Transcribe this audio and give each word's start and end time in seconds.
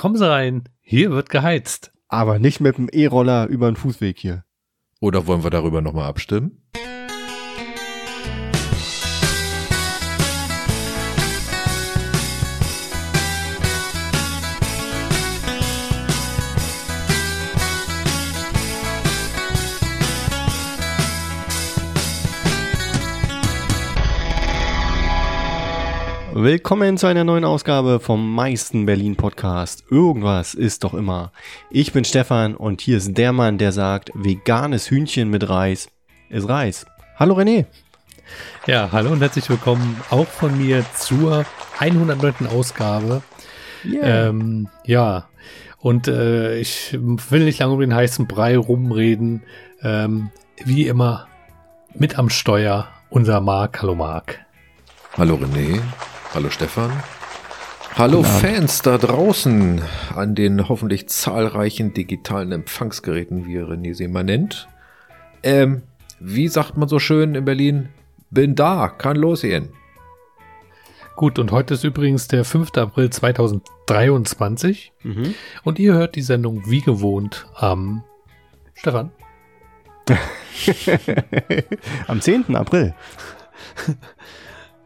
Kommen 0.00 0.16
Sie 0.16 0.26
rein, 0.26 0.64
hier 0.80 1.10
wird 1.10 1.28
geheizt. 1.28 1.92
Aber 2.08 2.38
nicht 2.38 2.58
mit 2.58 2.78
dem 2.78 2.88
E-Roller 2.90 3.48
über 3.48 3.70
den 3.70 3.76
Fußweg 3.76 4.18
hier. 4.18 4.44
Oder 4.98 5.26
wollen 5.26 5.44
wir 5.44 5.50
darüber 5.50 5.82
nochmal 5.82 6.06
abstimmen? 6.06 6.62
Willkommen 26.42 26.96
zu 26.96 27.06
einer 27.06 27.22
neuen 27.22 27.44
Ausgabe 27.44 28.00
vom 28.00 28.34
meisten 28.34 28.86
Berlin 28.86 29.14
Podcast. 29.14 29.84
Irgendwas 29.90 30.54
ist 30.54 30.84
doch 30.84 30.94
immer. 30.94 31.32
Ich 31.70 31.92
bin 31.92 32.02
Stefan 32.02 32.54
und 32.54 32.80
hier 32.80 32.96
ist 32.96 33.18
der 33.18 33.34
Mann, 33.34 33.58
der 33.58 33.72
sagt, 33.72 34.10
veganes 34.14 34.90
Hühnchen 34.90 35.28
mit 35.28 35.50
Reis 35.50 35.90
ist 36.30 36.48
Reis. 36.48 36.86
Hallo 37.16 37.34
René. 37.34 37.66
Ja, 38.66 38.88
hallo 38.90 39.10
und 39.10 39.20
herzlich 39.20 39.50
willkommen 39.50 40.00
auch 40.08 40.26
von 40.26 40.56
mir 40.56 40.82
zur 40.94 41.44
109. 41.78 42.46
Ausgabe. 42.46 43.20
Yeah. 43.84 44.28
Ähm, 44.28 44.68
ja, 44.86 45.28
und 45.76 46.08
äh, 46.08 46.58
ich 46.58 46.98
will 46.98 47.44
nicht 47.44 47.58
lange 47.58 47.74
um 47.74 47.80
den 47.80 47.94
heißen 47.94 48.26
Brei 48.26 48.56
rumreden. 48.56 49.42
Ähm, 49.82 50.30
wie 50.64 50.86
immer 50.86 51.28
mit 51.92 52.18
am 52.18 52.30
Steuer 52.30 52.88
unser 53.10 53.42
Marc. 53.42 53.82
Hallo 53.82 53.94
Marc. 53.94 54.38
Hallo 55.18 55.34
René. 55.34 55.82
Hallo 56.32 56.48
Stefan. 56.48 56.92
Hallo 57.96 58.22
Fans 58.22 58.82
da 58.82 58.98
draußen 58.98 59.82
an 60.14 60.36
den 60.36 60.68
hoffentlich 60.68 61.08
zahlreichen 61.08 61.92
digitalen 61.92 62.52
Empfangsgeräten, 62.52 63.46
wie 63.46 63.58
René 63.58 63.94
sie 63.94 64.06
mal 64.06 64.22
nennt. 64.22 64.68
Ähm, 65.42 65.82
wie 66.20 66.46
sagt 66.46 66.76
man 66.76 66.88
so 66.88 67.00
schön 67.00 67.34
in 67.34 67.44
Berlin? 67.44 67.88
Bin 68.30 68.54
da, 68.54 68.88
kann 68.88 69.16
losgehen. 69.16 69.70
Gut, 71.16 71.40
und 71.40 71.50
heute 71.50 71.74
ist 71.74 71.82
übrigens 71.82 72.28
der 72.28 72.44
5. 72.44 72.76
April 72.76 73.10
2023. 73.10 74.92
Mhm. 75.02 75.34
Und 75.64 75.80
ihr 75.80 75.94
hört 75.94 76.14
die 76.14 76.22
Sendung 76.22 76.62
wie 76.70 76.80
gewohnt 76.80 77.48
am 77.56 78.04
Stefan. 78.74 79.10
am 82.06 82.20
10. 82.20 82.54
April. 82.54 82.94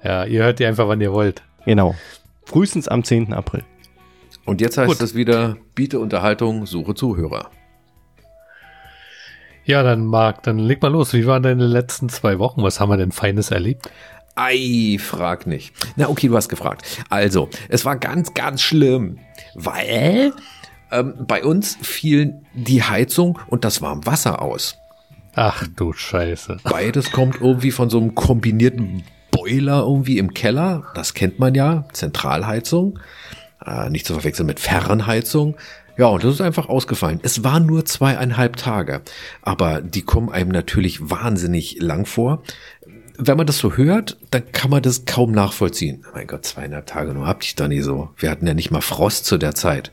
Ja, 0.05 0.25
ihr 0.25 0.43
hört 0.45 0.59
die 0.59 0.67
einfach, 0.67 0.87
wann 0.87 1.01
ihr 1.01 1.13
wollt. 1.13 1.43
Genau. 1.65 1.95
Frühestens 2.45 2.89
am 2.89 3.03
10. 3.03 3.33
April. 3.33 3.65
Und 4.45 4.61
jetzt 4.61 4.77
heißt 4.77 4.89
Gut. 4.89 5.01
es 5.01 5.15
wieder, 5.15 5.57
biete 5.75 5.99
Unterhaltung, 5.99 6.67
suche 6.67 6.95
Zuhörer. 6.95 7.51
Ja, 9.65 9.83
dann 9.83 10.05
Marc, 10.05 10.43
dann 10.43 10.59
leg 10.59 10.83
mal 10.83 10.93
los. 10.93 11.15
Wie 11.15 11.27
waren 11.27 11.43
deine 11.43 11.67
letzten 11.67 12.11
zwei 12.11 12.39
Wochen? 12.39 12.63
Was 12.63 12.81
haben 12.81 12.91
wir 12.91 12.99
denn 12.99 13.13
Feines 13.13 13.51
erlebt? 13.51 13.91
Ei, 14.37 14.99
frag 15.01 15.47
nicht. 15.47 15.75
Na, 15.97 16.09
okay, 16.11 16.29
du 16.29 16.37
hast 16.37 16.51
gefragt. 16.51 16.83
Also, 17.09 17.49
es 17.71 17.87
war 17.87 17.97
ganz, 17.97 18.35
ganz 18.35 18.61
schlimm, 18.61 19.19
weil 19.55 20.35
ähm, 20.91 21.15
bei 21.27 21.45
uns 21.45 21.79
fiel 21.81 22.43
die 22.53 22.83
Heizung 22.83 23.39
und 23.47 23.65
das 23.65 23.81
Warmwasser 23.81 24.43
aus. 24.43 24.77
Ach 25.35 25.67
du 25.77 25.93
Scheiße. 25.95 26.59
Beides 26.65 27.11
kommt 27.11 27.41
irgendwie 27.41 27.71
von 27.71 27.89
so 27.89 27.99
einem 27.99 28.15
kombinierten 28.15 29.03
Boiler 29.45 29.83
irgendwie 29.83 30.17
im 30.17 30.33
Keller. 30.33 30.85
Das 30.95 31.13
kennt 31.13 31.39
man 31.39 31.55
ja. 31.55 31.85
Zentralheizung. 31.93 32.99
Äh, 33.65 33.91
nicht 33.91 34.07
zu 34.07 34.15
verwechseln 34.15 34.47
mit 34.47 34.59
Fernheizung. 34.59 35.57
Ja, 35.99 36.07
und 36.07 36.25
das 36.25 36.35
ist 36.35 36.41
einfach 36.41 36.71
ausgefallen. 36.71 37.21
Es 37.23 37.45
waren 37.45 37.67
nur 37.67 37.85
zweieinhalb 37.85 38.57
Tage. 38.57 39.03
Aber 39.43 39.83
die 39.83 40.01
kommen 40.01 40.31
einem 40.31 40.51
natürlich 40.51 41.11
wahnsinnig 41.11 41.77
lang 41.79 42.07
vor. 42.07 42.43
Wenn 43.19 43.37
man 43.37 43.47
das 43.47 43.59
so 43.59 43.77
hört, 43.77 44.17
dann 44.31 44.51
kann 44.51 44.71
man 44.71 44.83
das 44.83 45.05
kaum 45.05 45.31
nachvollziehen. 45.33 46.07
Mein 46.15 46.27
Gott, 46.27 46.47
zweieinhalb 46.47 46.87
Tage 46.87 47.13
nur 47.13 47.27
habt 47.27 47.45
ich 47.45 47.55
da 47.55 47.69
nie 47.69 47.83
so. 47.83 48.09
Wir 48.17 48.31
hatten 48.31 48.47
ja 48.47 48.55
nicht 48.55 48.71
mal 48.71 48.81
Frost 48.81 49.27
zu 49.27 49.37
der 49.37 49.55
Zeit. 49.55 49.93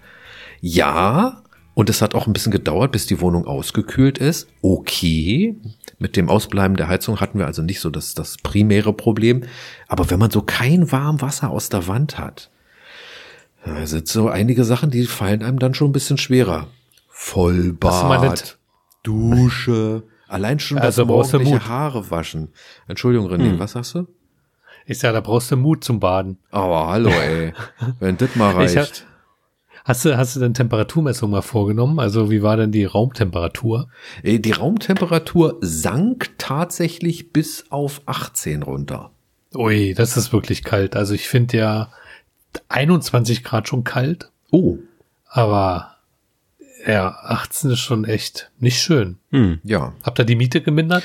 Ja, 0.61 1.43
und 1.73 1.89
es 1.89 2.01
hat 2.01 2.15
auch 2.15 2.27
ein 2.27 2.33
bisschen 2.33 2.51
gedauert, 2.51 2.91
bis 2.91 3.05
die 3.05 3.21
Wohnung 3.21 3.45
ausgekühlt 3.45 4.17
ist. 4.17 4.49
Okay. 4.61 5.55
Mit 5.99 6.17
dem 6.17 6.29
Ausbleiben 6.29 6.75
der 6.75 6.87
Heizung 6.87 7.19
hatten 7.19 7.39
wir 7.39 7.45
also 7.45 7.61
nicht 7.61 7.79
so 7.79 7.89
das, 7.89 8.13
das 8.13 8.37
primäre 8.37 8.93
Problem. 8.93 9.43
Aber 9.87 10.09
wenn 10.09 10.19
man 10.19 10.31
so 10.31 10.41
kein 10.41 10.91
warm 10.91 11.21
Wasser 11.21 11.49
aus 11.49 11.69
der 11.69 11.87
Wand 11.87 12.17
hat, 12.17 12.49
da 13.63 13.85
sind 13.85 14.07
so 14.07 14.27
einige 14.27 14.63
Sachen, 14.63 14.89
die 14.89 15.05
fallen 15.05 15.43
einem 15.43 15.59
dann 15.59 15.73
schon 15.73 15.89
ein 15.89 15.93
bisschen 15.93 16.17
schwerer. 16.17 16.67
Vollbad, 17.07 18.57
Dusche, 19.03 20.03
allein 20.27 20.59
schon 20.59 20.79
also 20.79 21.03
das 21.03 21.07
morgendliche 21.07 21.67
Haare 21.67 22.09
waschen. 22.09 22.49
Entschuldigung, 22.87 23.29
René, 23.29 23.51
hm. 23.51 23.59
was 23.59 23.73
sagst 23.73 23.95
du? 23.95 24.07
Ich 24.87 24.97
sag, 24.97 25.13
da 25.13 25.21
brauchst 25.21 25.51
du 25.51 25.57
Mut 25.57 25.83
zum 25.83 25.99
Baden. 25.99 26.37
Aber 26.49 26.87
hallo, 26.87 27.11
ey. 27.11 27.53
wenn 27.99 28.17
das 28.17 28.35
mal 28.35 28.51
reicht. 28.53 29.05
Hast 29.83 30.05
du, 30.05 30.17
hast 30.17 30.35
du 30.35 30.39
denn 30.39 30.53
Temperaturmessung 30.53 31.31
mal 31.31 31.41
vorgenommen? 31.41 31.99
Also 31.99 32.29
wie 32.29 32.43
war 32.43 32.57
denn 32.57 32.71
die 32.71 32.85
Raumtemperatur? 32.85 33.89
Äh, 34.23 34.39
die 34.39 34.51
Raumtemperatur 34.51 35.57
sank 35.61 36.31
tatsächlich 36.37 37.33
bis 37.33 37.65
auf 37.69 38.01
18 38.05 38.63
runter. 38.63 39.11
Ui, 39.55 39.93
das 39.93 40.17
ist 40.17 40.31
wirklich 40.31 40.63
kalt. 40.63 40.95
Also 40.95 41.13
ich 41.13 41.27
finde 41.27 41.57
ja 41.57 41.91
21 42.69 43.43
Grad 43.43 43.67
schon 43.67 43.83
kalt. 43.83 44.29
Oh. 44.51 44.77
Aber 45.25 45.95
ja, 46.85 47.09
18 47.23 47.71
ist 47.71 47.79
schon 47.79 48.05
echt 48.05 48.51
nicht 48.59 48.81
schön. 48.81 49.17
Hm. 49.31 49.59
Ja. 49.63 49.93
Habt 50.03 50.19
ihr 50.19 50.25
die 50.25 50.35
Miete 50.35 50.61
gemindert? 50.61 51.03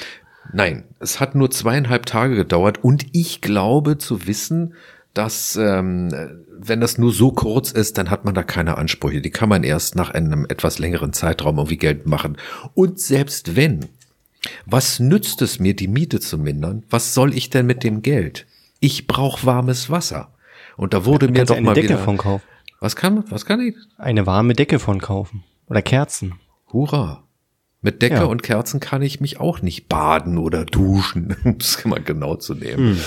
Nein, 0.53 0.85
es 1.01 1.19
hat 1.19 1.35
nur 1.35 1.51
zweieinhalb 1.51 2.07
Tage 2.07 2.37
gedauert 2.37 2.83
und 2.83 3.07
ich 3.13 3.41
glaube 3.41 3.99
zu 3.99 4.27
wissen, 4.27 4.75
dass 5.17 5.57
ähm, 5.57 6.11
wenn 6.59 6.81
das 6.81 6.99
nur 6.99 7.13
so 7.13 7.33
kurz 7.33 7.71
ist, 7.71 7.99
dann 7.99 8.11
hat 8.11 8.25
man 8.25 8.35
da 8.35 8.43
keine 8.43 8.77
Ansprüche. 8.77 9.21
Die 9.21 9.31
kann 9.31 9.49
man 9.49 9.65
erst 9.65 9.97
nach 9.97 10.11
einem 10.11 10.47
etwas 10.49 10.79
längeren 10.79 11.13
Zeitraum 11.13 11.59
irgendwie 11.59 11.79
Geld 11.79 12.07
machen. 12.07 12.37
Und 12.75 13.01
selbst 13.01 13.57
wenn, 13.57 13.87
was 14.67 15.01
nützt 15.01 15.43
es 15.43 15.59
mir, 15.59 15.75
die 15.75 15.89
Miete 15.89 16.21
zu 16.21 16.39
mindern? 16.39 16.85
Was 16.91 17.15
soll 17.15 17.35
ich 17.35 17.51
denn 17.51 17.67
mit 17.67 17.83
dem 17.85 18.03
Geld? 18.03 18.47
Ich 18.81 19.07
brauche 19.07 19.47
warmes 19.47 19.91
Wasser. 19.91 20.33
Und 20.77 20.93
da 20.93 21.05
wurde 21.05 21.29
mir 21.29 21.45
doch 21.45 21.57
eine 21.57 21.65
mal 21.65 21.75
Decke 21.75 21.91
wieder. 21.91 21.99
Von 21.99 22.19
kaufen. 22.19 22.45
Was 22.81 22.95
kann, 22.95 23.25
was 23.31 23.47
kann 23.47 23.61
ich? 23.61 23.75
Eine 23.97 24.27
warme 24.27 24.53
Decke 24.53 24.79
von 24.79 25.01
kaufen. 25.01 25.45
Oder 25.67 25.81
Kerzen. 25.81 26.35
Hurra. 26.73 27.23
Mit 27.81 28.03
Decke 28.03 28.17
ja. 28.17 28.25
und 28.25 28.43
Kerzen 28.43 28.81
kann 28.81 29.01
ich 29.01 29.21
mich 29.21 29.41
auch 29.41 29.63
nicht 29.63 29.89
baden 29.89 30.37
oder 30.39 30.65
duschen, 30.65 31.37
um 31.45 31.57
es 31.59 31.85
mal 31.85 32.03
genau 32.03 32.37
zu 32.37 32.55
nehmen. 32.55 32.97
Hm. 32.97 33.01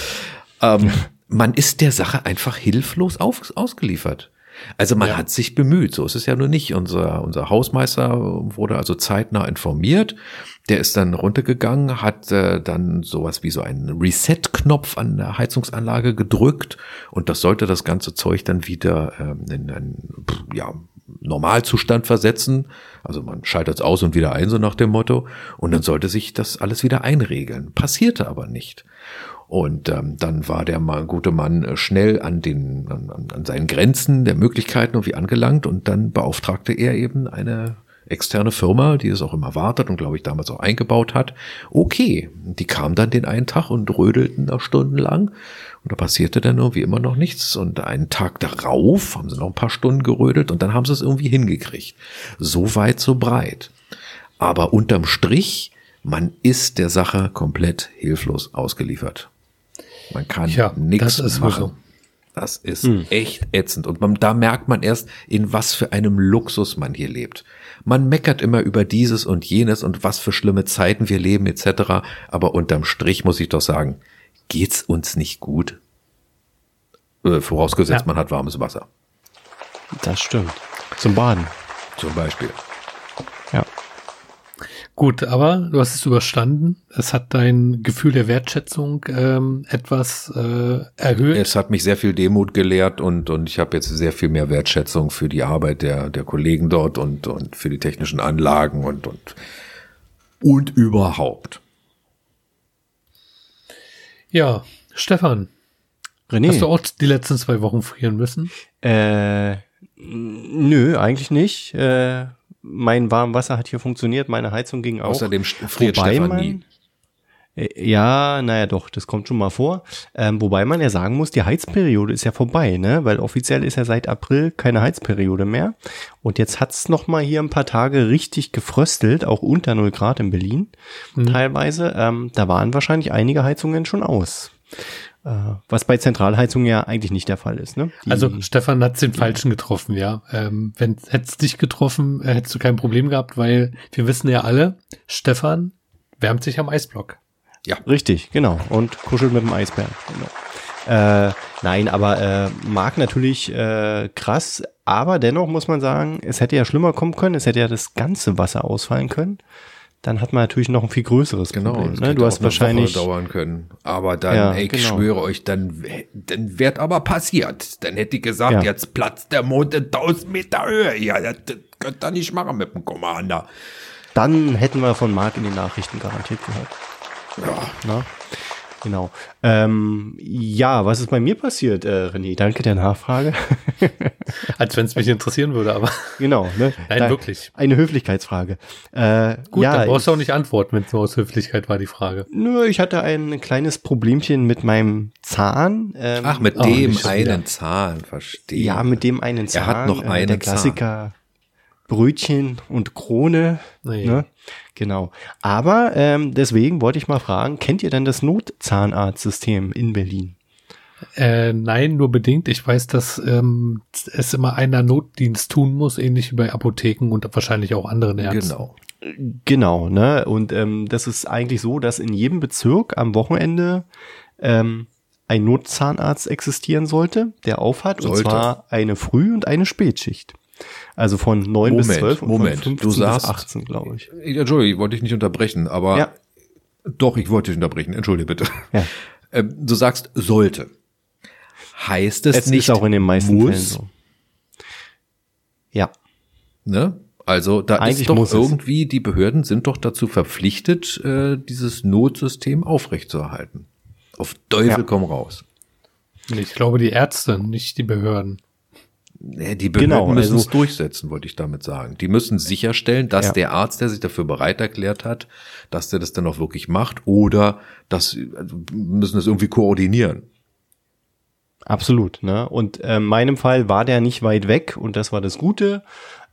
Ähm, 0.61 0.91
man 1.29 1.53
ist 1.53 1.81
der 1.81 1.91
Sache 1.91 2.25
einfach 2.25 2.57
hilflos 2.57 3.17
auf, 3.17 3.53
ausgeliefert. 3.55 4.31
Also 4.77 4.95
man 4.95 5.09
ja. 5.09 5.17
hat 5.17 5.29
sich 5.29 5.55
bemüht, 5.55 5.95
so 5.95 6.05
ist 6.05 6.15
es 6.15 6.25
ja 6.25 6.35
nur 6.35 6.49
nicht. 6.49 6.73
Unser, 6.73 7.23
unser 7.23 7.49
Hausmeister 7.49 8.17
wurde 8.19 8.75
also 8.75 8.93
zeitnah 8.95 9.45
informiert. 9.45 10.15
Der 10.67 10.79
ist 10.79 10.97
dann 10.97 11.13
runtergegangen, 11.13 12.01
hat 12.01 12.31
äh, 12.31 12.61
dann 12.61 13.03
sowas 13.03 13.41
wie 13.41 13.51
so 13.51 13.61
einen 13.61 14.01
Reset-Knopf 14.01 14.97
an 14.97 15.17
der 15.17 15.37
Heizungsanlage 15.37 16.13
gedrückt 16.13 16.77
und 17.11 17.29
das 17.29 17.41
sollte 17.41 17.67
das 17.67 17.83
ganze 17.83 18.13
Zeug 18.13 18.43
dann 18.43 18.67
wieder 18.67 19.13
ähm, 19.19 19.45
in 19.49 19.71
einen 19.71 20.25
ja, 20.53 20.73
Normalzustand 21.21 22.05
versetzen. 22.05 22.65
Also 23.03 23.23
man 23.23 23.43
schaltet 23.45 23.75
es 23.75 23.81
aus 23.81 24.03
und 24.03 24.13
wieder 24.13 24.33
ein, 24.33 24.49
so 24.49 24.57
nach 24.57 24.75
dem 24.75 24.89
Motto. 24.91 25.27
Und 25.57 25.71
dann 25.71 25.81
sollte 25.81 26.09
sich 26.09 26.33
das 26.33 26.57
alles 26.57 26.83
wieder 26.83 27.03
einregeln. 27.03 27.71
Passierte 27.73 28.27
aber 28.27 28.47
nicht. 28.47 28.85
Und 29.49 29.89
ähm, 29.89 30.15
dann 30.19 30.47
war 30.47 30.63
der 30.63 30.79
mal, 30.79 31.05
gute 31.05 31.31
Mann 31.31 31.63
äh, 31.63 31.75
schnell 31.75 32.21
an 32.21 32.39
den 32.39 32.87
an, 32.87 33.09
an 33.33 33.45
seinen 33.45 33.65
Grenzen 33.65 34.23
der 34.23 34.35
Möglichkeiten 34.35 34.93
irgendwie 34.93 35.15
angelangt 35.15 35.65
und 35.65 35.87
dann 35.87 36.11
beauftragte 36.11 36.71
er 36.71 36.93
eben 36.93 37.27
eine 37.27 37.77
externe 38.05 38.51
Firma, 38.51 38.97
die 38.97 39.07
es 39.07 39.23
auch 39.23 39.33
immer 39.33 39.55
wartet 39.55 39.89
und 39.89 39.97
glaube 39.97 40.17
ich 40.17 40.23
damals 40.23 40.51
auch 40.51 40.59
eingebaut 40.59 41.15
hat. 41.15 41.33
Okay, 41.71 42.29
die 42.35 42.65
kam 42.65 42.93
dann 42.93 43.09
den 43.09 43.25
einen 43.25 43.47
Tag 43.47 43.71
und 43.71 43.89
rödelten 43.97 44.45
da 44.45 44.59
stundenlang 44.59 45.31
und 45.83 45.91
da 45.91 45.95
passierte 45.95 46.41
dann 46.41 46.59
irgendwie 46.59 46.83
immer 46.83 46.99
noch 46.99 47.15
nichts 47.15 47.55
und 47.55 47.79
einen 47.79 48.09
Tag 48.09 48.39
darauf 48.39 49.15
haben 49.15 49.31
sie 49.31 49.37
noch 49.39 49.47
ein 49.47 49.53
paar 49.53 49.71
Stunden 49.71 50.03
gerödelt 50.03 50.51
und 50.51 50.61
dann 50.61 50.75
haben 50.75 50.85
sie 50.85 50.93
es 50.93 51.01
irgendwie 51.01 51.29
hingekriegt. 51.29 51.95
So 52.37 52.75
weit, 52.75 52.99
so 52.99 53.15
breit. 53.15 53.71
Aber 54.37 54.73
unterm 54.73 55.05
Strich, 55.05 55.71
man 56.03 56.33
ist 56.43 56.77
der 56.77 56.89
Sache 56.89 57.31
komplett 57.33 57.89
hilflos 57.97 58.53
ausgeliefert. 58.53 59.31
Man 60.13 60.27
kann 60.27 60.49
ja, 60.49 60.73
nichts 60.75 61.39
machen. 61.39 61.61
So. 61.61 61.73
Das 62.33 62.57
ist 62.57 62.83
hm. 62.83 63.05
echt 63.09 63.47
ätzend. 63.51 63.87
Und 63.87 64.01
man, 64.01 64.15
da 64.15 64.33
merkt 64.33 64.67
man 64.67 64.83
erst, 64.83 65.09
in 65.27 65.51
was 65.51 65.73
für 65.73 65.91
einem 65.91 66.19
Luxus 66.19 66.77
man 66.77 66.93
hier 66.93 67.09
lebt. 67.09 67.43
Man 67.83 68.07
meckert 68.07 68.41
immer 68.41 68.61
über 68.61 68.85
dieses 68.85 69.25
und 69.25 69.45
jenes 69.45 69.83
und 69.83 70.03
was 70.03 70.19
für 70.19 70.31
schlimme 70.31 70.65
Zeiten 70.65 71.09
wir 71.09 71.19
leben 71.19 71.47
etc. 71.47 72.05
Aber 72.27 72.53
unterm 72.53 72.85
Strich 72.85 73.25
muss 73.25 73.39
ich 73.39 73.49
doch 73.49 73.61
sagen, 73.61 73.99
geht's 74.47 74.83
uns 74.83 75.15
nicht 75.15 75.39
gut? 75.39 75.79
Äh, 77.25 77.41
vorausgesetzt, 77.41 78.01
ja. 78.01 78.07
man 78.07 78.15
hat 78.15 78.31
warmes 78.31 78.59
Wasser. 78.59 78.87
Das 80.03 80.19
stimmt. 80.19 80.51
Zum 80.97 81.15
Baden. 81.15 81.45
Zum 81.97 82.13
Beispiel. 82.13 82.49
Gut, 84.99 85.23
aber 85.23 85.69
du 85.71 85.79
hast 85.79 85.95
es 85.95 86.05
überstanden. 86.05 86.75
Es 86.89 87.13
hat 87.13 87.33
dein 87.33 87.83
Gefühl 87.83 88.11
der 88.11 88.27
Wertschätzung 88.27 89.05
ähm, 89.07 89.65
etwas 89.69 90.29
äh, 90.35 90.79
erhöht. 90.97 91.37
Es 91.37 91.55
hat 91.55 91.69
mich 91.69 91.83
sehr 91.85 91.95
viel 91.95 92.11
Demut 92.11 92.53
gelehrt 92.53 92.99
und, 92.99 93.29
und 93.29 93.47
ich 93.47 93.59
habe 93.59 93.77
jetzt 93.77 93.87
sehr 93.87 94.11
viel 94.11 94.27
mehr 94.27 94.49
Wertschätzung 94.49 95.09
für 95.09 95.29
die 95.29 95.41
Arbeit 95.41 95.83
der, 95.83 96.09
der 96.09 96.25
Kollegen 96.25 96.69
dort 96.69 96.97
und, 96.97 97.27
und 97.27 97.55
für 97.55 97.69
die 97.69 97.79
technischen 97.79 98.19
Anlagen 98.19 98.83
und, 98.83 99.07
und, 99.07 99.35
und 100.43 100.71
überhaupt. 100.75 101.61
Ja, 104.31 104.65
Stefan, 104.93 105.47
René. 106.29 106.49
hast 106.49 106.61
du 106.61 106.67
auch 106.67 106.81
die 106.81 107.05
letzten 107.05 107.37
zwei 107.37 107.61
Wochen 107.61 107.83
frieren 107.83 108.17
müssen? 108.17 108.51
Äh, 108.81 109.55
nö, 109.95 110.97
eigentlich 110.97 111.31
nicht. 111.31 111.73
Äh, 111.73 112.25
mein 112.61 113.11
warmes 113.11 113.33
Wasser 113.33 113.57
hat 113.57 113.67
hier 113.67 113.79
funktioniert, 113.79 114.29
meine 114.29 114.51
Heizung 114.51 114.81
ging 114.81 115.01
auch. 115.01 115.09
Außerdem 115.09 115.43
friert 115.43 115.97
Wobei 115.97 116.11
Stefan 116.11 116.29
man, 116.29 116.39
nie. 116.39 116.59
Äh, 117.55 117.89
Ja, 117.89 118.41
naja, 118.41 118.67
doch, 118.67 118.89
das 118.89 119.07
kommt 119.07 119.27
schon 119.27 119.37
mal 119.37 119.49
vor. 119.49 119.83
Ähm, 120.15 120.41
wobei 120.41 120.65
man 120.65 120.81
ja 120.81 120.89
sagen 120.89 121.15
muss, 121.15 121.31
die 121.31 121.43
Heizperiode 121.43 122.13
ist 122.13 122.23
ja 122.23 122.31
vorbei, 122.31 122.77
ne? 122.77 123.05
Weil 123.05 123.19
offiziell 123.19 123.63
ist 123.63 123.75
ja 123.75 123.85
seit 123.85 124.07
April 124.07 124.51
keine 124.51 124.81
Heizperiode 124.81 125.45
mehr. 125.45 125.73
Und 126.21 126.37
jetzt 126.37 126.59
hat's 126.59 126.89
noch 126.89 127.07
mal 127.07 127.23
hier 127.23 127.41
ein 127.41 127.49
paar 127.49 127.65
Tage 127.65 128.09
richtig 128.09 128.51
gefröstelt, 128.51 129.25
auch 129.25 129.41
unter 129.41 129.75
0 129.75 129.91
Grad 129.91 130.19
in 130.19 130.29
Berlin 130.29 130.67
teilweise. 131.31 131.93
Ähm, 131.95 132.31
da 132.33 132.47
waren 132.47 132.73
wahrscheinlich 132.73 133.11
einige 133.11 133.43
Heizungen 133.43 133.85
schon 133.85 134.03
aus. 134.03 134.51
Äh, 135.25 135.29
was 135.67 135.85
bei 135.85 135.97
Zentralheizungen 135.97 136.65
ja 136.67 136.81
eigentlich 136.85 137.11
nicht 137.11 137.27
der 137.27 137.37
Fall 137.37 137.57
ist, 137.57 137.75
ne? 137.77 137.91
Die- 138.05 138.11
Also 138.11 138.39
Stefan 138.41 138.83
hat 138.83 139.01
den 139.01 139.13
falschen 139.13 139.49
getroffen, 139.49 139.95
ja. 139.95 140.21
Ähm, 140.31 140.73
wenn 140.77 140.95
hätt's 141.09 141.37
dich 141.37 141.57
getroffen, 141.57 142.21
äh, 142.23 142.33
hättest 142.33 142.55
du 142.55 142.59
kein 142.59 142.77
Problem 142.77 143.09
gehabt, 143.09 143.37
weil 143.37 143.73
wir 143.91 144.07
wissen 144.07 144.29
ja 144.29 144.41
alle, 144.41 144.77
Stefan 145.07 145.73
wärmt 146.19 146.43
sich 146.43 146.59
am 146.59 146.69
Eisblock. 146.69 147.17
Richtig, 147.85 148.31
genau. 148.31 148.59
Und 148.69 148.97
kuschelt 148.99 149.33
mit 149.33 149.43
dem 149.43 149.51
Eisbären. 149.53 149.91
Genau. 150.13 150.29
Äh, 151.27 151.33
nein, 151.61 151.87
aber 151.89 152.21
äh, 152.21 152.49
mag 152.67 152.97
natürlich 152.97 153.53
äh, 153.53 154.09
krass, 154.15 154.63
aber 154.85 155.19
dennoch 155.19 155.47
muss 155.47 155.67
man 155.67 155.81
sagen, 155.81 156.19
es 156.23 156.39
hätte 156.41 156.55
ja 156.55 156.63
schlimmer 156.65 156.93
kommen 156.93 157.15
können, 157.15 157.35
es 157.35 157.45
hätte 157.45 157.59
ja 157.59 157.67
das 157.67 157.93
ganze 157.93 158.37
Wasser 158.37 158.63
ausfallen 158.63 159.09
können. 159.09 159.37
Dann 160.01 160.21
hat 160.21 160.31
man 160.31 160.43
natürlich 160.43 160.69
noch 160.69 160.83
ein 160.83 160.89
viel 160.89 161.03
größeres 161.03 161.51
Genau, 161.51 161.73
Problem. 161.73 161.91
das 161.91 161.99
Ne? 161.99 162.15
Du 162.15 162.25
hast 162.25 162.41
wahrscheinlich 162.41 162.95
Woche 162.95 163.05
dauern 163.05 163.27
können. 163.27 163.69
Aber 163.83 164.15
dann, 164.15 164.35
Ja, 164.35 164.53
ey, 164.53 164.63
ich 164.63 164.69
genau. 164.69 164.95
schwöre 164.95 165.19
euch, 165.21 165.43
dann, 165.43 165.83
dann 166.13 166.57
wird 166.57 166.79
aber 166.79 167.01
passiert. 167.01 167.83
Dann 167.83 167.95
hätte 167.95 168.15
ich 168.15 168.23
gesagt, 168.23 168.53
Ja. 168.53 168.61
jetzt 168.61 168.93
platzt 168.93 169.33
der 169.33 169.43
Mond 169.43 169.73
in 169.73 169.91
1000 169.91 170.31
Meter 170.31 170.65
Höhe. 170.65 170.95
Ja, 170.97 171.19
das, 171.19 171.35
das 171.45 171.57
könnt 171.79 172.01
ihr 172.03 172.11
nicht 172.11 172.31
machen 172.33 172.55
mit 172.57 172.73
dem 172.73 172.85
Commander. 172.85 173.47
dann 174.13 174.55
hätten 174.55 174.79
wir 174.81 174.95
von 174.95 175.13
Marc 175.13 175.35
in 175.37 175.43
den 175.43 175.55
Nachrichten 175.55 175.99
garantiert 175.99 176.39
gehört. 176.45 176.67
Ja, 177.45 177.61
Na? 177.85 178.05
Genau. 178.81 179.09
Ähm, 179.43 180.15
ja, 180.19 180.85
was 180.85 180.99
ist 180.99 181.09
bei 181.09 181.19
mir 181.19 181.35
passiert, 181.35 181.85
äh, 181.85 182.07
René? 182.07 182.35
Danke 182.35 182.63
der 182.63 182.75
Nachfrage. 182.75 183.33
Als 184.57 184.77
wenn 184.77 184.85
es 184.85 184.95
mich 184.95 185.07
interessieren 185.07 185.53
würde, 185.53 185.73
aber 185.73 185.89
genau. 186.19 186.47
Ne? 186.57 186.73
Nein, 186.89 186.99
Da- 186.99 187.09
wirklich. 187.09 187.51
Eine 187.53 187.75
Höflichkeitsfrage. 187.75 188.57
Äh, 188.91 189.35
gut, 189.51 189.63
ja, 189.63 189.77
dann 189.77 189.87
brauchst 189.87 190.07
du 190.07 190.11
auch 190.11 190.15
nicht 190.17 190.31
antworten, 190.31 190.75
wenn 190.75 190.83
es 190.83 190.93
nur 190.93 191.01
aus 191.01 191.17
Höflichkeit 191.17 191.69
war, 191.69 191.77
die 191.77 191.87
Frage. 191.87 192.25
Nur, 192.31 192.65
ich 192.67 192.79
hatte 192.79 193.01
ein 193.01 193.41
kleines 193.41 193.77
Problemchen 193.79 194.45
mit 194.45 194.63
meinem 194.63 195.11
Zahn. 195.21 195.93
Ähm, 195.97 196.23
Ach, 196.25 196.39
mit 196.39 196.55
Oh, 196.57 196.63
dem 196.63 196.97
wieder. 196.97 197.09
einen 197.09 197.45
Zahn, 197.45 198.01
verstehe. 198.01 198.63
ja, 198.63 198.83
mit 198.83 199.03
dem 199.03 199.21
einen 199.21 199.47
Zahn. 199.47 199.63
Er 199.63 199.67
hat 199.67 199.87
noch 199.87 200.03
äh, 200.03 200.07
einen 200.07 200.27
Der 200.27 200.37
Klassiker 200.37 201.13
Brötchen 201.89 202.59
und 202.69 202.93
Krone. 202.93 203.59
Nee. 203.83 204.05
Ne? 204.05 204.25
Genau. 204.75 205.11
Aber 205.41 205.91
ähm, 205.95 206.33
deswegen 206.33 206.81
wollte 206.81 206.97
ich 206.97 207.09
mal 207.09 207.19
fragen, 207.19 207.59
kennt 207.59 207.83
ihr 207.83 207.89
denn 207.89 208.05
das 208.05 208.21
Notzahnarztsystem 208.23 209.73
in 209.73 209.91
Berlin? 209.91 210.37
Äh, 211.15 211.53
nein, 211.53 211.97
nur 211.97 212.11
bedingt. 212.11 212.47
Ich 212.47 212.65
weiß, 212.65 212.87
dass 212.87 213.19
ähm, 213.19 213.81
es 213.91 214.33
immer 214.33 214.55
einer 214.55 214.83
Notdienst 214.83 215.51
tun 215.51 215.73
muss, 215.73 215.97
ähnlich 215.97 216.31
wie 216.31 216.35
bei 216.35 216.53
Apotheken 216.53 217.11
und 217.11 217.27
wahrscheinlich 217.33 217.73
auch 217.73 217.85
anderen 217.85 218.17
Ärzten. 218.17 218.49
Genau. 218.49 218.75
Genau, 219.45 219.89
ne? 219.89 220.25
Und 220.25 220.51
ähm, 220.51 220.87
das 220.89 221.07
ist 221.07 221.25
eigentlich 221.25 221.61
so, 221.61 221.79
dass 221.79 221.99
in 221.99 222.11
jedem 222.11 222.41
Bezirk 222.41 222.97
am 222.97 223.15
Wochenende 223.15 223.85
ähm, 224.39 224.87
ein 225.29 225.45
Notzahnarzt 225.45 226.29
existieren 226.29 226.85
sollte, 226.85 227.33
der 227.45 227.59
aufhat, 227.59 228.01
und 228.01 228.07
Sollte. 228.07 228.23
zwar 228.23 228.65
eine 228.69 228.95
Früh- 228.95 229.33
und 229.33 229.47
eine 229.47 229.65
Spätschicht. 229.65 230.33
Also 230.95 231.17
von 231.17 231.41
9 231.41 231.77
bis 231.77 231.87
Moment, 231.87 231.99
12 232.01 232.21
und 232.21 232.27
Moment. 232.29 232.63
von 232.63 232.75
Du 232.75 232.83
15 232.91 233.03
sagst- 233.03 233.21
bis 233.27 233.29
18, 233.35 233.65
glaube 233.65 233.95
ich. 233.95 234.09
Ich- 234.23 234.37
Entschuldigung, 234.37 234.73
ich 234.73 234.77
wollte 234.77 234.95
dich 234.95 235.03
nicht 235.03 235.13
unterbrechen, 235.13 235.67
aber 235.67 235.97
Ja. 235.97 236.13
doch, 236.97 237.17
ich 237.17 237.29
wollte 237.29 237.51
dich 237.51 237.57
unterbrechen. 237.57 237.93
Entschuldige 237.93 238.25
bitte. 238.27 238.45
Ja. 238.73 238.85
Ähm, 239.31 239.53
du 239.57 239.75
sagst 239.75 240.09
sollte. 240.15 240.69
Heißt 241.87 242.25
es, 242.25 242.35
Es 242.35 242.47
nicht 242.47 242.67
ist 242.67 242.75
auch 242.75 242.83
in 242.83 242.91
den 242.91 243.01
meisten 243.03 243.35
muss, 243.35 243.49
Fällen 243.51 243.61
so. 243.61 243.89
Ja, 245.71 245.91
Ne? 246.65 246.99
Also 247.25 247.61
da 247.61 247.75
Eigentlich 247.77 248.01
ist 248.01 248.09
doch 248.09 248.33
irgendwie, 248.33 248.87
die 248.87 248.99
Behörden 248.99 249.43
sind 249.43 249.67
doch 249.67 249.77
dazu 249.77 250.07
verpflichtet, 250.07 250.99
äh, 251.03 251.37
dieses 251.37 251.83
Notsystem 251.83 252.63
aufrechtzuerhalten. 252.63 253.67
Auf 254.17 254.33
Teufel 254.49 254.69
Ja. 254.69 254.83
komm 254.83 255.03
raus. 255.03 255.45
Ich 256.35 256.53
glaube, 256.55 256.79
die 256.79 256.89
Ärzte, 256.89 257.37
nicht 257.39 257.77
die 257.77 257.83
Behörden. 257.83 258.41
Die 259.21 259.67
Behörden 259.69 259.89
Genau, 259.91 260.07
müssen 260.07 260.33
also- 260.33 260.37
es 260.37 260.47
durchsetzen, 260.47 261.09
wollte 261.09 261.27
ich 261.27 261.35
damit 261.35 261.61
sagen. 261.61 261.97
Die 261.99 262.07
müssen 262.07 262.39
sicherstellen, 262.39 263.09
dass 263.09 263.27
Ja. 263.27 263.31
der 263.33 263.51
Arzt, 263.51 263.81
der 263.81 263.89
sich 263.89 263.99
dafür 263.99 264.23
bereit 264.23 264.61
erklärt 264.61 265.03
hat, 265.03 265.27
dass 265.71 265.89
der 265.89 265.99
das 265.99 266.13
dann 266.13 266.25
auch 266.25 266.39
wirklich 266.39 266.69
macht 266.69 267.01
oder 267.05 267.59
dass 267.89 268.17
also 268.37 268.61
müssen 268.71 269.17
es 269.17 269.27
irgendwie 269.27 269.49
koordinieren. 269.49 270.23
absolut. 271.65 272.19
Ne? 272.23 272.47
Und 272.47 272.79
äh, 272.83 272.97
in 272.97 273.03
meinem 273.03 273.37
Fall 273.37 273.67
war 273.69 273.85
der 273.85 274.01
nicht 274.01 274.23
weit 274.23 274.47
weg 274.47 274.77
und 274.77 274.95
das 274.95 275.11
war 275.11 275.21
das 275.21 275.37
Gute. 275.37 275.83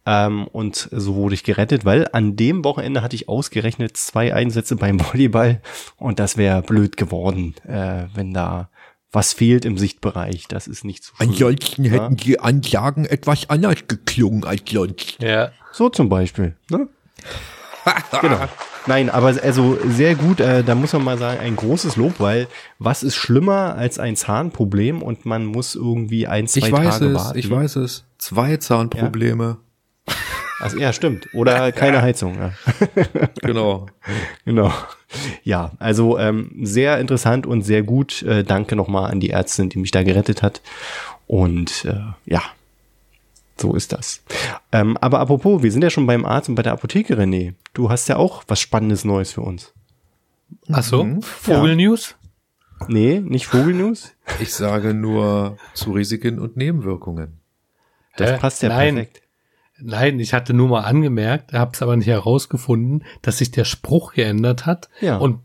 Ähm, 0.07 0.47
und 0.47 0.89
so 0.93 1.17
wurde 1.17 1.35
ich 1.35 1.43
gerettet, 1.43 1.85
weil 1.85 2.07
an 2.13 2.37
dem 2.37 2.65
Wochenende 2.65 3.03
hatte 3.03 3.17
ich 3.17 3.29
ausgerechnet 3.29 3.97
zwei 3.97 4.33
Einsätze 4.33 4.77
beim 4.77 5.01
Volleyball 5.13 5.61
und 5.97 6.21
das 6.21 6.37
wäre 6.37 6.63
blöd 6.63 6.97
geworden, 6.97 7.55
äh, 7.67 8.05
wenn 8.15 8.33
da 8.33 8.71
was 9.13 9.33
fehlt 9.33 9.65
im 9.65 9.79
Sichtbereich. 9.79 10.45
Das 10.49 10.67
ist 10.67 10.85
nicht 10.85 11.05
so 11.05 11.13
schön. 11.17 11.29
Ansonsten 11.31 11.85
Ja. 11.85 11.93
hätten 11.93 12.17
die 12.17 12.41
Anlagen 12.41 13.05
etwas 13.07 13.49
anders 13.49 13.79
geklungen 13.89 14.45
als 14.45 14.63
sonst. 14.71 15.17
Ja. 15.21 15.51
So 15.73 15.89
zum 15.89 16.09
Beispiel. 16.09 16.57
Ne? 16.71 16.89
genau. 18.21 18.41
Nein, 18.89 19.11
aber 19.11 19.29
also 19.43 19.77
sehr 19.89 20.15
gut, 20.15 20.39
äh, 20.41 20.63
da 20.63 20.75
muss 20.77 20.93
man 20.93 21.03
mal 21.03 21.19
sagen, 21.19 21.41
ein 21.41 21.57
großes 21.57 21.97
Lob, 21.97 22.15
weil 22.21 22.47
was 22.79 23.03
ist 23.03 23.17
schlimmer 23.17 23.75
als 23.77 23.99
ein 23.99 24.15
Zahnproblem 24.15 25.03
und 25.03 25.27
man 25.27 25.45
muss 25.45 25.75
irgendwie 25.75 26.27
ein, 26.29 26.47
zwei 26.47 26.67
Ich 26.69 26.73
weiß 26.73 26.99
Tage 27.01 27.07
es, 27.07 27.15
warten. 27.15 27.39
ich 27.39 27.51
weiß 27.51 27.77
es. 27.77 28.05
Zwei 28.19 28.57
Zahnprobleme. 28.59 29.59
Also, 30.61 30.79
ja, 30.79 30.93
stimmt. 30.93 31.29
Oder 31.35 31.71
keine 31.83 32.03
Heizung. 32.03 32.37
Ja. 32.39 32.53
Genau. 33.43 33.87
Genau. 34.45 34.73
Ja, 35.45 35.73
also 35.79 36.19
ähm, 36.19 36.51
sehr 36.63 36.99
interessant 36.99 37.47
und 37.47 37.63
sehr 37.63 37.83
gut. 37.83 38.23
Äh, 38.23 38.43
danke 38.45 38.75
nochmal 38.77 39.11
an 39.11 39.21
die 39.21 39.31
Ärztin, 39.31 39.69
die 39.69 39.79
mich 39.79 39.91
da 39.93 40.03
gerettet 40.03 40.43
hat. 40.43 40.61
Und 41.27 41.85
äh, 41.85 42.01
ja, 42.25 42.43
so 43.57 43.75
ist 43.75 43.93
das. 43.93 44.23
Ähm, 44.73 44.97
aber 45.01 45.21
apropos, 45.21 45.63
wir 45.63 45.71
sind 45.73 45.83
ja 45.83 45.91
schon 45.91 46.07
beim 46.07 46.25
Arzt 46.25 46.49
und 46.49 46.55
bei 46.57 46.63
der 46.63 46.73
Apotheke, 46.73 47.17
René. 47.17 47.55
Du 47.75 47.89
hast 47.91 48.09
ja 48.09 48.17
auch 48.17 48.43
was 48.49 48.61
Spannendes 48.61 49.05
Neues 49.05 49.33
für 49.33 49.43
uns. 49.43 49.73
Ach 50.73 50.83
so, 50.83 51.05
Mhm. 51.05 51.23
Vogelnews? 51.23 52.17
Nee, 52.89 53.21
nicht 53.21 53.47
Vogelnews? 53.47 54.13
Ich 54.41 54.53
sage 54.53 54.93
nur 54.95 55.57
zu 55.75 55.93
Risiken 55.93 56.39
und 56.39 56.57
Nebenwirkungen. 56.57 57.41
Das 58.17 58.33
Hä? 58.33 58.39
passt 58.39 58.63
ja 58.63 58.69
Nein. 58.71 58.95
perfekt. 58.97 59.23
Nein, 59.79 60.19
ich 60.21 60.33
hatte 60.33 60.55
nur 60.55 60.69
mal 60.69 60.83
angemerkt, 60.83 61.53
habe 61.53 61.73
es 61.75 61.83
aber 61.83 61.97
nicht 61.97 62.07
herausgefunden, 62.09 63.05
dass 63.23 63.39
sich 63.39 63.51
der 63.51 63.65
Spruch 63.65 64.15
geändert 64.15 64.65
hat. 64.67 64.89
Ja. 65.01 65.19
Und 65.19 65.41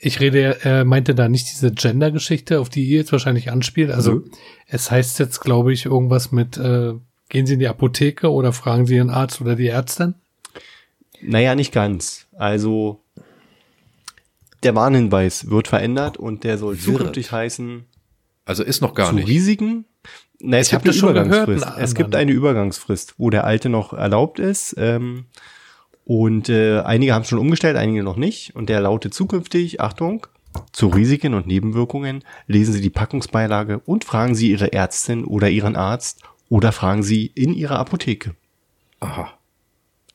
ich 0.00 0.20
rede, 0.20 0.64
äh, 0.64 0.84
meinte 0.84 1.14
da 1.14 1.28
nicht 1.28 1.50
diese 1.50 1.70
Gender-Geschichte, 1.70 2.60
auf 2.60 2.68
die 2.68 2.84
ihr 2.84 2.98
jetzt 2.98 3.12
wahrscheinlich 3.12 3.50
anspielt. 3.50 3.90
Also 3.90 4.12
Nö. 4.12 4.22
es 4.66 4.90
heißt 4.90 5.18
jetzt, 5.18 5.40
glaube 5.40 5.72
ich, 5.72 5.86
irgendwas 5.86 6.32
mit, 6.32 6.56
äh, 6.56 6.94
gehen 7.28 7.46
Sie 7.46 7.54
in 7.54 7.60
die 7.60 7.68
Apotheke 7.68 8.30
oder 8.32 8.52
fragen 8.52 8.86
Sie 8.86 8.96
Ihren 8.96 9.10
Arzt 9.10 9.40
oder 9.40 9.54
die 9.54 9.68
Ärztin? 9.68 10.14
Naja, 11.20 11.54
nicht 11.54 11.72
ganz. 11.72 12.26
Also 12.36 13.00
der 14.62 14.74
Warnhinweis 14.74 15.50
wird 15.50 15.68
verändert 15.68 16.16
und 16.16 16.44
der 16.44 16.58
soll 16.58 16.76
zukünftig 16.78 17.32
heißen 17.32 17.84
Also 18.46 18.62
ist 18.62 18.80
noch 18.80 18.94
gar 18.94 19.10
zu 19.10 19.16
nicht. 19.16 19.28
Risiken. 19.28 19.84
Na, 20.46 20.58
es 20.58 20.66
Ich 20.66 20.72
gibt 20.72 20.82
eine 20.84 20.90
das 20.92 20.96
schon 20.96 21.14
gehört, 21.14 21.26
Übergangsfrist. 21.48 21.64
einen 21.66 21.84
es 21.84 21.94
gibt 21.94 22.14
eine 22.14 22.32
Übergangsfrist, 22.32 23.14
wo 23.18 23.30
der 23.30 23.44
alte 23.44 23.68
noch 23.68 23.92
erlaubt 23.92 24.38
ist. 24.38 24.74
Ähm, 24.78 25.24
und 26.04 26.48
äh, 26.50 26.80
einige 26.80 27.14
haben 27.14 27.24
schon 27.24 27.38
umgestellt, 27.38 27.76
einige 27.76 28.02
noch 28.02 28.16
nicht. 28.16 28.54
Und 28.54 28.68
der 28.68 28.80
lautet 28.80 29.14
zukünftig, 29.14 29.80
Achtung, 29.80 30.26
zu 30.72 30.88
Risiken 30.88 31.34
und 31.34 31.46
Nebenwirkungen 31.46 32.22
lesen 32.46 32.74
Sie 32.74 32.80
die 32.80 32.90
Packungsbeilage 32.90 33.78
und 33.80 34.04
fragen 34.04 34.34
Sie 34.34 34.50
Ihre 34.50 34.72
Ärztin 34.72 35.24
oder 35.24 35.48
Ihren 35.48 35.76
Arzt 35.76 36.20
oder 36.48 36.72
fragen 36.72 37.02
Sie 37.02 37.26
in 37.26 37.54
Ihrer 37.54 37.78
Apotheke. 37.78 38.34
Aha. 39.00 39.32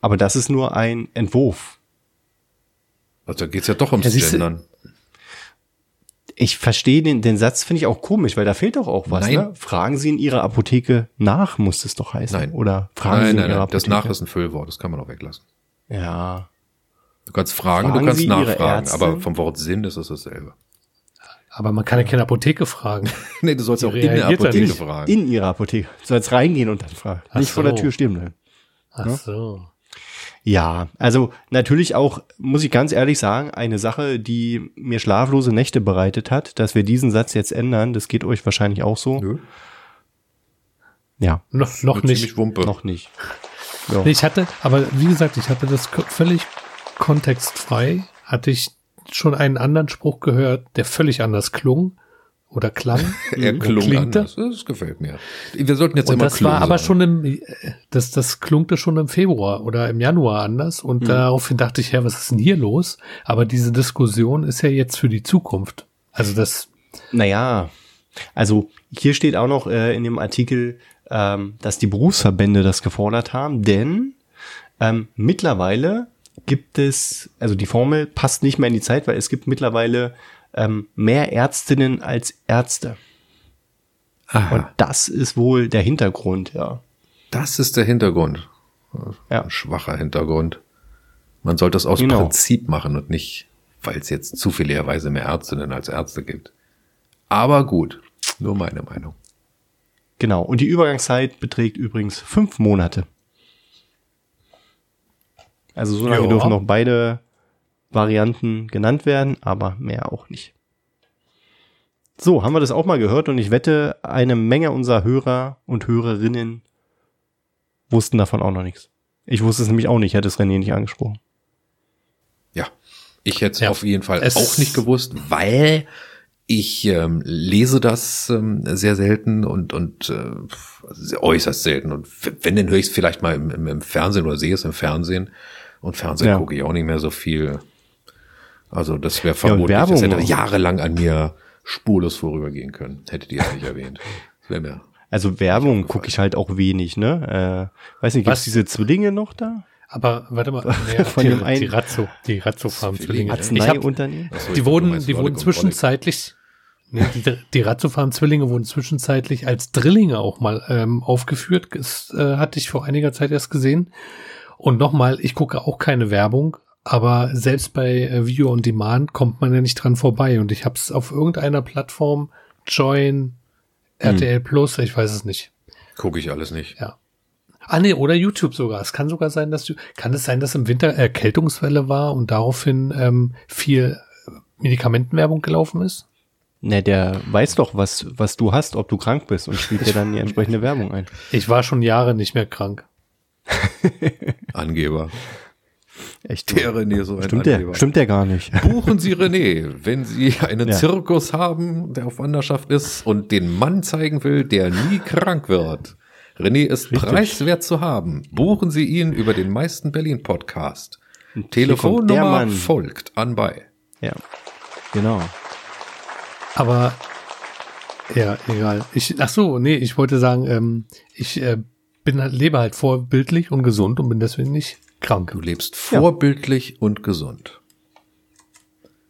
Aber 0.02 0.16
das 0.16 0.36
ist 0.36 0.50
nur 0.50 0.78
ein 0.78 1.10
Entwurf. 1.14 1.80
Also 3.26 3.46
da 3.46 3.52
geht's 3.52 3.68
ja 3.68 3.74
doch 3.74 3.92
ums 3.92 4.14
Ja, 4.14 4.30
Gendern. 4.30 4.62
Ich 6.42 6.58
verstehe 6.58 7.02
den, 7.04 7.22
den 7.22 7.38
Satz, 7.38 7.66
finde 7.66 7.80
ich 7.80 7.86
auch 7.86 8.02
komisch, 8.02 8.38
weil 8.38 8.46
da 8.46 8.54
fehlt 8.54 8.78
doch 8.78 8.88
auch 8.88 9.08
was. 9.12 9.26
Nein. 9.26 9.34
Ne? 9.36 9.52
Fragen 9.56 9.98
Sie 9.98 10.08
in 10.08 10.18
Ihrer 10.18 10.42
Apotheke 10.42 11.10
nach, 11.18 11.58
muss 11.58 11.84
es 11.84 11.96
doch 11.96 12.14
heißen. 12.14 12.40
Nein. 12.40 12.52
Oder 12.54 12.90
fragen 12.96 13.18
Sie 13.18 13.22
Nein, 13.24 13.30
in 13.32 13.36
nein, 13.42 13.50
Ihrer 13.50 13.60
nein. 13.60 13.68
Das 13.72 13.84
Apotheke. 13.84 14.06
nach 14.06 14.10
ist 14.10 14.22
ein 14.22 14.28
Füllwort, 14.28 14.68
das 14.70 14.80
kann 14.80 14.90
man 14.90 15.02
auch 15.02 15.10
weglassen. 15.10 15.44
Ja. 15.90 16.48
Du 17.26 17.34
kannst 17.34 17.52
fragen, 17.54 17.90
Fragen 17.90 18.00
du 18.00 18.06
kannst 18.06 18.22
Sie 18.22 18.28
nachfragen, 18.28 18.88
aber 18.90 19.20
vom 19.20 19.36
Wort 19.36 19.58
Sinn 19.58 19.84
ist 19.84 19.98
es 19.98 20.08
dasselbe. 20.08 20.54
Aber 21.52 21.74
man 21.74 21.84
kann 21.84 22.00
ja 22.00 22.06
keine 22.06 22.22
Apotheke 22.22 22.66
fragen. 22.66 23.10
nee, 23.42 23.56
du 23.56 23.64
sollst 23.64 23.84
Die 23.84 23.88
auch 23.88 23.94
in 23.94 24.02
der 24.16 24.28
Apotheke 24.28 24.60
nicht. 24.62 24.78
fragen. 24.78 25.12
In 25.12 25.28
Ihrer 25.28 25.48
Apotheke. 25.48 25.90
Du 26.02 26.08
sollst 26.08 26.32
reingehen 26.32 26.70
und 26.70 26.82
dann 26.82 26.90
fragen. 26.90 27.22
Ach 27.32 27.40
Nicht 27.40 27.52
vor 27.52 27.64
der 27.64 27.74
so. 27.76 27.80
Tür 27.82 27.92
stehen 27.92 28.14
bleiben. 28.14 28.34
Ach 28.92 29.10
so. 29.10 29.62
Ja, 30.44 30.88
also 30.98 31.32
natürlich 31.50 31.96
auch, 31.96 32.24
muss 32.38 32.64
ich 32.64 32.72
ganz 32.72 32.92
ehrlich 32.92 33.20
sagen, 33.20 33.52
eine 33.52 33.78
Sache, 33.78 34.20
die 34.20 34.72
mir 34.76 35.00
schlaflose 35.00 35.54
Nächte 35.54 35.82
bereitet 35.82 36.32
hat, 36.32 36.60
dass 36.60 36.76
wir 36.76 36.84
diesen 36.84 37.12
Satz 37.12 37.34
jetzt 37.34 37.52
ändern, 37.52 37.94
das 37.94 38.08
geht 38.08 38.24
euch 38.24 38.46
wahrscheinlich 38.46 38.84
auch 38.84 38.98
so. 38.98 39.20
Nö, 39.20 39.38
Ja, 41.18 41.44
Noch, 41.52 41.84
noch 41.84 42.04
nicht. 42.04 42.38
noch 42.38 42.84
nicht. 42.84 43.10
Ja. 43.92 44.06
Ich 44.06 44.24
hatte, 44.24 44.48
aber 44.62 44.86
wie 44.94 45.08
gesagt, 45.08 45.38
ich 45.38 45.50
hatte 45.50 45.66
das 45.68 45.88
völlig 45.88 46.42
kontextfrei, 46.98 48.04
hatte 48.24 48.52
ich 48.52 48.72
schon 49.12 49.34
einen 49.36 49.58
anderen 49.58 49.90
Spruch 49.90 50.20
gehört, 50.20 50.68
der 50.76 50.86
völlig 50.86 51.22
anders 51.22 51.52
klung 51.52 51.98
oder 52.50 52.70
klang. 52.72 53.14
Er 53.32 53.58
klung 53.58 53.84
Klingt 53.84 54.16
anders. 54.18 54.36
Das 54.36 54.66
gefällt 54.66 55.02
mir. 55.02 55.20
Wir 55.54 55.76
sollten 55.76 55.98
jetzt 55.98 56.10
Und 56.10 56.16
immer 56.16 56.26
das 56.26 56.44
war 56.44 56.62
aber 56.62 56.78
sein. 56.78 56.86
schon 56.88 57.02
im, 57.02 57.26
äh, 57.26 57.40
das, 57.92 58.12
das 58.12 58.40
klungte 58.40 58.76
schon 58.78 58.98
im 58.98 59.08
Februar 59.08 59.64
oder 59.64 59.90
im 59.90 60.00
Januar 60.00 60.44
anders 60.44 60.82
und 60.82 61.08
daraufhin 61.08 61.58
dachte 61.58 61.82
ich, 61.82 61.92
ja, 61.92 62.04
was 62.04 62.20
ist 62.20 62.32
denn 62.32 62.40
hier 62.40 62.58
los? 62.58 62.98
Aber 63.24 63.46
diese 63.46 63.72
Diskussion 63.72 64.44
ist 64.44 64.62
ja 64.62 64.70
jetzt 64.70 64.98
für 64.98 65.10
die 65.10 65.24
Zukunft. 65.24 65.86
Also 66.12 66.34
das, 66.34 66.70
Naja, 67.12 67.70
also 68.34 68.70
hier 68.92 69.14
steht 69.14 69.36
auch 69.36 69.48
noch 69.48 69.68
äh, 69.68 69.96
in 69.96 70.04
dem 70.04 70.18
Artikel, 70.18 70.80
ähm, 71.12 71.54
dass 71.62 71.78
die 71.78 71.88
Berufsverbände 71.88 72.64
das 72.64 72.82
gefordert 72.82 73.32
haben, 73.34 73.62
denn 73.64 74.14
ähm, 74.80 75.08
mittlerweile 75.16 76.08
gibt 76.46 76.80
es, 76.80 77.30
also 77.40 77.54
die 77.56 77.66
Formel 77.66 78.06
passt 78.06 78.44
nicht 78.44 78.58
mehr 78.60 78.68
in 78.68 78.74
die 78.74 78.82
Zeit, 78.82 79.08
weil 79.08 79.18
es 79.18 79.30
gibt 79.30 79.46
mittlerweile 79.46 80.16
ähm, 80.54 80.88
mehr 80.96 81.34
Ärztinnen 81.34 82.02
als 82.02 82.34
Ärzte. 82.48 82.98
Und 84.32 84.36
Aha, 84.36 84.74
das 84.78 85.08
ist 85.08 85.38
wohl 85.38 85.70
der 85.70 85.82
Hintergrund, 85.82 86.54
ja. 86.54 86.82
das 87.32 87.58
ist 87.58 87.78
der 87.78 87.86
Hintergrund. 87.86 88.48
Ja. 89.30 89.44
Ein 89.44 89.50
schwacher 89.50 89.98
Hintergrund. 89.98 90.60
Man 91.44 91.58
sollte 91.58 91.76
das 91.76 91.86
aus 91.86 92.00
Genau. 92.00 92.22
Prinzip 92.22 92.68
machen 92.68 92.96
und 92.96 93.10
nicht, 93.10 93.48
weil 93.82 93.98
es 93.98 94.10
jetzt 94.10 94.38
zufälligerweise 94.38 95.10
mehr 95.10 95.24
Ärztinnen 95.24 95.72
als 95.72 95.88
Ärzte 95.88 96.24
gibt. 96.24 96.52
Aber 97.28 97.66
gut, 97.66 98.02
nur 98.40 98.56
meine 98.56 98.82
Meinung. 98.84 99.14
Genau. 100.20 100.42
Und 100.42 100.62
die 100.62 100.66
Übergangszeit 100.68 101.40
beträgt 101.40 101.78
übrigens 101.78 102.20
fünf 102.20 102.60
Monate. 102.60 103.06
Also 105.76 105.96
so 105.96 106.08
lange 106.08 106.28
dürfen 106.28 106.50
noch 106.50 106.64
beide 106.64 107.20
Varianten 107.92 108.68
genannt 108.68 109.06
werden, 109.06 109.38
aber 109.42 109.76
mehr 109.80 110.12
auch 110.14 110.30
nicht. 110.30 110.54
So, 112.20 112.44
haben 112.44 112.54
wir 112.54 112.60
das 112.60 112.72
auch 112.72 112.86
mal 112.86 113.00
gehört 113.00 113.30
und 113.30 113.38
ich 113.38 113.50
wette, 113.50 113.98
eine 114.04 114.36
Menge 114.36 114.72
unserer 114.72 115.04
Hörer 115.04 115.58
und 115.66 115.88
Hörerinnen 115.88 116.62
wussten 117.90 118.18
davon 118.18 118.42
auch 118.42 118.52
noch 118.52 118.64
nichts. 118.64 118.90
Ich 119.26 119.42
wusste 119.44 119.64
es 119.64 119.68
nämlich 119.70 119.88
auch 119.88 120.00
nicht, 120.00 120.14
hätte 120.14 120.28
es 120.28 120.38
René 120.40 120.60
nicht 120.60 120.74
angesprochen. 120.74 121.20
Ja, 122.54 122.68
ich 123.24 123.42
hätte 123.42 123.54
es 123.54 123.60
Ja. 123.62 123.70
auf 123.70 123.84
jeden 123.84 124.04
Fall 124.04 124.22
Es- 124.22 124.36
auch 124.36 124.58
nicht 124.58 124.74
gewusst, 124.74 125.14
weil 125.30 125.88
ich 126.46 126.86
ähm, 126.86 127.22
lese 127.24 127.80
das 127.80 128.30
ähm, 128.30 128.64
sehr 128.66 128.96
selten 128.96 129.46
und 129.46 129.72
und 129.72 130.10
äh, 130.10 130.32
sehr 130.90 131.22
äußerst 131.24 131.62
selten 131.64 131.92
und 131.92 132.08
wenn 132.44 132.56
dann 132.56 132.68
höre 132.70 132.80
ich 132.80 132.88
es 132.88 132.92
vielleicht 132.92 133.22
mal 133.22 133.36
im, 133.36 133.52
im, 133.52 133.68
im 133.68 133.82
Fernsehen 133.82 134.26
oder 134.26 134.36
sehe 134.38 134.56
es 134.56 134.66
im 134.66 134.74
Fernsehen 134.74 135.30
und 135.80 135.96
Fernsehen 135.96 136.28
Ja. 136.30 136.38
gucke 136.38 136.56
ich 136.56 136.64
auch 136.64 136.74
nicht 136.74 136.86
mehr 136.86 137.00
so 137.00 137.12
viel. 137.12 137.60
Also 138.70 138.98
das 138.98 139.24
wäre 139.24 139.36
vermutlich, 139.36 139.78
das 139.78 139.90
Werbung 139.90 140.12
hätte 140.18 140.28
jahrelang 140.28 140.80
an 140.80 140.94
mir 140.94 141.36
spurlos 141.64 142.18
vorübergehen 142.18 142.72
können. 142.72 143.04
Hättet 143.10 143.32
ihr 143.32 143.44
ja 143.44 143.54
nicht 143.54 143.66
erwähnt. 143.66 144.00
Das 144.42 144.50
wäre 144.50 144.62
mir 144.62 144.82
Also 145.12 145.40
Werbung 145.40 145.88
gucke 145.88 146.08
ich 146.08 146.18
halt 146.18 146.36
auch 146.36 146.58
wenig, 146.58 146.98
ne? 146.98 147.70
Äh, 148.02 148.04
weiß 148.04 148.16
nicht, 148.16 148.24
gibt's 148.26 148.40
Was? 148.40 148.44
diese 148.46 148.66
Zwillinge 148.66 149.12
noch 149.12 149.34
da? 149.34 149.64
aber 149.92 150.28
warte 150.30 150.52
mal, 150.52 150.64
ja, 150.98 151.04
Von 151.04 151.24
die, 151.24 151.30
dem 151.30 151.44
einen- 151.44 151.62
die 151.62 151.66
Razzo, 151.68 152.08
die 152.28 152.38
Razzo-Farm-Zwillinge. 152.40 153.32
Hat's 153.32 153.52
Ich 153.52 153.60
hab, 153.62 153.70
Arzneiunternehmen? 153.70 154.30
So, 154.32 154.50
ich 154.50 154.54
die 154.54 154.66
wurden, 154.66 154.90
meinst 154.90 155.08
die 155.08 155.18
wurden 155.18 155.36
zwischenzeitlich, 155.36 156.36
nee, 156.92 157.04
die, 157.16 157.38
die 157.54 157.62
Razzo-Farm-Zwillinge 157.62 158.50
wurden 158.50 158.64
zwischenzeitlich 158.66 159.48
als 159.48 159.72
Drillinge 159.72 160.20
auch 160.20 160.40
mal 160.40 160.64
ähm, 160.70 161.02
aufgeführt. 161.04 161.70
Das 161.72 162.14
äh, 162.16 162.38
hatte 162.38 162.60
ich 162.60 162.70
vor 162.70 162.86
einiger 162.86 163.12
Zeit 163.14 163.32
erst 163.32 163.50
gesehen. 163.50 163.92
Und 164.58 164.78
nochmal, 164.78 165.18
ich 165.22 165.34
gucke 165.34 165.62
auch 165.62 165.80
keine 165.80 166.12
Werbung, 166.12 166.58
aber 166.90 167.30
selbst 167.36 167.74
bei 167.74 168.02
äh, 168.02 168.26
Video 168.26 168.52
on 168.52 168.64
Demand 168.64 169.14
kommt 169.14 169.42
man 169.42 169.54
ja 169.54 169.62
nicht 169.62 169.76
dran 169.76 169.96
vorbei. 169.96 170.40
Und 170.40 170.52
ich 170.52 170.66
habe 170.66 170.74
es 170.74 170.92
auf 170.92 171.12
irgendeiner 171.12 171.62
Plattform, 171.62 172.32
Join, 172.68 173.34
RTL 174.00 174.40
Plus, 174.40 174.80
ich 174.80 174.98
weiß 174.98 175.12
es 175.12 175.24
nicht. 175.24 175.52
Gucke 175.98 176.18
ich 176.18 176.32
alles 176.32 176.50
nicht. 176.50 176.80
Ja. 176.80 176.98
Ah 177.60 177.80
nee, 177.80 177.94
oder 177.94 178.16
YouTube 178.16 178.56
sogar. 178.56 178.82
Es 178.82 178.92
kann 178.92 179.08
sogar 179.08 179.30
sein, 179.30 179.52
dass 179.52 179.66
du, 179.66 179.76
kann 179.98 180.16
es 180.16 180.24
sein, 180.24 180.40
dass 180.40 180.56
im 180.56 180.68
Winter 180.68 180.88
Erkältungswelle 180.88 181.90
war 181.90 182.16
und 182.16 182.32
daraufhin 182.32 182.92
ähm, 182.98 183.36
viel 183.48 184.00
Medikamentenwerbung 184.58 185.44
gelaufen 185.44 185.84
ist? 185.84 186.08
Ne, 186.62 186.82
der 186.82 187.22
weiß 187.30 187.54
doch, 187.54 187.76
was, 187.76 188.08
was 188.10 188.36
du 188.36 188.52
hast, 188.52 188.76
ob 188.76 188.90
du 188.90 188.98
krank 188.98 189.28
bist 189.28 189.48
und 189.48 189.58
spielt 189.58 189.86
dir 189.86 189.94
dann 189.94 190.14
die 190.14 190.20
entsprechende 190.20 190.64
Werbung 190.64 190.92
ein. 190.92 191.06
Ich 191.32 191.50
war 191.50 191.62
schon 191.62 191.84
Jahre 191.84 192.16
nicht 192.16 192.34
mehr 192.34 192.48
krank. 192.48 192.84
Angeber. 194.54 195.12
Echt? 196.24 196.56
Der 196.58 196.74
René 196.74 197.04
so 197.06 197.16
ein 197.18 197.24
Stimmt 197.24 197.48
Angeber. 197.48 197.72
der? 197.72 197.76
Stimmt 197.76 197.96
der 197.96 198.06
gar 198.06 198.26
nicht. 198.26 198.52
Buchen 198.62 199.00
Sie 199.00 199.16
René, 199.16 199.74
wenn 199.84 200.04
Sie 200.04 200.34
einen 200.42 200.68
Ja. 200.68 200.76
Zirkus 200.76 201.32
haben, 201.34 201.94
der 201.94 202.08
auf 202.08 202.20
Wanderschaft 202.20 202.70
ist 202.72 203.06
und 203.08 203.32
den 203.32 203.58
Mann 203.58 203.84
zeigen 203.84 204.24
will, 204.24 204.44
der 204.44 204.70
nie 204.70 205.00
krank 205.00 205.48
wird. 205.48 205.96
René 206.38 206.66
ist 206.66 206.92
Richtig. 206.92 207.10
preiswert 207.10 207.64
zu 207.64 207.80
haben. 207.82 208.24
Buchen 208.32 208.70
Sie 208.72 208.86
ihn 208.86 209.14
über 209.14 209.34
den 209.34 209.50
meisten 209.50 209.92
Berlin 209.92 210.22
Podcast. 210.24 211.00
Telefonnummer 211.52 212.48
folgt 212.48 213.18
anbei. 213.18 213.68
Ja. 214.02 214.14
Genau. 214.94 215.22
Aber 216.56 216.94
ja, 218.16 218.38
egal. 218.48 218.84
Ich, 218.94 219.16
ach 219.20 219.30
so, 219.30 219.60
nee, 219.60 219.76
ich 219.76 219.98
wollte 219.98 220.20
sagen, 220.20 220.48
ähm, 220.48 220.86
ich 221.14 221.42
äh, 221.42 221.58
bin 222.04 222.20
halt, 222.22 222.34
lebe 222.34 222.58
halt 222.58 222.76
vorbildlich 222.76 223.52
und 223.52 223.64
gesund 223.64 224.00
und 224.00 224.10
bin 224.10 224.20
deswegen 224.20 224.52
nicht 224.52 224.80
krank. 225.00 225.32
Du 225.32 225.42
lebst 225.42 225.76
vorbildlich 225.76 226.82
und 226.82 227.04
gesund. 227.04 227.60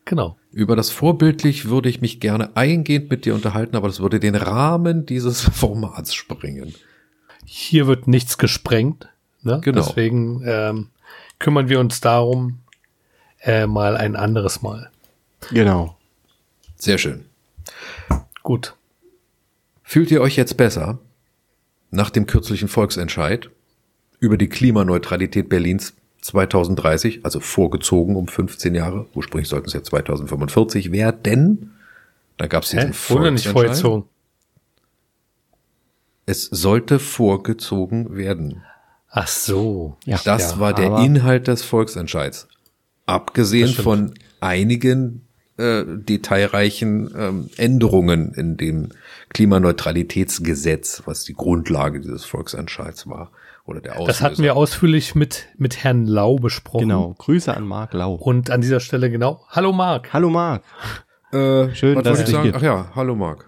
Genau. 0.06 0.38
Über 0.52 0.76
das 0.76 0.90
vorbildlich 0.90 1.70
würde 1.70 1.90
ich 1.90 2.02
mich 2.02 2.20
gerne 2.20 2.56
eingehend 2.56 3.12
mit 3.12 3.26
dir 3.26 3.36
unterhalten, 3.36 3.76
aber 3.76 3.88
das 3.88 4.00
würde 4.00 4.20
den 4.20 4.36
Rahmen 4.36 5.06
dieses 5.06 5.42
Formats 5.54 6.16
sprengen. 6.16 6.74
Hier 7.46 7.88
wird 7.88 8.08
nichts 8.08 8.38
gesprengt. 8.38 9.10
Ne? 9.44 9.62
Genau. 9.64 9.82
Deswegen 9.82 10.42
ähm, 10.46 10.88
kümmern 11.38 11.70
wir 11.70 11.80
uns 11.80 12.02
darum 12.02 12.60
äh, 13.42 13.68
mal 13.68 13.96
ein 13.98 14.16
anderes 14.16 14.62
Mal. 14.62 14.90
Genau. 15.52 15.98
Sehr 16.76 16.98
schön. 16.98 17.26
Gut. 18.44 18.76
Fühlt 19.84 20.12
ihr 20.12 20.22
euch 20.22 20.36
jetzt 20.36 20.58
besser 20.58 21.00
nach 21.92 22.10
dem 22.10 22.26
kürzlichen 22.26 22.68
Volksentscheid 22.68 23.50
über 24.20 24.38
die 24.38 24.50
Klimaneutralität 24.50 25.50
Berlins 25.50 25.94
2030, 26.22 27.22
also 27.24 27.40
vorgezogen 27.40 28.16
um 28.16 28.28
15 28.28 28.76
Jahre? 28.76 29.08
Ursprünglich 29.14 29.50
sollten 29.50 29.68
es 29.68 29.74
ja 29.74 29.84
2045 29.84 30.92
werden. 30.92 31.76
Da 32.38 32.48
gab 32.48 32.64
es 32.64 32.70
diesen? 32.70 32.94
Wurde 33.10 33.32
nicht 33.32 33.48
vorgezogen. 33.48 34.06
Es 36.26 36.46
sollte 36.46 37.00
vorgezogen 37.00 38.16
werden. 38.16 38.62
Ach 39.10 39.28
so. 39.28 39.98
Ja, 40.06 40.20
Das 40.24 40.52
ja, 40.52 40.60
war 40.60 40.74
der 40.74 41.00
Inhalt 41.00 41.48
des 41.48 41.64
Volksentscheids. 41.64 42.48
Abgesehen 43.08 43.74
von 43.74 44.14
einigen 44.40 45.26
äh, 45.58 45.84
detailreichen 45.86 47.12
ähm, 47.18 47.50
Änderungen 47.58 48.34
in 48.36 48.58
dem 48.58 48.90
Klimaneutralitätsgesetz, 49.30 51.04
was 51.06 51.24
die 51.24 51.34
Grundlage 51.34 52.00
dieses 52.00 52.26
Volksentscheids 52.26 53.08
war. 53.08 53.32
Oder 53.70 53.82
der 53.82 53.92
Auslöser. 53.94 54.08
Das 54.08 54.22
hatten 54.22 54.42
wir 54.42 54.56
ausführlich 54.56 55.14
mit, 55.14 55.48
mit 55.58 55.84
Herrn 55.84 56.08
Lau 56.08 56.38
besprochen. 56.38 56.88
Genau. 56.88 57.14
Grüße 57.20 57.56
an 57.56 57.68
Marc 57.68 57.94
Lau. 57.94 58.16
Und 58.16 58.50
an 58.50 58.62
dieser 58.62 58.80
Stelle 58.80 59.12
genau. 59.12 59.46
Hallo 59.50 59.72
Marc. 59.74 60.12
Hallo 60.12 60.32
Marc. 60.32 60.64
Äh, 61.32 61.70
Schön, 61.76 61.96
was 61.96 62.04
dass 62.04 62.20
ich 62.20 62.26
dich 62.26 62.34
sagen? 62.34 62.46
gibt. 62.46 62.58
Ach 62.58 62.62
ja, 62.64 62.92
hallo 62.96 63.14
Marc. 63.16 63.48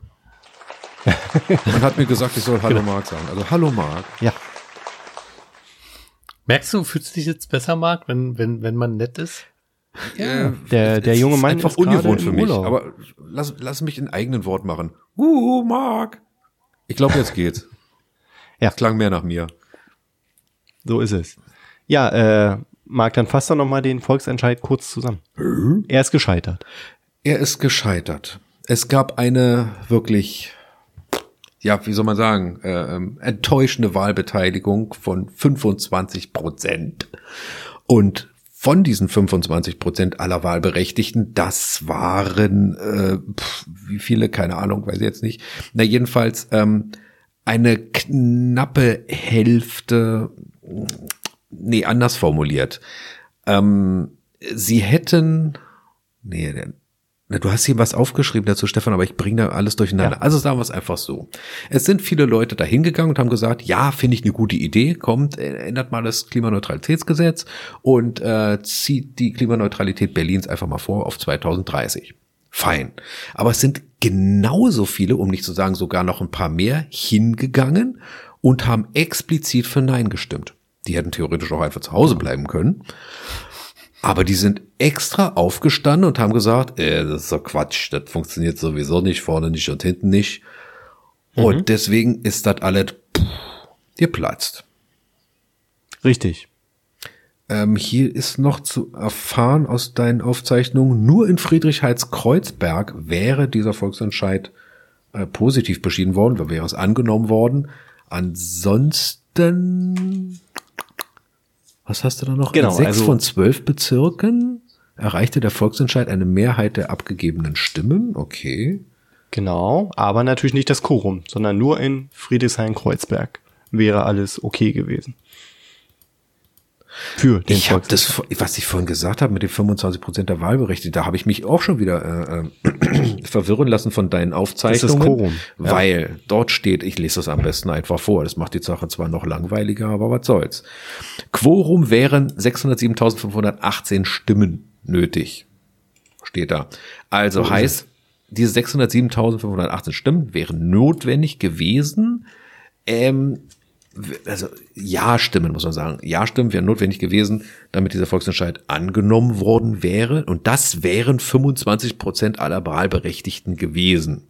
Man 1.65 1.81
hat 1.81 1.97
mir 1.97 2.05
gesagt, 2.05 2.37
ich 2.37 2.43
soll 2.43 2.61
Hallo 2.61 2.75
Genau. 2.81 2.91
Marc 2.91 3.07
sagen. 3.07 3.23
Also 3.29 3.49
Hallo 3.49 3.71
Marc. 3.71 4.05
Ja. 4.21 4.31
Merkst 6.45 6.71
du, 6.75 6.83
fühlst 6.83 7.09
du 7.11 7.13
dich 7.15 7.25
jetzt 7.25 7.49
besser, 7.49 7.75
Marc, 7.75 8.07
wenn, 8.07 8.37
wenn, 8.37 8.61
wenn 8.61 8.75
man 8.75 8.97
nett 8.97 9.17
ist? 9.17 9.45
Ja, 10.17 10.53
der, 10.69 11.01
der 11.01 11.15
junge 11.17 11.37
Mann 11.37 11.57
ist 11.57 11.65
einfach 11.65 11.77
ungewohnt 11.77 12.21
für 12.21 12.31
mich. 12.31 12.43
Urlaub. 12.43 12.65
Aber 12.67 12.93
lass, 13.17 13.55
lass 13.57 13.81
mich 13.81 13.97
in 13.97 14.07
eigenen 14.07 14.45
Wort 14.45 14.65
machen. 14.65 14.91
Uh, 15.17 15.63
Marc. 15.63 16.21
Ich 16.85 16.95
glaube, 16.95 17.15
jetzt 17.17 17.33
geht's. 17.33 17.67
ja. 18.59 18.69
Das 18.69 18.75
klang 18.75 18.97
mehr 18.97 19.09
nach 19.09 19.23
mir. 19.23 19.47
So 20.83 21.01
ist 21.01 21.11
es. 21.11 21.37
Ja, 21.87 22.53
äh, 22.53 22.57
Marc, 22.85 23.13
dann 23.13 23.27
fass 23.27 23.47
doch 23.47 23.55
noch 23.55 23.67
mal 23.67 23.81
den 23.81 23.99
Volksentscheid 23.99 24.61
kurz 24.61 24.91
zusammen. 24.91 25.19
Mhm. 25.35 25.85
Er 25.87 26.01
ist 26.01 26.11
gescheitert. 26.11 26.65
Er 27.23 27.39
ist 27.39 27.59
gescheitert. 27.59 28.39
Es 28.67 28.87
gab 28.87 29.17
eine 29.17 29.69
wirklich, 29.87 30.53
ja, 31.59 31.85
wie 31.85 31.93
soll 31.93 32.05
man 32.05 32.15
sagen, 32.15 32.59
äh, 32.63 32.95
ähm, 32.95 33.17
enttäuschende 33.21 33.95
Wahlbeteiligung 33.95 34.93
von 34.93 35.29
25 35.29 36.33
Prozent. 36.33 37.09
Und 37.85 38.29
von 38.53 38.83
diesen 38.83 39.07
25 39.07 39.79
Prozent 39.79 40.19
aller 40.19 40.43
Wahlberechtigten, 40.43 41.33
das 41.33 41.87
waren, 41.87 42.75
äh, 42.75 43.17
pf, 43.17 43.65
wie 43.87 43.99
viele, 43.99 44.29
keine 44.29 44.57
Ahnung, 44.57 44.85
weiß 44.85 44.97
ich 44.97 45.01
jetzt 45.01 45.23
nicht. 45.23 45.41
Na, 45.73 45.83
jedenfalls 45.83 46.47
ähm, 46.51 46.91
eine 47.43 47.77
knappe 47.77 49.03
Hälfte, 49.07 50.29
nee, 51.49 51.85
anders 51.85 52.15
formuliert. 52.15 52.81
Ähm, 53.45 54.17
sie 54.39 54.79
hätten, 54.79 55.57
nee, 56.23 56.53
Du 57.39 57.51
hast 57.51 57.65
hier 57.65 57.77
was 57.77 57.93
aufgeschrieben 57.93 58.45
dazu, 58.45 58.67
Stefan, 58.67 58.93
aber 58.93 59.03
ich 59.03 59.15
bringe 59.15 59.43
da 59.43 59.49
alles 59.49 59.77
durcheinander. 59.77 60.17
Ja. 60.17 60.21
Also 60.21 60.37
sagen 60.37 60.57
wir 60.57 60.63
es 60.63 60.71
einfach 60.71 60.97
so. 60.97 61.29
Es 61.69 61.85
sind 61.85 62.01
viele 62.01 62.25
Leute 62.25 62.55
da 62.55 62.65
hingegangen 62.65 63.11
und 63.11 63.19
haben 63.19 63.29
gesagt, 63.29 63.61
ja, 63.61 63.91
finde 63.91 64.15
ich 64.15 64.23
eine 64.23 64.33
gute 64.33 64.57
Idee, 64.57 64.95
kommt, 64.95 65.37
ändert 65.37 65.91
mal 65.91 66.03
das 66.03 66.27
Klimaneutralitätsgesetz 66.27 67.45
und 67.81 68.19
äh, 68.19 68.61
zieht 68.63 69.19
die 69.19 69.31
Klimaneutralität 69.31 70.13
Berlins 70.13 70.47
einfach 70.47 70.67
mal 70.67 70.77
vor 70.77 71.05
auf 71.05 71.17
2030. 71.17 72.15
Fein. 72.49 72.91
Aber 73.33 73.51
es 73.51 73.61
sind 73.61 73.81
genauso 74.01 74.85
viele, 74.85 75.15
um 75.15 75.29
nicht 75.29 75.45
zu 75.45 75.53
sagen 75.53 75.75
sogar 75.75 76.03
noch 76.03 76.19
ein 76.19 76.31
paar 76.31 76.49
mehr, 76.49 76.85
hingegangen 76.89 78.01
und 78.41 78.67
haben 78.67 78.89
explizit 78.93 79.67
für 79.67 79.81
Nein 79.81 80.09
gestimmt. 80.09 80.53
Die 80.87 80.95
hätten 80.95 81.11
theoretisch 81.11 81.51
auch 81.51 81.61
einfach 81.61 81.81
zu 81.81 81.91
Hause 81.91 82.15
bleiben 82.15 82.47
können. 82.47 82.83
Aber 84.01 84.23
die 84.23 84.33
sind 84.33 84.61
extra 84.79 85.29
aufgestanden 85.29 86.07
und 86.07 86.17
haben 86.17 86.33
gesagt, 86.33 86.79
äh, 86.79 87.03
das 87.05 87.23
ist 87.23 87.31
doch 87.31 87.43
Quatsch, 87.43 87.93
das 87.93 88.09
funktioniert 88.09 88.57
sowieso 88.57 89.01
nicht, 89.01 89.21
vorne 89.21 89.51
nicht 89.51 89.69
und 89.69 89.83
hinten 89.83 90.09
nicht. 90.09 90.41
Mhm. 91.35 91.43
Und 91.43 91.69
deswegen 91.69 92.21
ist 92.23 92.47
das 92.47 92.61
alles 92.61 92.95
geplatzt. 93.97 94.63
Richtig. 96.03 96.47
Ähm, 97.47 97.75
hier 97.75 98.15
ist 98.15 98.39
noch 98.39 98.61
zu 98.61 98.91
erfahren 98.93 99.67
aus 99.67 99.93
deinen 99.93 100.21
Aufzeichnungen, 100.21 101.05
nur 101.05 101.27
in 101.27 101.37
Friedrichshains-Kreuzberg 101.37 102.93
wäre 102.97 103.47
dieser 103.47 103.73
Volksentscheid 103.73 104.51
äh, 105.13 105.27
positiv 105.27 105.81
beschieden 105.81 106.15
worden, 106.15 106.37
da 106.37 106.49
wäre 106.49 106.65
es 106.65 106.73
angenommen 106.73 107.27
worden. 107.29 107.69
Ansonsten 108.09 109.19
was 111.91 112.05
hast 112.05 112.21
du 112.21 112.25
da 112.25 112.35
noch? 112.35 112.53
Genau, 112.53 112.69
In 112.69 112.75
sechs 112.75 112.87
also, 112.87 113.05
von 113.05 113.19
zwölf 113.19 113.65
Bezirken 113.65 114.61
erreichte 114.95 115.41
der 115.41 115.51
Volksentscheid 115.51 116.07
eine 116.07 116.25
Mehrheit 116.25 116.77
der 116.77 116.89
abgegebenen 116.89 117.55
Stimmen. 117.55 118.15
Okay. 118.15 118.79
Genau, 119.29 119.91
aber 119.95 120.23
natürlich 120.23 120.53
nicht 120.53 120.69
das 120.69 120.81
Quorum, 120.81 121.23
sondern 121.27 121.57
nur 121.57 121.79
in 121.79 122.09
Friedrichshain-Kreuzberg 122.13 123.39
wäre 123.71 124.05
alles 124.05 124.43
okay 124.43 124.71
gewesen. 124.71 125.15
Für 127.15 127.39
den 127.39 127.55
ich 127.55 127.71
habe 127.71 127.87
das, 127.87 128.21
was 128.37 128.57
ich 128.57 128.65
vorhin 128.65 128.85
gesagt 128.85 129.21
habe 129.21 129.31
mit 129.31 129.43
den 129.43 129.49
25 129.49 130.01
Prozent 130.01 130.29
der 130.29 130.41
Wahlberechtigten, 130.41 130.91
da 130.91 131.05
habe 131.05 131.15
ich 131.15 131.25
mich 131.25 131.45
auch 131.45 131.61
schon 131.61 131.79
wieder 131.79 132.43
äh, 132.63 132.67
äh, 132.67 133.23
verwirren 133.23 133.67
lassen 133.67 133.91
von 133.91 134.09
deinen 134.09 134.33
Aufzeichnungen, 134.33 134.99
das 134.99 135.07
ist 135.07 135.15
Quorum. 135.15 135.33
weil 135.57 136.01
ja. 136.01 136.15
dort 136.27 136.51
steht, 136.51 136.83
ich 136.83 136.99
lese 136.99 137.15
das 137.15 137.29
am 137.29 137.41
besten 137.41 137.69
einfach 137.69 137.99
vor, 137.99 138.25
das 138.25 138.35
macht 138.35 138.53
die 138.55 138.61
Sache 138.61 138.89
zwar 138.89 139.07
noch 139.07 139.25
langweiliger, 139.25 139.87
aber 139.87 140.11
was 140.11 140.25
soll's. 140.25 140.63
Quorum 141.31 141.89
wären 141.89 142.31
607.518 142.33 144.03
Stimmen 144.03 144.69
nötig, 144.83 145.45
steht 146.23 146.51
da. 146.51 146.67
Also 147.09 147.43
so 147.43 147.49
heißt, 147.49 147.87
diese 148.29 148.59
607.518 148.59 149.93
Stimmen 149.93 150.33
wären 150.33 150.69
notwendig 150.69 151.39
gewesen, 151.39 152.25
ähm, 152.85 153.39
also 154.25 154.47
Ja-Stimmen, 154.73 155.51
muss 155.51 155.63
man 155.63 155.73
sagen. 155.73 155.97
Ja-Stimmen 156.01 156.53
wären 156.53 156.65
notwendig 156.65 156.99
gewesen, 156.99 157.43
damit 157.71 157.93
dieser 157.93 158.05
Volksentscheid 158.05 158.63
angenommen 158.67 159.39
worden 159.39 159.83
wäre. 159.83 160.25
Und 160.25 160.47
das 160.47 160.83
wären 160.83 161.19
25 161.19 161.97
Prozent 161.97 162.39
aller 162.39 162.65
Wahlberechtigten 162.65 163.57
gewesen. 163.57 164.27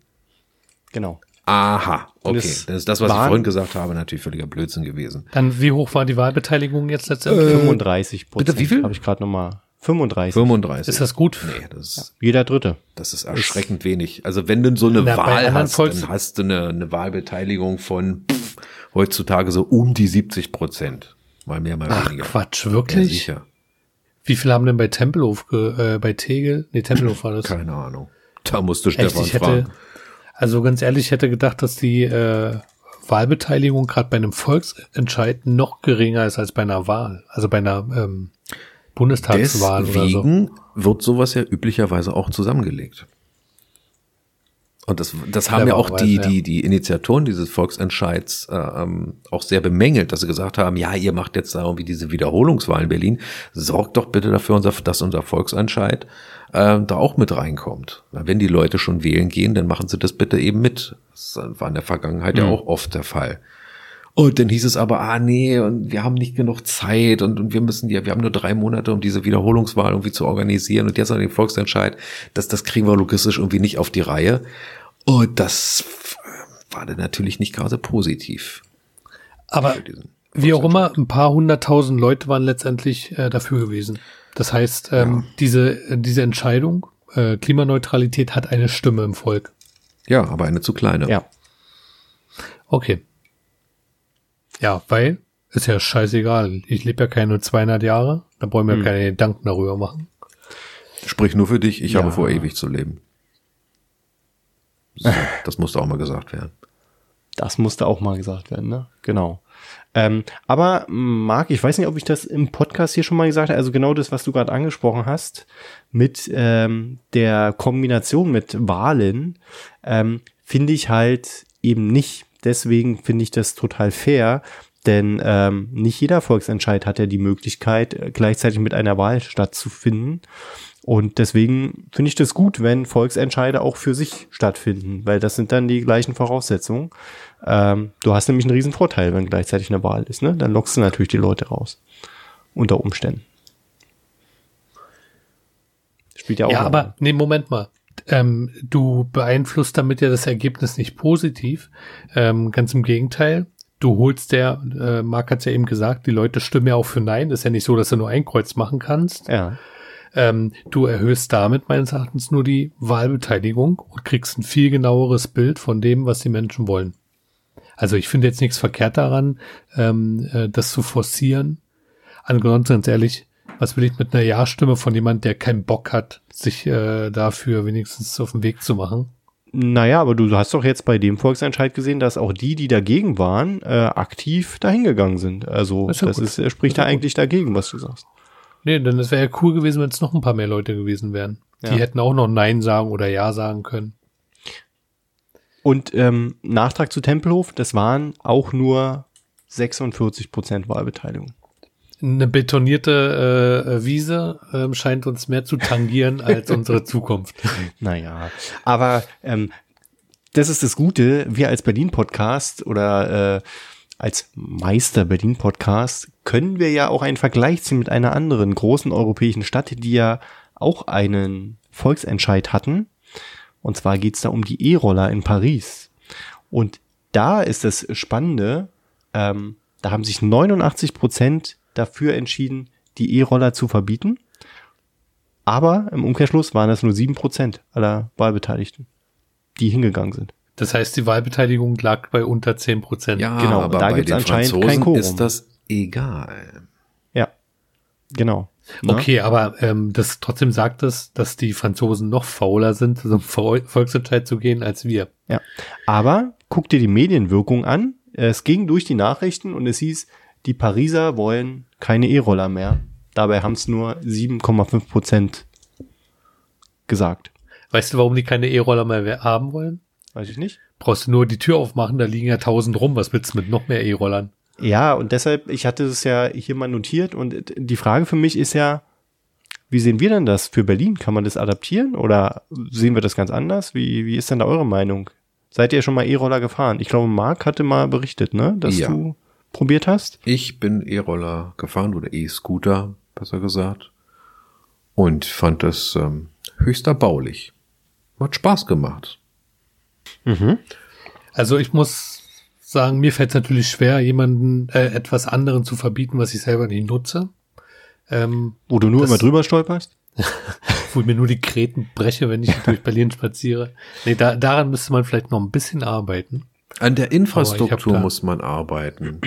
Genau. 0.92 1.22
Aha, 1.46 2.08
okay. 2.24 2.38
Das 2.38 2.68
ist 2.68 2.88
das, 2.88 3.02
was 3.02 3.12
ich 3.12 3.18
vorhin 3.18 3.44
gesagt 3.44 3.76
habe, 3.76 3.94
natürlich 3.94 4.24
völliger 4.24 4.48
Blödsinn 4.48 4.84
gewesen. 4.84 5.28
Dann, 5.32 5.60
wie 5.60 5.72
hoch 5.72 5.94
war 5.94 6.06
die 6.06 6.16
Wahlbeteiligung 6.16 6.90
jetzt 6.90 7.10
letztendlich? 7.10 7.48
Äh, 7.48 7.58
35 7.58 8.30
Prozent. 8.30 8.48
Bitte, 8.48 8.60
wie 8.60 8.66
viel? 8.66 8.84
Habe 8.84 8.94
ich 8.94 9.02
gerade 9.02 9.24
nochmal. 9.24 9.62
35. 9.80 10.34
35. 10.34 10.88
Ist 10.88 11.02
das 11.02 11.16
gut? 11.16 11.40
Nee, 11.44 11.66
das 11.72 11.98
ist, 11.98 12.16
jeder 12.22 12.44
Dritte. 12.44 12.78
Das 12.94 13.14
ist 13.14 13.24
erschreckend 13.24 13.80
ist 13.80 13.86
wenig. 13.86 14.26
Also 14.26 14.48
wenn 14.48 14.62
du 14.62 14.76
so 14.76 14.88
eine 14.88 15.02
Na, 15.02 15.18
Wahl 15.18 15.52
hast, 15.54 15.74
Volks 15.74 16.02
dann 16.02 16.10
hast 16.10 16.38
du 16.38 16.44
eine, 16.44 16.68
eine 16.70 16.92
Wahlbeteiligung 16.92 17.80
von 17.80 18.24
pff, 18.32 18.58
heutzutage 18.94 19.52
so 19.52 19.64
um 19.64 19.94
die 19.94 20.08
70 20.08 20.52
Prozent. 20.52 21.16
Mal 21.46 21.60
mehr, 21.60 21.78
mal 21.78 21.88
Ach, 21.90 22.08
weniger. 22.08 22.24
Quatsch, 22.24 22.66
wirklich? 22.68 23.04
Ja, 23.08 23.14
sicher. 23.14 23.46
Wie 24.24 24.36
viele 24.36 24.54
haben 24.54 24.66
denn 24.66 24.78
bei 24.78 24.88
Tempelhof, 24.88 25.46
äh, 25.52 25.98
bei 25.98 26.14
Tegel? 26.14 26.68
Nee, 26.72 26.84
Tempelhof 26.84 27.24
war 27.24 27.34
das. 27.34 27.46
Keine 27.46 27.74
Ahnung. 27.74 28.10
Da 28.44 28.62
musst 28.62 28.86
du 28.86 28.92
Stefan 28.92 29.24
Echt, 29.24 29.34
ich 29.34 29.40
fragen. 29.40 29.56
Hätte, 29.56 29.72
also 30.36 30.62
ganz 30.62 30.82
ehrlich, 30.82 31.06
ich 31.06 31.12
hätte 31.12 31.30
gedacht, 31.30 31.62
dass 31.62 31.76
die 31.76 32.04
äh, 32.04 32.58
Wahlbeteiligung 33.08 33.88
gerade 33.88 34.10
bei 34.10 34.18
einem 34.18 34.34
Volksentscheid 34.34 35.46
noch 35.46 35.82
geringer 35.82 36.26
ist 36.26 36.38
als 36.38 36.52
bei 36.52 36.62
einer 36.62 36.88
Wahl. 36.88 37.24
Also 37.30 37.50
bei 37.50 37.58
einer 37.58 37.88
ähm, 37.96 38.32
Bundestagswahl 38.96 39.86
Deswegen 39.86 40.48
oder 40.48 40.56
so. 40.76 40.84
wird 40.84 41.02
sowas 41.02 41.34
ja 41.34 41.42
üblicherweise 41.42 42.16
auch 42.16 42.30
zusammengelegt. 42.30 43.08
Und 44.88 45.00
das, 45.00 45.14
das 45.32 45.52
haben 45.52 45.68
ja 45.68 45.76
auch 45.76 45.92
die, 45.92 46.18
die, 46.18 46.42
die 46.42 46.62
Initiatoren 46.62 47.24
dieses 47.24 47.50
Volksentscheids 47.50 48.48
äh, 48.50 48.56
ähm, 48.56 49.14
auch 49.30 49.44
sehr 49.44 49.62
bemängelt, 49.62 50.12
dass 50.12 50.22
sie 50.22 50.28
gesagt 50.28 50.58
haben, 50.58 50.76
ja, 50.76 50.96
ihr 50.96 51.14
macht 51.14 51.36
jetzt 51.36 51.54
da 51.54 51.64
irgendwie 51.64 51.84
diese 51.84 52.10
Wiederholungswahl 52.12 52.84
in 52.84 52.90
Berlin, 52.90 53.20
sorgt 53.54 53.98
doch 53.98 54.08
bitte 54.08 54.32
dafür, 54.32 54.60
dass 54.60 55.02
unser 55.04 55.22
Volksentscheid 55.22 56.08
äh, 56.54 56.80
da 56.80 56.96
auch 56.96 57.16
mit 57.16 57.32
reinkommt. 57.32 58.04
Wenn 58.12 58.40
die 58.40 58.48
Leute 58.48 58.80
schon 58.80 59.04
wählen 59.04 59.30
gehen, 59.30 59.54
dann 59.54 59.68
machen 59.68 59.88
sie 59.88 60.00
das 60.00 60.14
bitte 60.14 60.40
eben 60.40 60.62
mit. 60.62 60.96
Das 61.12 61.40
war 61.42 61.68
in 61.68 61.76
der 61.76 61.84
Vergangenheit 61.84 62.36
mhm. 62.36 62.42
ja 62.42 62.48
auch 62.48 62.66
oft 62.66 62.96
der 62.96 63.04
Fall. 63.04 63.40
Und 64.14 64.40
dann 64.40 64.50
hieß 64.50 64.66
es 64.66 64.76
aber, 64.76 65.00
ah 65.00 65.20
nee, 65.20 65.58
und 65.60 65.92
wir 65.92 66.04
haben 66.04 66.16
nicht 66.16 66.36
genug 66.36 66.68
Zeit 66.68 67.22
und, 67.22 67.40
und 67.40 67.54
wir 67.54 67.62
müssen 67.62 67.90
ja, 67.90 68.06
wir 68.06 68.12
haben 68.12 68.22
nur 68.22 68.32
drei 68.32 68.54
Monate, 68.54 68.92
um 68.92 69.00
diese 69.00 69.24
Wiederholungswahl 69.24 69.92
irgendwie 69.92 70.12
zu 70.12 70.26
organisieren 70.26 70.88
und 70.88 70.98
jetzt 70.98 71.10
noch 71.10 71.18
den 71.18 71.30
Volksentscheid, 71.30 71.96
das, 72.34 72.48
das 72.50 72.64
kriegen 72.66 72.88
wir 72.88 72.98
logistisch 72.98 73.38
irgendwie 73.38 73.60
nicht 73.60 73.78
auf 73.78 73.90
die 73.90 74.02
Reihe. 74.02 74.42
Und 75.06 75.40
das 75.40 75.86
war 76.72 76.86
dann 76.86 76.98
natürlich 76.98 77.40
nicht 77.40 77.54
gerade 77.56 77.78
positiv. 77.78 78.64
Aber 79.48 79.76
wie 80.34 80.54
auch 80.54 80.64
immer, 80.64 80.94
ein 80.98 81.08
paar 81.08 81.32
hunderttausend 81.32 82.00
Leute 82.00 82.28
waren 82.28 82.44
letztendlich 82.44 83.18
äh, 83.18 83.30
dafür 83.30 83.60
gewesen. 83.60 84.00
Das 84.36 84.54
heißt, 84.54 84.90
ähm, 84.94 85.24
ja. 85.26 85.34
diese, 85.40 85.98
diese 85.98 86.22
Entscheidung, 86.22 86.88
äh, 87.14 87.38
Klimaneutralität 87.38 88.36
hat 88.36 88.52
eine 88.52 88.70
Stimme 88.70 89.04
im 89.04 89.14
Volk. 89.14 89.52
Ja, 90.08 90.24
aber 90.26 90.46
eine 90.46 90.62
zu 90.62 90.74
kleine. 90.74 91.10
Ja. 91.10 91.26
Okay. 92.68 93.02
Ja, 94.62 94.82
weil 94.88 95.18
ist 95.50 95.68
ja 95.68 95.80
scheißegal. 95.80 96.62
Ich 96.68 96.86
lebe 96.86 97.04
ja 97.04 97.08
keine 97.08 97.42
200 97.42 97.84
Jahre. 97.84 98.24
Da 98.40 98.48
brauchen 98.48 98.68
wir 98.68 98.76
hm. 98.76 98.84
keine 98.84 99.06
Gedanken 99.12 99.44
darüber 99.44 99.76
machen. 99.76 100.08
Sprich 101.06 101.36
nur 101.36 101.48
für 101.48 101.60
dich. 101.60 101.84
Ich 101.84 101.94
ja. 101.94 102.02
habe 102.02 102.12
vor, 102.12 102.30
ewig 102.30 102.56
zu 102.56 102.68
leben. 102.68 103.02
So, 104.96 105.12
das 105.46 105.58
musste 105.58 105.82
auch 105.82 105.88
mal 105.88 105.98
gesagt 105.98 106.32
werden. 106.32 106.52
Das 107.36 107.58
musste 107.58 107.86
auch 107.88 108.02
mal 108.02 108.18
gesagt 108.18 108.52
werden, 108.52 108.70
ne? 108.70 108.88
Genau. 109.02 109.42
Ähm, 109.94 110.24
aber 110.48 110.86
Marc, 110.90 111.50
ich 111.50 111.64
weiß 111.64 111.78
nicht, 111.78 111.88
ob 111.88 111.98
ich 111.98 112.04
das 112.04 112.26
im 112.26 112.52
Podcast 112.52 112.94
hier 112.94 113.04
schon 113.04 113.18
mal 113.18 113.28
gesagt 113.28 113.50
habe, 113.50 113.58
also 113.58 113.72
genau 113.72 113.94
das, 113.94 114.12
was 114.12 114.24
du 114.24 114.32
gerade 114.32 114.52
angesprochen 114.52 115.06
hast, 115.06 115.48
mit 115.92 116.30
ähm, 116.34 117.00
der 117.14 117.54
Kombination 117.54 118.32
mit 118.32 118.56
Wahlen, 118.68 119.40
ähm, 119.84 120.22
finde 120.44 120.74
ich 120.74 120.90
halt 120.90 121.46
eben 121.62 121.88
nicht 121.88 122.26
deswegen 122.44 122.98
finde 122.98 123.24
ich 123.24 123.32
das 123.32 123.56
total 123.56 123.92
fair, 123.92 124.42
Denn 124.86 125.22
ähm, 125.24 125.70
nicht 125.72 126.02
jeder 126.02 126.22
Volksentscheid 126.22 126.88
hat 126.88 126.98
ja 126.98 127.06
die 127.06 127.20
Möglichkeit, 127.20 127.94
äh, 127.94 128.12
gleichzeitig 128.12 128.60
mit 128.60 128.74
einer 128.74 128.98
Wahl 128.98 129.22
stattzufinden. 129.22 130.22
Und 130.84 131.20
deswegen 131.20 131.88
finde 131.92 132.10
ich 132.10 132.16
das 132.16 132.34
gut, 132.34 132.64
wenn 132.64 132.88
Volksentscheide 132.88 133.62
auch 133.62 133.76
für 133.76 133.94
sich 133.94 134.28
stattfinden, 134.32 135.06
weil 135.06 135.20
das 135.20 135.36
sind 135.36 135.52
dann 135.52 135.68
die 135.68 135.82
gleichen 135.82 136.16
Voraussetzungen. 136.16 136.90
Ähm, 137.46 137.92
du 138.02 138.14
hast 138.16 138.28
nämlich 138.28 138.46
einen 138.46 138.56
riesen 138.56 138.72
Vorteil, 138.72 139.14
wenn 139.14 139.28
gleichzeitig 139.28 139.70
eine 139.70 139.84
Wahl 139.84 140.04
ist. 140.04 140.24
Ne? 140.24 140.34
Dann 140.36 140.52
lockst 140.52 140.78
du 140.78 140.82
natürlich 140.82 141.10
die 141.10 141.18
Leute 141.18 141.50
raus. 141.50 141.80
Unter 142.56 142.80
Umständen. 142.82 143.24
Spielt 146.16 146.40
ja 146.40 146.48
auch. 146.48 146.52
Ja, 146.52 146.62
aber 146.62 146.96
nee, 147.00 147.14
Moment 147.14 147.52
mal. 147.52 147.70
Ähm, 148.08 148.50
du 148.64 149.10
beeinflusst 149.12 149.78
damit 149.78 150.02
ja 150.02 150.10
das 150.10 150.28
Ergebnis 150.28 150.78
nicht 150.78 150.96
positiv. 150.96 151.70
Ähm, 152.16 152.52
ganz 152.52 152.74
im 152.74 152.84
Gegenteil 152.84 153.48
du 153.82 153.98
holst 153.98 154.32
der, 154.32 154.62
äh, 154.80 155.04
Marc 155.04 155.32
hat 155.32 155.44
ja 155.44 155.52
eben 155.52 155.66
gesagt, 155.66 156.08
die 156.08 156.12
Leute 156.12 156.40
stimmen 156.40 156.68
ja 156.68 156.76
auch 156.76 156.86
für 156.86 157.02
Nein. 157.02 157.32
Ist 157.32 157.44
ja 157.44 157.50
nicht 157.50 157.66
so, 157.66 157.76
dass 157.76 157.90
du 157.90 157.98
nur 157.98 158.10
ein 158.10 158.24
Kreuz 158.24 158.56
machen 158.56 158.80
kannst. 158.80 159.28
Ja. 159.28 159.58
Ähm, 160.14 160.54
du 160.70 160.86
erhöhst 160.86 161.34
damit 161.34 161.68
meines 161.70 161.92
Erachtens 161.92 162.32
nur 162.32 162.44
die 162.44 162.72
Wahlbeteiligung 162.80 163.80
und 163.80 164.06
kriegst 164.06 164.38
ein 164.38 164.44
viel 164.44 164.70
genaueres 164.70 165.28
Bild 165.28 165.58
von 165.58 165.82
dem, 165.82 166.06
was 166.06 166.20
die 166.20 166.30
Menschen 166.30 166.68
wollen. 166.68 166.94
Also 167.76 167.96
ich 167.96 168.08
finde 168.08 168.28
jetzt 168.28 168.42
nichts 168.42 168.58
verkehrt 168.58 168.98
daran, 168.98 169.40
ähm, 169.76 170.30
äh, 170.32 170.50
das 170.50 170.72
zu 170.72 170.82
forcieren. 170.82 171.60
Ansonsten 172.24 172.74
ganz 172.74 172.88
ehrlich, 172.88 173.28
was 173.62 173.78
will 173.78 173.84
ich 173.84 174.00
mit 174.00 174.12
einer 174.12 174.24
Ja-Stimme 174.24 174.76
von 174.76 174.96
jemand, 174.96 175.24
der 175.24 175.36
keinen 175.36 175.64
Bock 175.66 175.94
hat, 175.94 176.22
sich 176.34 176.66
äh, 176.66 177.12
dafür 177.12 177.64
wenigstens 177.64 178.20
auf 178.20 178.32
den 178.32 178.42
Weg 178.42 178.64
zu 178.64 178.74
machen? 178.74 179.10
Naja, 179.52 180.02
aber 180.02 180.16
du 180.16 180.36
hast 180.36 180.56
doch 180.56 180.64
jetzt 180.64 180.84
bei 180.84 180.98
dem 180.98 181.20
Volksentscheid 181.20 181.76
gesehen, 181.76 182.00
dass 182.00 182.18
auch 182.18 182.34
die, 182.34 182.56
die 182.56 182.68
dagegen 182.68 183.20
waren, 183.20 183.62
äh, 183.62 183.92
aktiv 183.94 184.58
dahingegangen 184.58 185.20
sind. 185.20 185.48
Also 185.48 185.86
das, 185.90 185.98
ist, 185.98 186.02
ja 186.02 186.08
das 186.08 186.18
ist, 186.40 186.52
spricht 186.52 186.80
da 186.80 186.86
eigentlich 186.86 187.14
dagegen, 187.14 187.54
was 187.54 187.70
du 187.70 187.78
sagst. 187.78 188.08
Nee, 188.64 188.80
denn 188.80 188.98
es 188.98 189.12
wäre 189.12 189.26
ja 189.26 189.38
cool 189.44 189.54
gewesen, 189.54 189.80
wenn 189.80 189.92
es 189.92 190.02
noch 190.02 190.16
ein 190.16 190.22
paar 190.22 190.34
mehr 190.34 190.48
Leute 190.48 190.76
gewesen 190.76 191.14
wären. 191.14 191.38
Die 191.62 191.80
hätten 191.80 192.00
auch 192.00 192.16
noch 192.16 192.28
Nein 192.28 192.64
sagen 192.64 192.90
oder 192.90 193.08
Ja 193.10 193.32
sagen 193.32 193.62
können. 193.62 193.94
Und 195.62 195.94
ähm, 195.94 196.38
Nachtrag 196.42 196.92
zu 196.92 197.00
Tempelhof, 197.00 197.54
das 197.54 197.76
waren 197.76 198.16
auch 198.24 198.54
nur 198.54 199.06
46 199.50 200.32
Prozent 200.32 200.68
Wahlbeteiligung 200.68 201.34
eine 202.02 202.28
betonierte 202.28 203.66
äh, 203.80 203.86
Wiese 203.86 204.40
äh, 204.52 204.74
scheint 204.74 205.08
uns 205.08 205.28
mehr 205.28 205.46
zu 205.46 205.58
tangieren 205.58 206.22
als 206.22 206.50
unsere 206.52 206.84
Zukunft. 206.84 207.36
Naja, 207.80 208.32
aber 208.64 209.04
ähm, 209.24 209.52
das 210.34 210.50
ist 210.50 210.64
das 210.64 210.76
Gute, 210.76 211.26
wir 211.30 211.50
als 211.50 211.62
Berlin-Podcast 211.62 212.66
oder 212.66 213.38
äh, 213.38 213.42
als 213.98 214.30
Meister 214.34 215.06
Berlin-Podcast 215.06 216.10
können 216.24 216.60
wir 216.60 216.72
ja 216.72 216.88
auch 216.88 217.02
einen 217.02 217.18
Vergleich 217.18 217.64
ziehen 217.64 217.80
mit 217.80 217.90
einer 217.90 218.16
anderen 218.16 218.56
großen 218.56 218.92
europäischen 218.92 219.44
Stadt, 219.44 219.72
die 219.78 219.92
ja 219.92 220.20
auch 220.56 220.88
einen 220.88 221.58
Volksentscheid 221.70 222.54
hatten. 222.54 222.88
Und 223.62 223.78
zwar 223.78 223.98
geht's 223.98 224.22
da 224.22 224.30
um 224.30 224.44
die 224.44 224.72
E-Roller 224.72 225.12
in 225.12 225.22
Paris. 225.22 225.92
Und 226.50 226.80
da 227.12 227.42
ist 227.42 227.64
das 227.64 227.86
Spannende, 227.92 228.70
ähm, 229.14 229.58
da 229.82 229.92
haben 229.92 230.04
sich 230.04 230.22
89 230.22 230.94
Prozent 230.94 231.58
dafür 231.74 232.14
entschieden, 232.14 232.70
die 232.98 233.18
E-Roller 233.18 233.54
zu 233.54 233.68
verbieten. 233.68 234.18
Aber 235.46 235.90
im 235.92 236.06
Umkehrschluss 236.06 236.54
waren 236.54 236.70
es 236.70 236.84
nur 236.84 236.94
sieben 236.94 237.16
Prozent 237.16 237.62
aller 237.72 238.12
Wahlbeteiligten, 238.18 238.86
die 239.60 239.70
hingegangen 239.70 240.14
sind. 240.14 240.34
Das 240.56 240.74
heißt, 240.74 240.96
die 240.98 241.06
Wahlbeteiligung 241.06 241.78
lag 241.78 242.10
bei 242.10 242.24
unter 242.24 242.58
zehn 242.58 242.82
Prozent. 242.82 243.22
Ja, 243.22 243.40
genau. 243.42 243.62
Aber 243.62 243.80
da 243.80 243.90
bei 243.90 244.02
den 244.02 244.14
anscheinend 244.14 244.50
Franzosen 244.50 244.70
kein 244.70 244.82
Quorum. 244.82 245.00
ist 245.00 245.16
das 245.16 245.48
egal. 245.68 246.68
Ja, 247.14 247.30
genau. 248.14 248.50
Ne? 248.84 248.94
Okay, 248.94 249.22
aber 249.22 249.62
ähm, 249.62 249.92
das 249.92 250.20
trotzdem 250.20 250.52
sagt 250.52 250.84
es, 250.84 251.14
dass 251.14 251.36
die 251.36 251.54
Franzosen 251.54 252.10
noch 252.10 252.24
fauler 252.24 252.74
sind, 252.74 253.00
zum 253.00 253.20
Volksentscheid 253.20 254.28
zu 254.28 254.38
gehen 254.38 254.62
als 254.64 254.86
wir. 254.86 255.08
Ja, 255.28 255.42
aber 255.88 256.34
guck 256.50 256.70
dir 256.70 256.80
die 256.80 256.88
Medienwirkung 256.88 257.66
an. 257.66 257.96
Es 258.14 258.44
ging 258.44 258.68
durch 258.68 258.86
die 258.86 258.96
Nachrichten 258.96 259.54
und 259.54 259.66
es 259.68 259.80
hieß, 259.80 260.08
die 260.46 260.54
Pariser 260.54 261.18
wollen 261.18 261.66
keine 261.80 262.08
E-Roller 262.08 262.50
mehr. 262.50 262.80
Dabei 263.14 263.42
haben 263.42 263.54
es 263.54 263.68
nur 263.68 263.98
7,5 263.98 264.88
Prozent 264.88 265.46
gesagt. 266.88 267.32
Weißt 267.72 267.94
du, 267.94 267.98
warum 267.98 268.16
die 268.16 268.24
keine 268.24 268.50
E-Roller 268.50 268.86
mehr 268.86 269.24
haben 269.24 269.54
wollen? 269.54 269.82
Weiß 270.14 270.30
ich 270.30 270.38
nicht. 270.38 270.60
Brauchst 270.80 271.08
du 271.08 271.12
nur 271.12 271.26
die 271.26 271.40
Tür 271.40 271.58
aufmachen, 271.58 271.98
da 271.98 272.06
liegen 272.06 272.28
ja 272.28 272.38
tausend 272.38 272.80
rum. 272.80 272.96
Was 272.96 273.14
willst 273.14 273.34
du 273.34 273.38
mit 273.38 273.50
noch 273.50 273.68
mehr 273.68 273.86
E-Rollern? 273.86 274.32
Ja, 274.60 274.94
und 274.94 275.12
deshalb, 275.12 275.50
ich 275.50 275.66
hatte 275.66 275.86
es 275.86 276.04
ja 276.04 276.28
hier 276.28 276.56
mal 276.56 276.68
notiert 276.68 277.16
und 277.16 277.54
die 277.56 277.76
Frage 277.76 278.06
für 278.06 278.16
mich 278.16 278.38
ist 278.38 278.54
ja, 278.54 278.84
wie 279.70 279.80
sehen 279.80 280.00
wir 280.00 280.10
denn 280.10 280.26
das 280.26 280.48
für 280.48 280.64
Berlin? 280.64 280.98
Kann 280.98 281.14
man 281.14 281.24
das 281.24 281.38
adaptieren 281.38 281.96
oder 281.96 282.44
sehen 282.70 282.94
wir 282.94 283.02
das 283.02 283.16
ganz 283.16 283.32
anders? 283.32 283.74
Wie, 283.74 284.06
wie 284.06 284.18
ist 284.18 284.30
denn 284.30 284.40
da 284.40 284.46
eure 284.46 284.66
Meinung? 284.66 285.10
Seid 285.50 285.74
ihr 285.74 285.82
schon 285.82 285.94
mal 285.94 286.06
E-Roller 286.06 286.40
gefahren? 286.40 286.80
Ich 286.80 286.90
glaube, 286.90 287.08
Marc 287.08 287.46
hatte 287.46 287.64
mal 287.64 287.88
berichtet, 287.88 288.34
ne, 288.34 288.56
dass 288.58 288.78
ja. 288.78 288.90
du 288.90 289.16
probiert 289.52 289.88
hast? 289.88 290.20
Ich 290.26 290.60
bin 290.60 290.82
E-Roller 290.82 291.54
gefahren 291.58 291.96
oder 291.96 292.12
E-Scooter, 292.14 292.96
besser 293.16 293.40
gesagt. 293.40 293.92
Und 294.96 295.26
fand 295.26 295.64
das 295.64 295.96
ähm, 295.96 296.30
höchst 296.58 296.88
erbaulich. 296.88 297.54
Hat 298.20 298.36
Spaß 298.36 298.68
gemacht. 298.68 299.20
Mhm. 300.26 300.60
Also 301.34 301.58
ich 301.58 301.74
muss 301.74 302.22
sagen, 302.60 303.00
mir 303.00 303.12
fällt 303.12 303.32
es 303.32 303.36
natürlich 303.36 303.70
schwer, 303.70 304.00
jemanden 304.00 304.70
äh, 304.70 304.88
etwas 304.88 305.28
anderen 305.28 305.64
zu 305.66 305.76
verbieten, 305.76 306.18
was 306.18 306.34
ich 306.34 306.42
selber 306.42 306.68
nicht 306.68 306.88
nutze. 306.88 307.30
Ähm, 308.10 308.56
Wo 308.68 308.80
du 308.80 308.90
nur 308.90 309.02
das, 309.02 309.10
immer 309.10 309.18
drüber 309.18 309.44
stolperst? 309.44 309.98
wo 310.94 311.00
ich 311.00 311.06
mir 311.06 311.16
nur 311.16 311.28
die 311.28 311.40
Kreten 311.40 311.90
breche, 311.96 312.30
wenn 312.30 312.44
ich 312.44 312.54
durch 312.66 312.82
Berlin 312.82 313.12
spaziere. 313.12 313.74
Nee, 314.06 314.16
da, 314.16 314.36
daran 314.36 314.70
müsste 314.70 314.92
man 314.92 315.04
vielleicht 315.04 315.32
noch 315.32 315.40
ein 315.40 315.52
bisschen 315.52 315.84
arbeiten. 315.84 316.46
An 316.82 316.96
der 316.96 317.12
Infrastruktur 317.12 318.00
muss 318.00 318.24
man 318.24 318.42
arbeiten. 318.42 319.20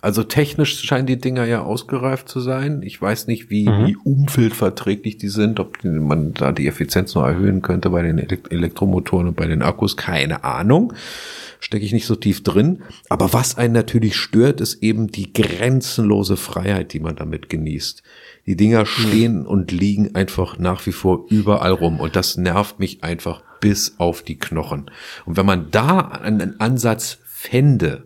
Also 0.00 0.22
technisch 0.22 0.80
scheinen 0.82 1.06
die 1.06 1.18
Dinger 1.18 1.44
ja 1.44 1.62
ausgereift 1.62 2.28
zu 2.28 2.40
sein. 2.40 2.82
Ich 2.82 3.00
weiß 3.00 3.26
nicht, 3.26 3.50
wie, 3.50 3.68
mhm. 3.68 3.86
wie 3.86 3.96
umfeldverträglich 3.96 5.16
die 5.16 5.28
sind, 5.28 5.58
ob 5.58 5.82
man 5.82 6.34
da 6.34 6.52
die 6.52 6.68
Effizienz 6.68 7.14
noch 7.14 7.24
erhöhen 7.24 7.62
könnte 7.62 7.90
bei 7.90 8.02
den 8.02 8.18
Elektromotoren 8.18 9.28
und 9.28 9.36
bei 9.36 9.46
den 9.46 9.62
Akkus. 9.62 9.96
Keine 9.96 10.44
Ahnung. 10.44 10.92
Stecke 11.60 11.84
ich 11.84 11.92
nicht 11.92 12.06
so 12.06 12.14
tief 12.14 12.42
drin. 12.42 12.82
Aber 13.08 13.32
was 13.32 13.58
einen 13.58 13.74
natürlich 13.74 14.14
stört, 14.14 14.60
ist 14.60 14.82
eben 14.82 15.08
die 15.08 15.32
grenzenlose 15.32 16.36
Freiheit, 16.36 16.92
die 16.92 17.00
man 17.00 17.16
damit 17.16 17.48
genießt. 17.48 18.02
Die 18.48 18.56
Dinger 18.56 18.86
stehen 18.86 19.40
mhm. 19.40 19.46
und 19.46 19.72
liegen 19.72 20.14
einfach 20.14 20.58
nach 20.58 20.86
wie 20.86 20.92
vor 20.92 21.26
überall 21.28 21.72
rum. 21.72 22.00
Und 22.00 22.16
das 22.16 22.38
nervt 22.38 22.78
mich 22.78 23.04
einfach 23.04 23.42
bis 23.60 23.96
auf 23.98 24.22
die 24.22 24.38
Knochen. 24.38 24.90
Und 25.26 25.36
wenn 25.36 25.44
man 25.44 25.70
da 25.70 25.98
einen 25.98 26.58
Ansatz 26.58 27.18
fände, 27.26 28.04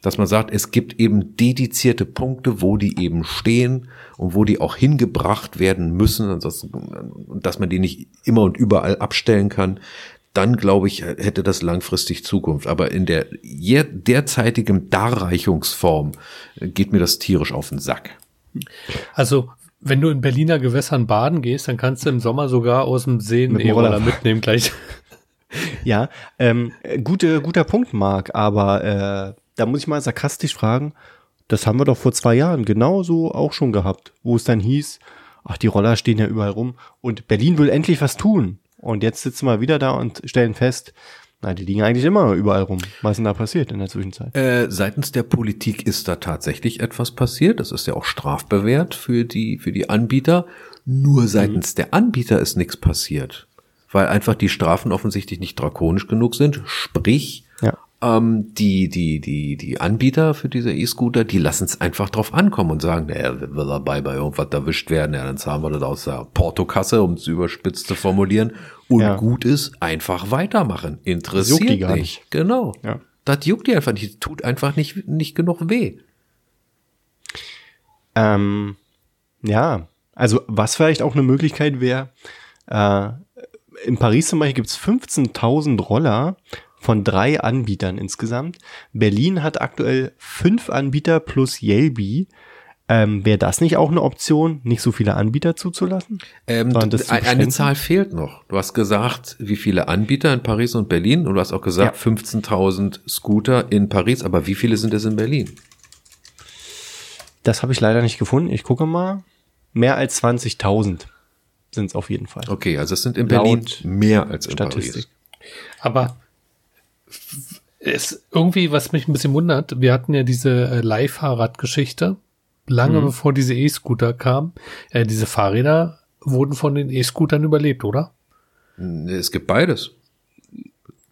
dass 0.00 0.16
man 0.16 0.26
sagt, 0.26 0.50
es 0.50 0.70
gibt 0.70 0.98
eben 0.98 1.36
dedizierte 1.36 2.06
Punkte, 2.06 2.62
wo 2.62 2.78
die 2.78 2.98
eben 3.04 3.24
stehen 3.24 3.88
und 4.16 4.34
wo 4.34 4.44
die 4.44 4.62
auch 4.62 4.76
hingebracht 4.76 5.58
werden 5.58 5.94
müssen 5.94 6.40
dass 6.40 7.58
man 7.58 7.68
die 7.68 7.78
nicht 7.78 8.08
immer 8.24 8.40
und 8.40 8.56
überall 8.56 8.96
abstellen 8.96 9.50
kann, 9.50 9.78
dann 10.32 10.56
glaube 10.56 10.88
ich, 10.88 11.02
hätte 11.02 11.42
das 11.42 11.60
langfristig 11.60 12.24
Zukunft. 12.24 12.66
Aber 12.66 12.92
in 12.92 13.04
der 13.04 13.26
derzeitigen 13.30 14.88
Darreichungsform 14.88 16.12
geht 16.56 16.92
mir 16.92 16.98
das 16.98 17.18
tierisch 17.18 17.52
auf 17.52 17.68
den 17.68 17.78
Sack. 17.78 18.16
Also 19.12 19.50
wenn 19.82 20.00
du 20.00 20.08
in 20.08 20.20
Berliner 20.20 20.58
Gewässern 20.58 21.06
baden 21.06 21.42
gehst, 21.42 21.68
dann 21.68 21.76
kannst 21.76 22.06
du 22.06 22.10
im 22.10 22.20
Sommer 22.20 22.48
sogar 22.48 22.84
aus 22.84 23.04
dem 23.04 23.20
See 23.20 23.44
einen 23.44 23.60
E-Roller 23.60 24.00
mitnehmen 24.00 24.40
gleich. 24.40 24.72
Ja, 25.84 26.08
ähm, 26.38 26.72
gute, 27.04 27.42
guter 27.42 27.64
Punkt, 27.64 27.92
Marc, 27.92 28.34
aber 28.34 28.84
äh, 28.84 29.40
da 29.56 29.66
muss 29.66 29.80
ich 29.80 29.86
mal 29.86 30.00
sarkastisch 30.00 30.54
fragen, 30.54 30.94
das 31.48 31.66
haben 31.66 31.78
wir 31.78 31.84
doch 31.84 31.98
vor 31.98 32.12
zwei 32.12 32.34
Jahren 32.34 32.64
genauso 32.64 33.32
auch 33.32 33.52
schon 33.52 33.70
gehabt, 33.70 34.14
wo 34.22 34.36
es 34.36 34.44
dann 34.44 34.60
hieß, 34.60 34.98
ach, 35.44 35.58
die 35.58 35.66
Roller 35.66 35.96
stehen 35.96 36.16
ja 36.16 36.26
überall 36.26 36.52
rum 36.52 36.76
und 37.02 37.28
Berlin 37.28 37.58
will 37.58 37.68
endlich 37.68 38.00
was 38.00 38.16
tun. 38.16 38.60
Und 38.78 39.02
jetzt 39.02 39.22
sitzen 39.22 39.44
wir 39.44 39.60
wieder 39.60 39.78
da 39.78 39.90
und 39.90 40.22
stellen 40.24 40.54
fest, 40.54 40.94
na, 41.42 41.54
die 41.54 41.64
liegen 41.64 41.82
eigentlich 41.82 42.04
immer 42.04 42.32
überall 42.32 42.62
rum. 42.62 42.78
Was 43.02 43.12
ist 43.12 43.16
denn 43.16 43.24
da 43.24 43.34
passiert 43.34 43.72
in 43.72 43.80
der 43.80 43.88
Zwischenzeit? 43.88 44.34
Äh, 44.36 44.70
seitens 44.70 45.10
der 45.10 45.24
Politik 45.24 45.88
ist 45.88 46.06
da 46.06 46.16
tatsächlich 46.16 46.78
etwas 46.78 47.10
passiert. 47.10 47.58
Das 47.58 47.72
ist 47.72 47.88
ja 47.88 47.94
auch 47.94 48.04
strafbewehrt 48.04 48.94
für 48.94 49.24
die, 49.24 49.58
für 49.58 49.72
die 49.72 49.90
Anbieter. 49.90 50.46
Nur 50.84 51.26
seitens 51.26 51.72
mhm. 51.72 51.76
der 51.76 51.94
Anbieter 51.94 52.38
ist 52.38 52.56
nichts 52.56 52.76
passiert. 52.76 53.48
Weil 53.90 54.06
einfach 54.06 54.36
die 54.36 54.48
Strafen 54.48 54.92
offensichtlich 54.92 55.40
nicht 55.40 55.58
drakonisch 55.58 56.06
genug 56.06 56.36
sind. 56.36 56.62
Sprich, 56.64 57.44
ja. 57.60 57.76
ähm, 58.00 58.54
die, 58.54 58.88
die, 58.88 59.20
die, 59.20 59.56
die 59.56 59.80
Anbieter 59.80 60.34
für 60.34 60.48
diese 60.48 60.72
E-Scooter, 60.72 61.24
die 61.24 61.38
lassen 61.38 61.64
es 61.64 61.80
einfach 61.80 62.08
drauf 62.08 62.32
ankommen 62.34 62.70
und 62.70 62.82
sagen, 62.82 63.06
naja, 63.06 63.38
will 63.40 63.66
dabei 63.66 64.00
bei 64.00 64.14
irgendwas 64.14 64.48
erwischt 64.52 64.90
werden, 64.90 65.14
ja, 65.14 65.24
dann 65.24 65.38
zahlen 65.38 65.62
wir 65.62 65.70
das 65.70 65.82
aus 65.82 66.04
der 66.04 66.24
Portokasse, 66.32 67.02
um 67.02 67.14
es 67.14 67.26
überspitzt 67.26 67.88
zu 67.88 67.96
formulieren 67.96 68.52
und 68.92 69.00
ja. 69.00 69.16
gut 69.16 69.44
ist, 69.44 69.72
einfach 69.80 70.30
weitermachen. 70.30 70.98
Interessiert 71.04 71.60
das 71.60 71.68
juckt 71.68 71.70
die 71.70 71.78
gar 71.78 71.90
nicht. 71.92 72.00
nicht. 72.20 72.30
Genau. 72.30 72.74
Ja. 72.82 73.00
Das 73.24 73.44
juckt 73.46 73.66
die 73.66 73.76
einfach 73.76 73.92
nicht. 73.92 74.20
Tut 74.20 74.44
einfach 74.44 74.76
nicht, 74.76 75.08
nicht 75.08 75.34
genug 75.34 75.68
weh. 75.68 75.98
Ähm, 78.14 78.76
ja, 79.42 79.88
also 80.14 80.42
was 80.46 80.76
vielleicht 80.76 81.02
auch 81.02 81.14
eine 81.14 81.22
Möglichkeit 81.22 81.80
wäre, 81.80 82.10
äh, 82.66 83.10
in 83.84 83.96
Paris 83.96 84.28
zum 84.28 84.38
Beispiel 84.38 84.54
gibt 84.54 84.68
es 84.68 84.78
15.000 84.78 85.80
Roller 85.80 86.36
von 86.78 87.04
drei 87.04 87.40
Anbietern 87.40 87.96
insgesamt. 87.96 88.58
Berlin 88.92 89.42
hat 89.42 89.60
aktuell 89.60 90.12
fünf 90.18 90.68
Anbieter 90.68 91.20
plus 91.20 91.62
Yelby. 91.62 92.28
Ähm, 92.94 93.24
Wäre 93.24 93.38
das 93.38 93.62
nicht 93.62 93.78
auch 93.78 93.90
eine 93.90 94.02
Option, 94.02 94.60
nicht 94.64 94.82
so 94.82 94.92
viele 94.92 95.14
Anbieter 95.14 95.56
zuzulassen? 95.56 96.18
Ähm, 96.46 96.74
das 96.90 97.06
zu 97.06 97.12
eine 97.12 97.48
Zahl 97.48 97.74
fehlt 97.74 98.12
noch. 98.12 98.44
Du 98.48 98.58
hast 98.58 98.74
gesagt, 98.74 99.36
wie 99.38 99.56
viele 99.56 99.88
Anbieter 99.88 100.30
in 100.34 100.42
Paris 100.42 100.74
und 100.74 100.90
Berlin 100.90 101.26
und 101.26 101.34
du 101.34 101.40
hast 101.40 101.54
auch 101.54 101.62
gesagt, 101.62 101.96
Ja. 101.96 102.12
15.000 102.12 103.00
Scooter 103.08 103.72
in 103.72 103.88
Paris, 103.88 104.22
aber 104.22 104.46
wie 104.46 104.54
viele 104.54 104.76
sind 104.76 104.92
es 104.92 105.06
in 105.06 105.16
Berlin? 105.16 105.50
Das 107.44 107.62
habe 107.62 107.72
ich 107.72 107.80
leider 107.80 108.02
nicht 108.02 108.18
gefunden. 108.18 108.50
Ich 108.50 108.62
gucke 108.62 108.84
mal. 108.84 109.22
Mehr 109.72 109.96
als 109.96 110.22
20.000 110.22 111.06
sind 111.70 111.86
es 111.86 111.94
auf 111.94 112.10
jeden 112.10 112.26
Fall. 112.26 112.44
Okay, 112.46 112.76
also 112.76 112.92
es 112.92 113.02
sind 113.02 113.16
in 113.16 113.26
Laut 113.26 113.44
Berlin 113.44 113.64
mehr 113.84 114.26
als 114.26 114.44
in 114.44 114.52
Statistik. 114.52 115.06
Paris. 115.38 115.48
Aber 115.80 116.16
ist 117.78 118.22
irgendwie, 118.32 118.70
was 118.70 118.92
mich 118.92 119.08
ein 119.08 119.12
bisschen 119.14 119.32
wundert, 119.32 119.80
wir 119.80 119.94
hatten 119.94 120.12
ja 120.12 120.24
diese 120.24 120.50
äh, 120.68 120.80
Leihfahrradgeschichte, 120.82 122.16
lange 122.68 123.00
Mhm. 123.00 123.06
bevor 123.06 123.32
diese 123.32 123.54
E-Scooter 123.54 124.12
kamen. 124.12 124.52
Äh, 124.90 125.04
diese 125.06 125.26
Fahrräder 125.26 125.98
wurden 126.20 126.52
von 126.54 126.74
den 126.74 126.88
E-Scootern 126.90 127.44
überlebt, 127.44 127.84
oder? 127.84 128.12
Es 129.08 129.30
gibt 129.30 129.46
beides. 129.46 129.90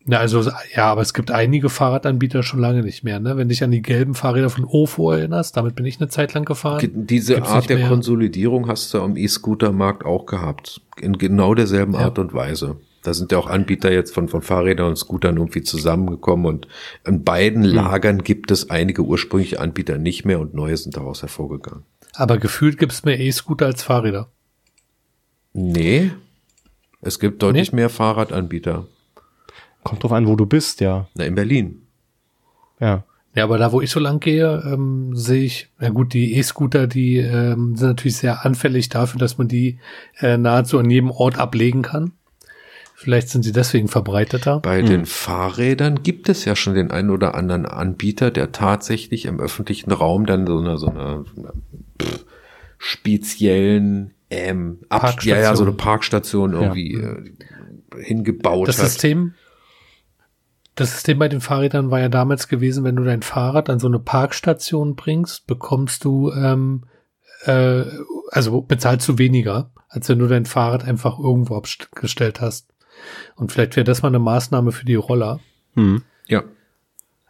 Ja, 0.06 0.18
also, 0.18 0.50
ja, 0.74 0.86
aber 0.86 1.02
es 1.02 1.12
gibt 1.14 1.30
einige 1.30 1.68
Fahrradanbieter 1.68 2.42
schon 2.42 2.58
lange 2.58 2.82
nicht 2.82 3.04
mehr, 3.04 3.20
ne? 3.20 3.36
Wenn 3.36 3.48
dich 3.48 3.62
an 3.62 3.70
die 3.70 3.82
gelben 3.82 4.14
Fahrräder 4.14 4.48
von 4.50 4.64
Ofo 4.64 5.12
erinnerst, 5.12 5.56
damit 5.56 5.76
bin 5.76 5.84
ich 5.84 6.00
eine 6.00 6.08
Zeit 6.08 6.32
lang 6.34 6.44
gefahren. 6.44 6.80
Diese 7.06 7.34
Gibt's 7.34 7.50
Art 7.50 7.68
der 7.68 7.78
mehr. 7.78 7.88
Konsolidierung 7.88 8.66
hast 8.66 8.92
du 8.94 9.02
am 9.02 9.16
E-Scooter-Markt 9.16 10.04
auch 10.04 10.26
gehabt. 10.26 10.80
In 11.00 11.18
genau 11.18 11.54
derselben 11.54 11.92
Ja. 11.94 12.00
Art 12.00 12.18
und 12.18 12.32
Weise. 12.32 12.76
Da 13.02 13.14
sind 13.14 13.32
ja 13.32 13.38
auch 13.38 13.46
Anbieter 13.46 13.90
jetzt 13.92 14.12
von, 14.14 14.28
von 14.28 14.42
Fahrrädern 14.42 14.88
und 14.88 14.96
Scootern 14.96 15.36
irgendwie 15.36 15.62
zusammengekommen 15.62 16.46
und 16.46 16.68
in 17.06 17.24
beiden 17.24 17.64
Hm. 17.64 17.70
Lagern 17.74 18.22
gibt 18.22 18.50
es 18.50 18.68
einige 18.70 19.02
ursprüngliche 19.02 19.60
Anbieter 19.60 19.96
nicht 19.98 20.24
mehr 20.24 20.40
und 20.40 20.54
neue 20.54 20.76
sind 20.76 20.96
daraus 20.96 21.22
hervorgegangen. 21.22 21.84
Aber 22.14 22.38
gefühlt 22.38 22.76
gibt's 22.78 23.04
mehr 23.04 23.18
E-Scooter 23.18 23.66
als 23.66 23.82
Fahrräder. 23.82 24.28
Nee, 25.52 26.10
es 27.00 27.18
gibt 27.18 27.42
deutlich 27.42 27.72
Nee? 27.72 27.76
mehr 27.76 27.88
Fahrradanbieter. 27.88 28.86
Kommt 29.82 30.02
drauf 30.02 30.12
an, 30.12 30.26
wo 30.26 30.36
du 30.36 30.44
bist, 30.46 30.80
ja. 30.80 31.08
Na, 31.14 31.24
in 31.24 31.34
Berlin. 31.34 31.82
Ja. 32.78 33.04
Ja, 33.34 33.44
aber 33.44 33.58
da, 33.58 33.70
wo 33.70 33.80
ich 33.80 33.90
so 33.90 34.00
lang 34.00 34.18
gehe, 34.18 34.60
ähm, 34.66 35.14
sehe 35.14 35.44
ich, 35.44 35.68
na 35.78 35.90
gut, 35.90 36.12
die 36.14 36.34
E-Scooter, 36.34 36.88
die 36.88 37.18
ähm, 37.18 37.76
sind 37.76 37.88
natürlich 37.88 38.16
sehr 38.16 38.44
anfällig 38.44 38.88
dafür, 38.88 39.20
dass 39.20 39.38
man 39.38 39.46
die 39.46 39.78
äh, 40.18 40.36
nahezu 40.36 40.78
an 40.80 40.90
jedem 40.90 41.12
Ort 41.12 41.38
ablegen 41.38 41.82
kann. 41.82 42.12
Vielleicht 43.02 43.30
sind 43.30 43.44
sie 43.44 43.52
deswegen 43.52 43.88
verbreiteter. 43.88 44.60
Bei 44.60 44.82
den 44.82 45.06
Fahrrädern 45.06 46.02
gibt 46.02 46.28
es 46.28 46.44
ja 46.44 46.54
schon 46.54 46.74
den 46.74 46.90
einen 46.90 47.08
oder 47.08 47.34
anderen 47.34 47.64
Anbieter, 47.64 48.30
der 48.30 48.52
tatsächlich 48.52 49.24
im 49.24 49.40
öffentlichen 49.40 49.90
Raum 49.90 50.26
dann 50.26 50.46
so 50.46 50.58
eine, 50.58 50.76
so 50.76 50.88
eine 50.88 51.24
pff, 51.98 52.26
speziellen 52.76 54.12
ähm, 54.28 54.80
Ab 54.90 55.00
ja, 55.02 55.08
Parkstation. 55.08 55.42
ja, 55.42 55.56
so 55.56 55.62
eine 55.64 55.72
Parkstation 55.72 56.52
irgendwie 56.52 56.92
äh, 56.92 57.32
hingebaut 58.02 58.68
Das 58.68 58.78
hat. 58.78 58.88
System, 58.88 59.32
das 60.74 60.90
System 60.92 61.18
bei 61.18 61.28
den 61.28 61.40
Fahrrädern 61.40 61.90
war 61.90 62.00
ja 62.00 62.10
damals 62.10 62.48
gewesen, 62.48 62.84
wenn 62.84 62.96
du 62.96 63.04
dein 63.04 63.22
Fahrrad 63.22 63.70
an 63.70 63.78
so 63.78 63.86
eine 63.86 63.98
Parkstation 63.98 64.94
bringst, 64.94 65.46
bekommst 65.46 66.04
du, 66.04 66.32
ähm, 66.32 66.84
äh, 67.46 67.82
also 68.30 68.60
bezahlst 68.60 69.08
du 69.08 69.16
weniger, 69.16 69.70
als 69.88 70.06
wenn 70.10 70.18
du 70.18 70.26
dein 70.26 70.44
Fahrrad 70.44 70.84
einfach 70.84 71.18
irgendwo 71.18 71.56
abgestellt 71.56 72.42
hast. 72.42 72.70
Und 73.36 73.52
vielleicht 73.52 73.76
wäre 73.76 73.84
das 73.84 74.02
mal 74.02 74.08
eine 74.08 74.18
Maßnahme 74.18 74.72
für 74.72 74.84
die 74.84 74.94
Roller. 74.94 75.40
Hm. 75.74 76.02
ja. 76.26 76.42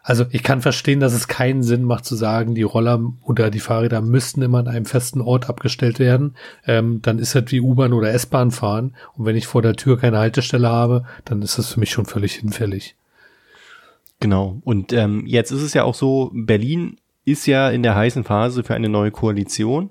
Also 0.02 0.24
ich 0.30 0.42
kann 0.42 0.62
verstehen, 0.62 0.98
dass 0.98 1.12
es 1.12 1.28
keinen 1.28 1.62
Sinn 1.62 1.84
macht 1.84 2.06
zu 2.06 2.16
sagen, 2.16 2.54
die 2.54 2.62
Roller 2.62 3.00
oder 3.22 3.50
die 3.50 3.60
Fahrräder 3.60 4.00
müssten 4.00 4.40
immer 4.40 4.58
an 4.60 4.68
einem 4.68 4.86
festen 4.86 5.20
Ort 5.20 5.48
abgestellt 5.48 5.98
werden. 5.98 6.36
Ähm, 6.66 7.02
dann 7.02 7.18
ist 7.18 7.34
das 7.34 7.44
wie 7.48 7.60
U-Bahn 7.60 7.92
oder 7.92 8.10
S-Bahn 8.12 8.50
fahren. 8.50 8.96
Und 9.14 9.26
wenn 9.26 9.36
ich 9.36 9.46
vor 9.46 9.60
der 9.60 9.76
Tür 9.76 9.98
keine 9.98 10.18
Haltestelle 10.18 10.70
habe, 10.70 11.04
dann 11.26 11.42
ist 11.42 11.58
das 11.58 11.74
für 11.74 11.80
mich 11.80 11.90
schon 11.90 12.06
völlig 12.06 12.32
hinfällig. 12.34 12.96
Genau. 14.20 14.60
Und 14.64 14.92
ähm, 14.92 15.26
jetzt 15.26 15.50
ist 15.50 15.62
es 15.62 15.74
ja 15.74 15.84
auch 15.84 15.94
so, 15.94 16.30
Berlin 16.32 16.96
ist 17.24 17.46
ja 17.46 17.70
in 17.70 17.82
der 17.82 17.94
heißen 17.94 18.24
Phase 18.24 18.64
für 18.64 18.74
eine 18.74 18.88
neue 18.88 19.10
Koalition. 19.10 19.90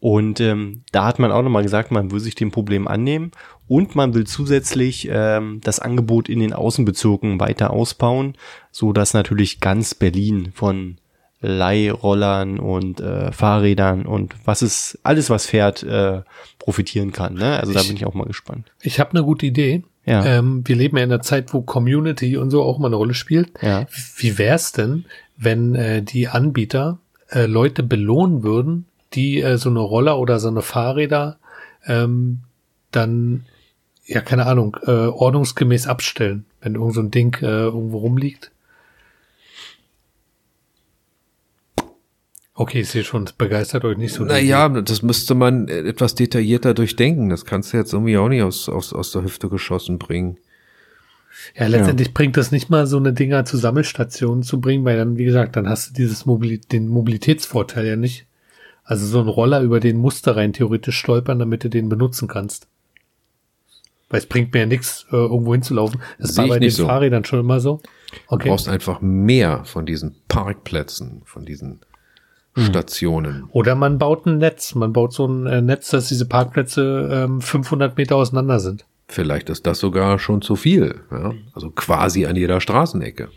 Und 0.00 0.40
ähm, 0.40 0.82
da 0.92 1.04
hat 1.04 1.18
man 1.18 1.32
auch 1.32 1.42
nochmal 1.42 1.62
gesagt, 1.62 1.90
man 1.90 2.10
will 2.10 2.20
sich 2.20 2.34
dem 2.34 2.50
Problem 2.50 2.86
annehmen 2.86 3.30
und 3.68 3.94
man 3.96 4.14
will 4.14 4.26
zusätzlich 4.26 5.08
ähm, 5.10 5.60
das 5.62 5.78
Angebot 5.80 6.28
in 6.28 6.40
den 6.40 6.52
Außenbezirken 6.52 7.40
weiter 7.40 7.70
ausbauen, 7.70 8.36
so 8.70 8.92
dass 8.92 9.14
natürlich 9.14 9.60
ganz 9.60 9.94
Berlin 9.94 10.52
von 10.54 10.98
Leihrollern 11.40 12.58
und 12.58 13.00
äh, 13.00 13.32
Fahrrädern 13.32 14.06
und 14.06 14.34
was 14.44 14.62
ist 14.62 14.98
alles 15.02 15.30
was 15.30 15.46
fährt 15.46 15.82
äh, 15.82 16.22
profitieren 16.58 17.12
kann. 17.12 17.34
Ne? 17.34 17.58
Also 17.58 17.72
da 17.72 17.80
Ich- 17.80 17.88
bin 17.88 17.96
ich 17.96 18.06
auch 18.06 18.14
mal 18.14 18.24
gespannt. 18.26 18.70
Ich 18.82 19.00
habe 19.00 19.10
eine 19.10 19.22
gute 19.22 19.46
Idee. 19.46 19.82
Ja. 20.04 20.24
Ähm, 20.24 20.62
wir 20.64 20.76
leben 20.76 20.96
ja 20.96 21.02
in 21.04 21.10
einer 21.12 21.20
Zeit, 21.22 21.52
wo 21.52 21.62
Community 21.62 22.36
und 22.36 22.50
so 22.50 22.62
auch 22.62 22.78
mal 22.78 22.86
eine 22.86 22.96
Rolle 22.96 23.14
spielt. 23.14 23.50
Ja. 23.60 23.86
Wie 24.16 24.38
wär's 24.38 24.70
denn, 24.72 25.04
wenn 25.36 25.74
äh, 25.74 26.02
die 26.02 26.28
Anbieter 26.28 26.98
äh, 27.30 27.46
Leute 27.46 27.82
belohnen 27.82 28.44
würden, 28.44 28.86
die 29.14 29.40
äh, 29.42 29.58
so 29.58 29.68
eine 29.68 29.80
Roller 29.80 30.18
oder 30.18 30.38
so 30.38 30.46
eine 30.48 30.62
Fahrräder 30.62 31.38
ähm, 31.86 32.40
dann, 32.92 33.46
ja, 34.06 34.20
keine 34.20 34.46
Ahnung, 34.46 34.76
äh, 34.86 34.90
ordnungsgemäß 34.90 35.86
abstellen, 35.86 36.46
wenn 36.60 36.74
irgend 36.74 36.94
so 36.94 37.00
ein 37.00 37.10
Ding 37.10 37.36
äh, 37.42 37.46
irgendwo 37.46 37.98
rumliegt? 37.98 38.52
Okay, 42.54 42.80
ich 42.80 42.88
sehe 42.88 43.04
schon, 43.04 43.24
es 43.24 43.32
begeistert 43.32 43.84
euch 43.84 43.98
nicht 43.98 44.14
so. 44.14 44.24
Naja, 44.24 44.68
das 44.68 45.02
müsste 45.02 45.34
man 45.34 45.68
äh, 45.68 45.80
etwas 45.80 46.14
detaillierter 46.14 46.72
durchdenken. 46.72 47.28
Das 47.28 47.44
kannst 47.44 47.72
du 47.72 47.76
jetzt 47.76 47.92
irgendwie 47.92 48.16
auch 48.16 48.28
nicht 48.28 48.42
aus, 48.42 48.68
aus, 48.70 48.94
aus 48.94 49.12
der 49.12 49.24
Hüfte 49.24 49.50
geschossen 49.50 49.98
bringen. 49.98 50.38
Ja, 51.54 51.66
letztendlich 51.66 52.14
bringt 52.14 52.38
das 52.38 52.50
nicht 52.50 52.70
mal 52.70 52.86
so 52.86 52.96
eine 52.96 53.12
Dinger 53.12 53.44
zu 53.44 53.58
Sammelstationen 53.58 54.42
zu 54.42 54.58
bringen, 54.58 54.86
weil 54.86 54.96
dann, 54.96 55.18
wie 55.18 55.26
gesagt, 55.26 55.56
dann 55.56 55.68
hast 55.68 55.90
du 55.90 55.94
dieses 55.94 56.24
Mobili 56.24 56.58
den 56.58 56.88
Mobilitätsvorteil 56.88 57.86
ja 57.86 57.96
nicht. 57.96 58.26
Also 58.84 59.04
so 59.06 59.20
ein 59.20 59.28
Roller, 59.28 59.60
über 59.60 59.78
den 59.78 59.98
musst 59.98 60.26
du 60.26 60.34
rein 60.34 60.54
theoretisch 60.54 60.96
stolpern, 60.96 61.38
damit 61.38 61.62
du 61.62 61.68
den 61.68 61.90
benutzen 61.90 62.26
kannst. 62.26 62.68
Weil 64.08 64.18
es 64.20 64.26
bringt 64.26 64.52
mir 64.54 64.60
ja 64.60 64.66
nichts, 64.66 65.06
äh, 65.10 65.16
irgendwo 65.16 65.52
hinzulaufen. 65.52 66.00
Das 66.18 66.34
Sehe 66.34 66.44
war 66.44 66.48
bei 66.50 66.58
den 66.60 66.70
so. 66.70 66.86
Fahrrädern 66.86 67.24
schon 67.24 67.40
immer 67.40 67.60
so. 67.60 67.80
Du 67.82 68.18
Okay. 68.28 68.48
brauchst 68.50 68.68
einfach 68.68 69.00
mehr 69.00 69.64
von 69.64 69.84
diesen 69.84 70.16
Parkplätzen, 70.28 71.22
von 71.24 71.44
diesen 71.44 71.80
Stationen. 72.56 73.44
Oder 73.52 73.74
man 73.74 73.98
baut 73.98 74.26
ein 74.26 74.38
Netz. 74.38 74.74
Man 74.74 74.92
baut 74.92 75.12
so 75.12 75.26
ein 75.26 75.46
äh, 75.46 75.60
Netz, 75.60 75.90
dass 75.90 76.08
diese 76.08 76.26
Parkplätze 76.26 77.10
ähm, 77.12 77.40
500 77.40 77.96
Meter 77.98 78.16
auseinander 78.16 78.60
sind. 78.60 78.86
Vielleicht 79.08 79.50
ist 79.50 79.66
das 79.66 79.78
sogar 79.78 80.18
schon 80.18 80.40
zu 80.40 80.56
viel. 80.56 81.00
Ja? 81.10 81.34
Also 81.52 81.70
quasi 81.70 82.26
an 82.26 82.36
jeder 82.36 82.60
Straßenecke. 82.60 83.28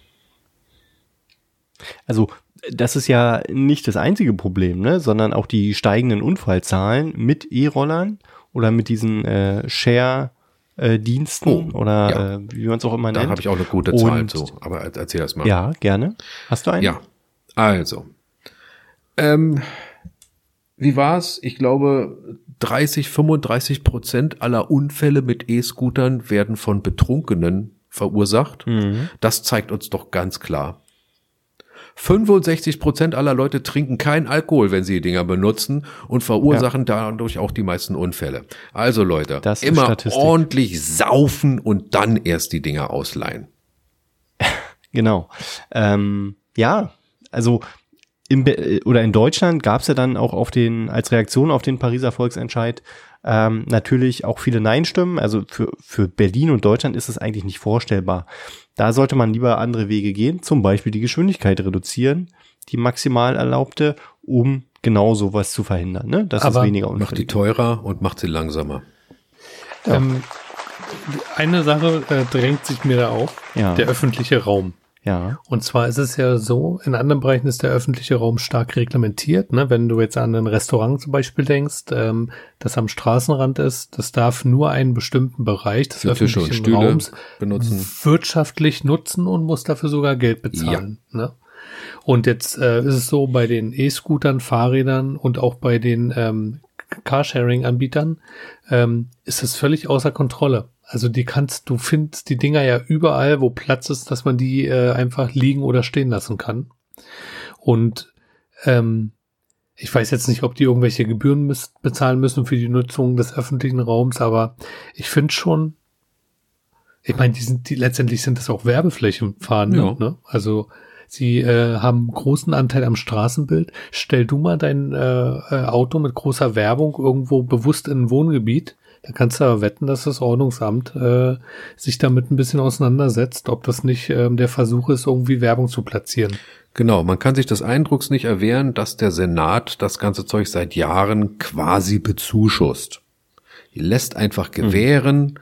Also 2.06 2.30
das 2.72 2.96
ist 2.96 3.08
ja 3.08 3.42
nicht 3.50 3.88
das 3.88 3.96
einzige 3.98 4.34
Problem, 4.34 4.80
ne? 4.82 5.00
sondern 5.00 5.34
auch 5.34 5.46
die 5.46 5.74
steigenden 5.74 6.22
Unfallzahlen 6.22 7.14
mit 7.16 7.46
E-Rollern 7.52 8.20
oder 8.54 8.72
mit 8.72 8.90
diesen 8.90 9.24
äh, 9.26 9.70
Share-Diensten 10.80 11.72
Oh, 11.74 11.78
oder 11.78 12.10
ja. 12.10 12.36
äh, 12.36 12.40
wie 12.52 12.68
man 12.68 12.78
es 12.78 12.86
auch 12.86 12.94
immer 12.94 13.12
Da 13.12 13.20
nennt. 13.22 13.32
habe 13.32 13.42
ich 13.42 13.48
auch 13.48 13.56
eine 13.56 13.66
gute 13.66 13.96
Zahl 13.96 14.22
Und- 14.22 14.32
zu. 14.32 14.48
Aber 14.62 14.82
er- 14.82 14.96
erzähl 14.96 15.22
das 15.22 15.36
mal. 15.36 15.48
Ja, 15.48 15.72
gerne. 15.80 16.16
Hast 16.50 16.68
du 16.68 16.72
einen? 16.72 16.84
Ja, 16.84 17.00
also. 17.56 18.06
Ähm, 19.18 19.62
wie 20.78 20.96
war's? 20.96 21.40
Ich 21.42 21.58
glaube, 21.58 22.18
30, 22.60 23.10
35 23.10 23.84
Prozent 23.84 24.42
aller 24.42 24.72
Unfälle 24.72 25.22
mit 25.22 25.50
E-Scootern 25.50 26.30
werden 26.30 26.56
von 26.56 26.82
Betrunkenen 26.82 27.76
verursacht. 27.90 28.66
Mhm. 28.68 29.10
Das 29.20 29.44
zeigt 29.44 29.72
uns 29.72 29.90
doch 29.90 30.12
ganz 30.12 30.40
klar. 30.40 30.82
65 32.02 32.80
Prozent 32.80 33.14
aller 33.14 33.34
Leute 33.34 33.62
trinken 33.62 33.98
keinen 33.98 34.26
Alkohol, 34.28 34.72
wenn 34.72 34.86
sie 34.86 34.94
die 34.96 35.02
Dinger 35.02 35.26
benutzen 35.26 35.86
und 36.08 36.24
verursachen 36.24 36.86
dadurch 36.86 37.38
auch 37.40 37.52
die 37.52 37.62
meisten 37.62 37.94
Unfälle. 37.94 38.46
Also 38.72 39.04
Leute, 39.04 39.40
Das 39.42 39.62
ist 39.62 39.68
immer 39.68 39.84
Statistik. 39.84 40.22
ordentlich 40.24 40.82
saufen 40.82 41.60
und 41.60 41.94
dann 41.96 42.16
erst 42.16 42.54
die 42.54 42.62
Dinger 42.62 42.90
ausleihen. 42.92 43.48
Genau. 44.92 45.30
Ähm, 45.72 46.36
ja, 46.58 46.94
also 47.30 47.60
im, 48.28 48.44
Be- 48.44 48.58
äh, 48.58 48.84
oder 48.86 49.04
in 49.04 49.12
Deutschland 49.12 49.62
gab 49.62 49.82
es 49.82 49.88
ja 49.88 49.94
dann 49.94 50.18
auch 50.18 50.34
auf 50.34 50.50
den, 50.50 50.90
als 50.90 51.12
Reaktion 51.12 51.52
auf 51.52 51.62
den 51.62 51.78
Pariser 51.78 52.12
Volksentscheid 52.12 52.82
ähm, 53.24 53.66
natürlich 53.68 54.26
auch 54.26 54.40
viele 54.40 54.62
Nein-Stimmen. 54.62 55.20
Also 55.20 55.44
für, 55.48 55.72
für 55.80 56.08
Berlin 56.08 56.50
und 56.50 56.66
Deutschland 56.66 56.96
ist 56.96 57.08
es 57.10 57.18
eigentlich 57.20 57.44
nicht 57.44 57.60
vorstellbar. 57.60 58.26
Da 58.80 58.94
sollte 58.94 59.18
man 59.18 59.34
lieber 59.34 59.58
andere 59.58 59.90
Wege 59.90 60.14
gehen, 60.14 60.42
zum 60.42 60.62
Beispiel 60.62 60.94
die 60.94 61.02
Geschwindigkeit 61.02 61.60
reduzieren, 61.60 62.30
die 62.70 62.78
maximal 62.78 63.36
erlaubte, 63.36 63.98
um 64.22 64.64
genau 64.82 65.16
sowas 65.16 65.52
zu 65.52 65.66
verhindern, 65.66 66.08
ne? 66.08 66.26
dass 66.26 66.44
Aber 66.44 66.62
es 66.62 66.66
weniger 66.66 66.88
Unfälle 66.88 67.04
Macht 67.04 67.18
die 67.18 67.28
teurer 67.28 67.84
und 67.84 68.02
macht 68.02 68.22
sie 68.22 68.28
langsamer. 68.28 68.84
Ja. 69.86 69.96
Ähm, 69.96 70.24
eine 71.36 71.64
Sache 71.64 72.04
äh, 72.10 72.24
drängt 72.32 72.66
sich 72.66 72.86
mir 72.86 72.96
da 72.96 73.10
auf, 73.10 73.36
ja. 73.54 73.76
der 73.76 73.90
öffentliche 73.90 74.46
Raum. 74.46 74.72
Ja. 75.10 75.40
Und 75.50 75.64
zwar 75.64 75.88
ist 75.88 75.98
es 75.98 76.18
ja 76.18 76.38
so, 76.38 76.80
in 76.84 76.94
anderen 76.94 77.20
Bereichen 77.20 77.48
ist 77.48 77.64
der 77.64 77.72
öffentliche 77.72 78.16
Raum 78.16 78.38
stark 78.38 78.76
reglementiert. 78.76 79.52
Ne? 79.52 79.70
Wenn 79.70 79.90
du 79.90 80.00
jetzt 80.00 80.18
an 80.18 80.36
ein 80.36 80.46
Restaurant 80.46 81.02
zum 81.02 81.12
Beispiel 81.12 81.46
denkst, 81.46 81.86
ähm, 81.92 82.30
das 82.60 82.78
am 82.78 82.88
Straßenrand 82.88 83.58
ist, 83.58 83.98
das 83.98 84.12
darf 84.12 84.46
nur 84.46 84.70
einen 84.70 84.94
bestimmten 84.94 85.46
Bereich 85.46 85.90
des 85.90 86.06
öffentlichen 86.06 86.76
Raums 86.76 87.12
benutzen. 87.40 87.84
wirtschaftlich 88.04 88.84
nutzen 88.84 89.26
und 89.26 89.44
muss 89.44 89.64
dafür 89.64 89.90
sogar 89.90 90.16
Geld 90.16 90.44
bezahlen. 90.44 91.00
Ja. 91.12 91.18
Ne? 91.18 91.32
Und 92.04 92.28
jetzt 92.28 92.60
äh, 92.60 92.80
ist 92.82 92.96
es 92.96 93.08
so 93.08 93.28
bei 93.28 93.48
den 93.48 93.74
E-Scootern, 93.74 94.40
Fahrrädern 94.40 95.18
und 95.18 95.40
auch 95.40 95.56
bei 95.56 95.80
den 95.80 96.14
ähm, 96.16 96.60
Carsharing-Anbietern 97.04 98.20
ähm, 98.70 99.10
ist 99.24 99.44
es 99.44 99.56
völlig 99.56 99.90
außer 99.90 100.12
Kontrolle. 100.12 100.70
Also 100.92 101.08
die 101.08 101.24
kannst, 101.24 101.70
du 101.70 101.78
findest 101.78 102.30
die 102.30 102.38
Dinger 102.38 102.64
ja 102.64 102.80
überall, 102.80 103.42
wo 103.42 103.52
Platz 103.52 103.92
ist, 103.92 104.10
dass 104.10 104.26
man 104.26 104.38
die 104.38 104.66
äh, 104.66 104.92
einfach 104.92 105.36
liegen 105.36 105.62
oder 105.62 105.84
stehen 105.84 106.10
lassen 106.10 106.38
kann. 106.38 106.72
Und 107.60 108.12
ähm, 108.66 109.12
ich 109.76 109.94
weiß 109.94 110.10
jetzt 110.10 110.28
nicht, 110.28 110.42
ob 110.42 110.56
die 110.56 110.64
irgendwelche 110.64 111.06
Gebühren 111.06 111.44
müß, 111.44 111.74
bezahlen 111.84 112.20
müssen 112.20 112.48
für 112.48 112.58
die 112.58 112.70
Nutzung 112.70 113.18
des 113.18 113.38
öffentlichen 113.38 113.80
Raums, 113.80 114.20
aber 114.20 114.56
ich 114.96 115.12
finde 115.12 115.32
schon, 115.32 115.76
ich 117.04 117.16
meine, 117.16 117.34
die 117.34 117.44
sind, 117.44 117.70
die 117.70 117.76
letztendlich 117.76 118.24
sind 118.24 118.40
das 118.40 118.50
auch 118.50 118.66
Werbeflächen 118.66 119.36
fahren, 119.40 119.76
ja. 119.76 119.94
ne? 119.94 120.18
Also 120.26 120.70
sie 121.08 121.40
äh, 121.40 121.78
haben 121.78 122.08
großen 122.08 122.56
Anteil 122.56 122.84
am 122.84 122.96
Straßenbild. 122.96 123.72
Stell 123.92 124.26
du 124.26 124.40
mal 124.40 124.58
dein 124.58 124.94
äh, 124.94 124.98
äh, 124.98 125.66
Auto 125.66 126.00
mit 126.00 126.16
großer 126.16 126.56
Werbung 126.56 126.96
irgendwo 126.98 127.44
bewusst 127.44 127.88
in 127.88 128.06
ein 128.06 128.10
Wohngebiet 128.10 128.76
da 129.04 129.14
kannst 129.14 129.40
du 129.40 129.46
aber 129.46 129.62
wetten, 129.62 129.88
dass 129.88 130.04
das 130.04 130.22
Ordnungsamt 130.22 130.96
äh, 130.96 131.38
sich 131.78 131.98
damit 131.98 132.32
ein 132.32 132.36
bisschen 132.36 132.60
auseinandersetzt, 132.60 133.50
ob 133.50 133.64
das 133.64 133.84
nicht 133.84 134.10
ähm, 134.10 134.38
der 134.38 134.50
Versuch 134.50 134.90
ist, 134.90 135.08
irgendwie 135.08 135.42
Werbung 135.42 135.68
zu 135.68 135.84
platzieren. 135.84 136.38
Genau, 136.74 137.04
man 137.04 137.18
kann 137.18 137.36
sich 137.36 137.46
des 137.46 137.62
Eindrucks 137.62 138.10
nicht 138.10 138.26
erwehren, 138.26 138.74
dass 138.74 138.98
der 138.98 139.12
Senat 139.12 139.82
das 139.82 140.00
ganze 140.00 140.26
Zeug 140.26 140.48
seit 140.48 140.76
Jahren 140.76 141.38
quasi 141.38 142.00
bezuschusst. 142.00 143.02
Die 143.74 143.80
lässt 143.80 144.16
einfach 144.16 144.52
gewähren, 144.52 145.22
mhm. 145.22 145.36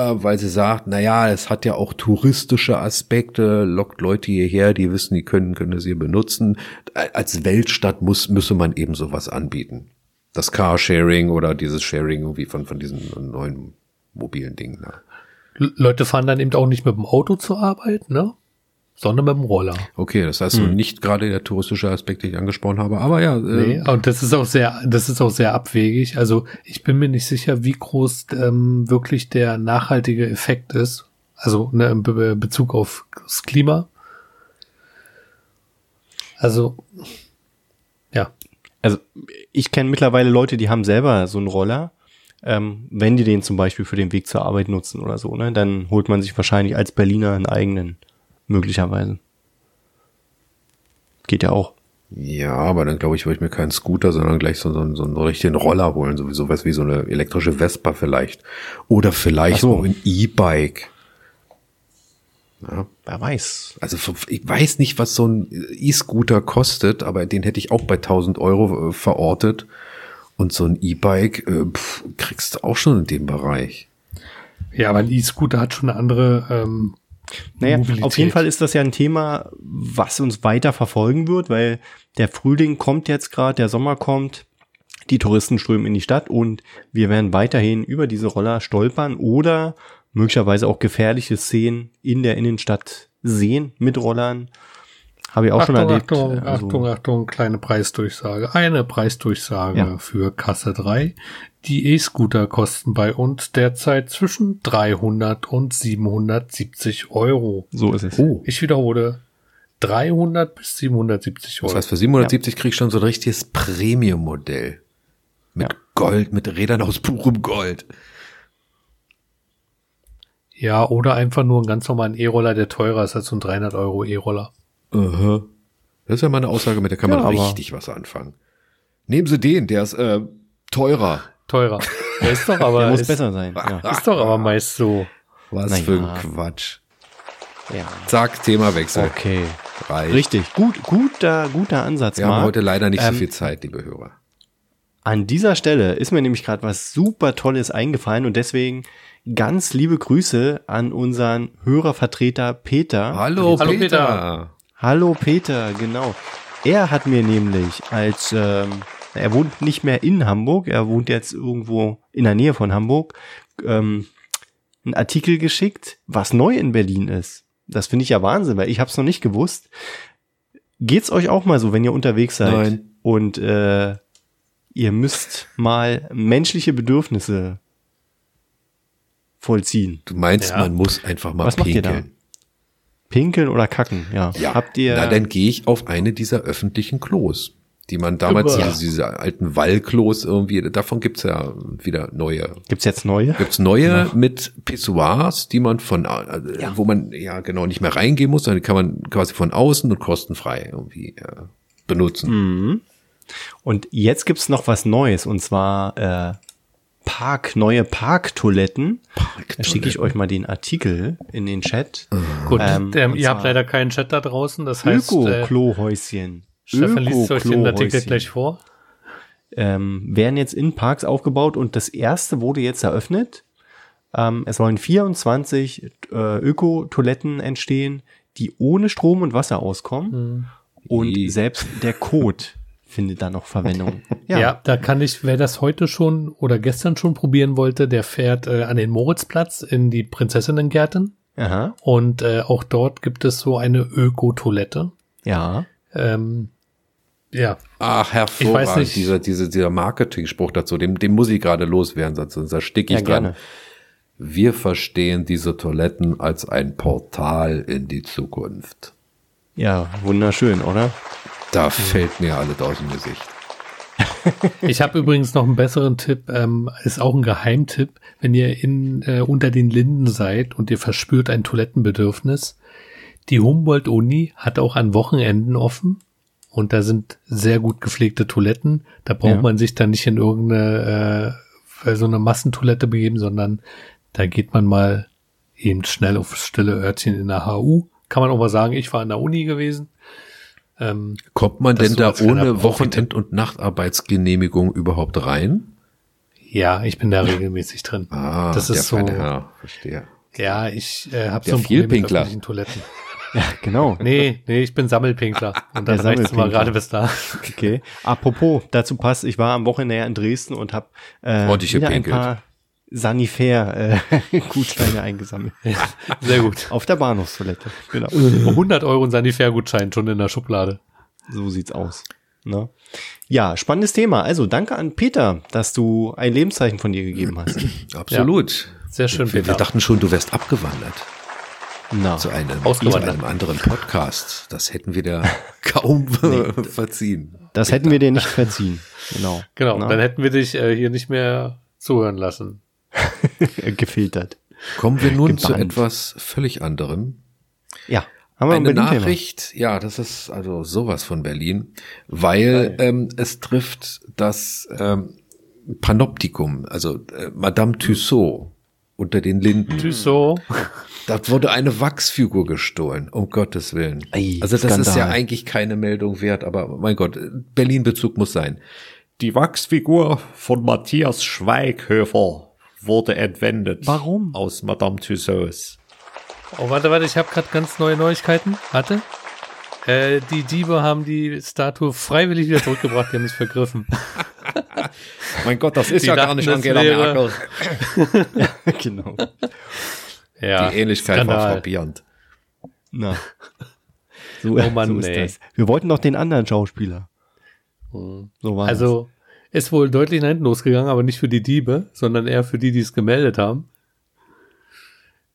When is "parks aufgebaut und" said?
220.74-221.76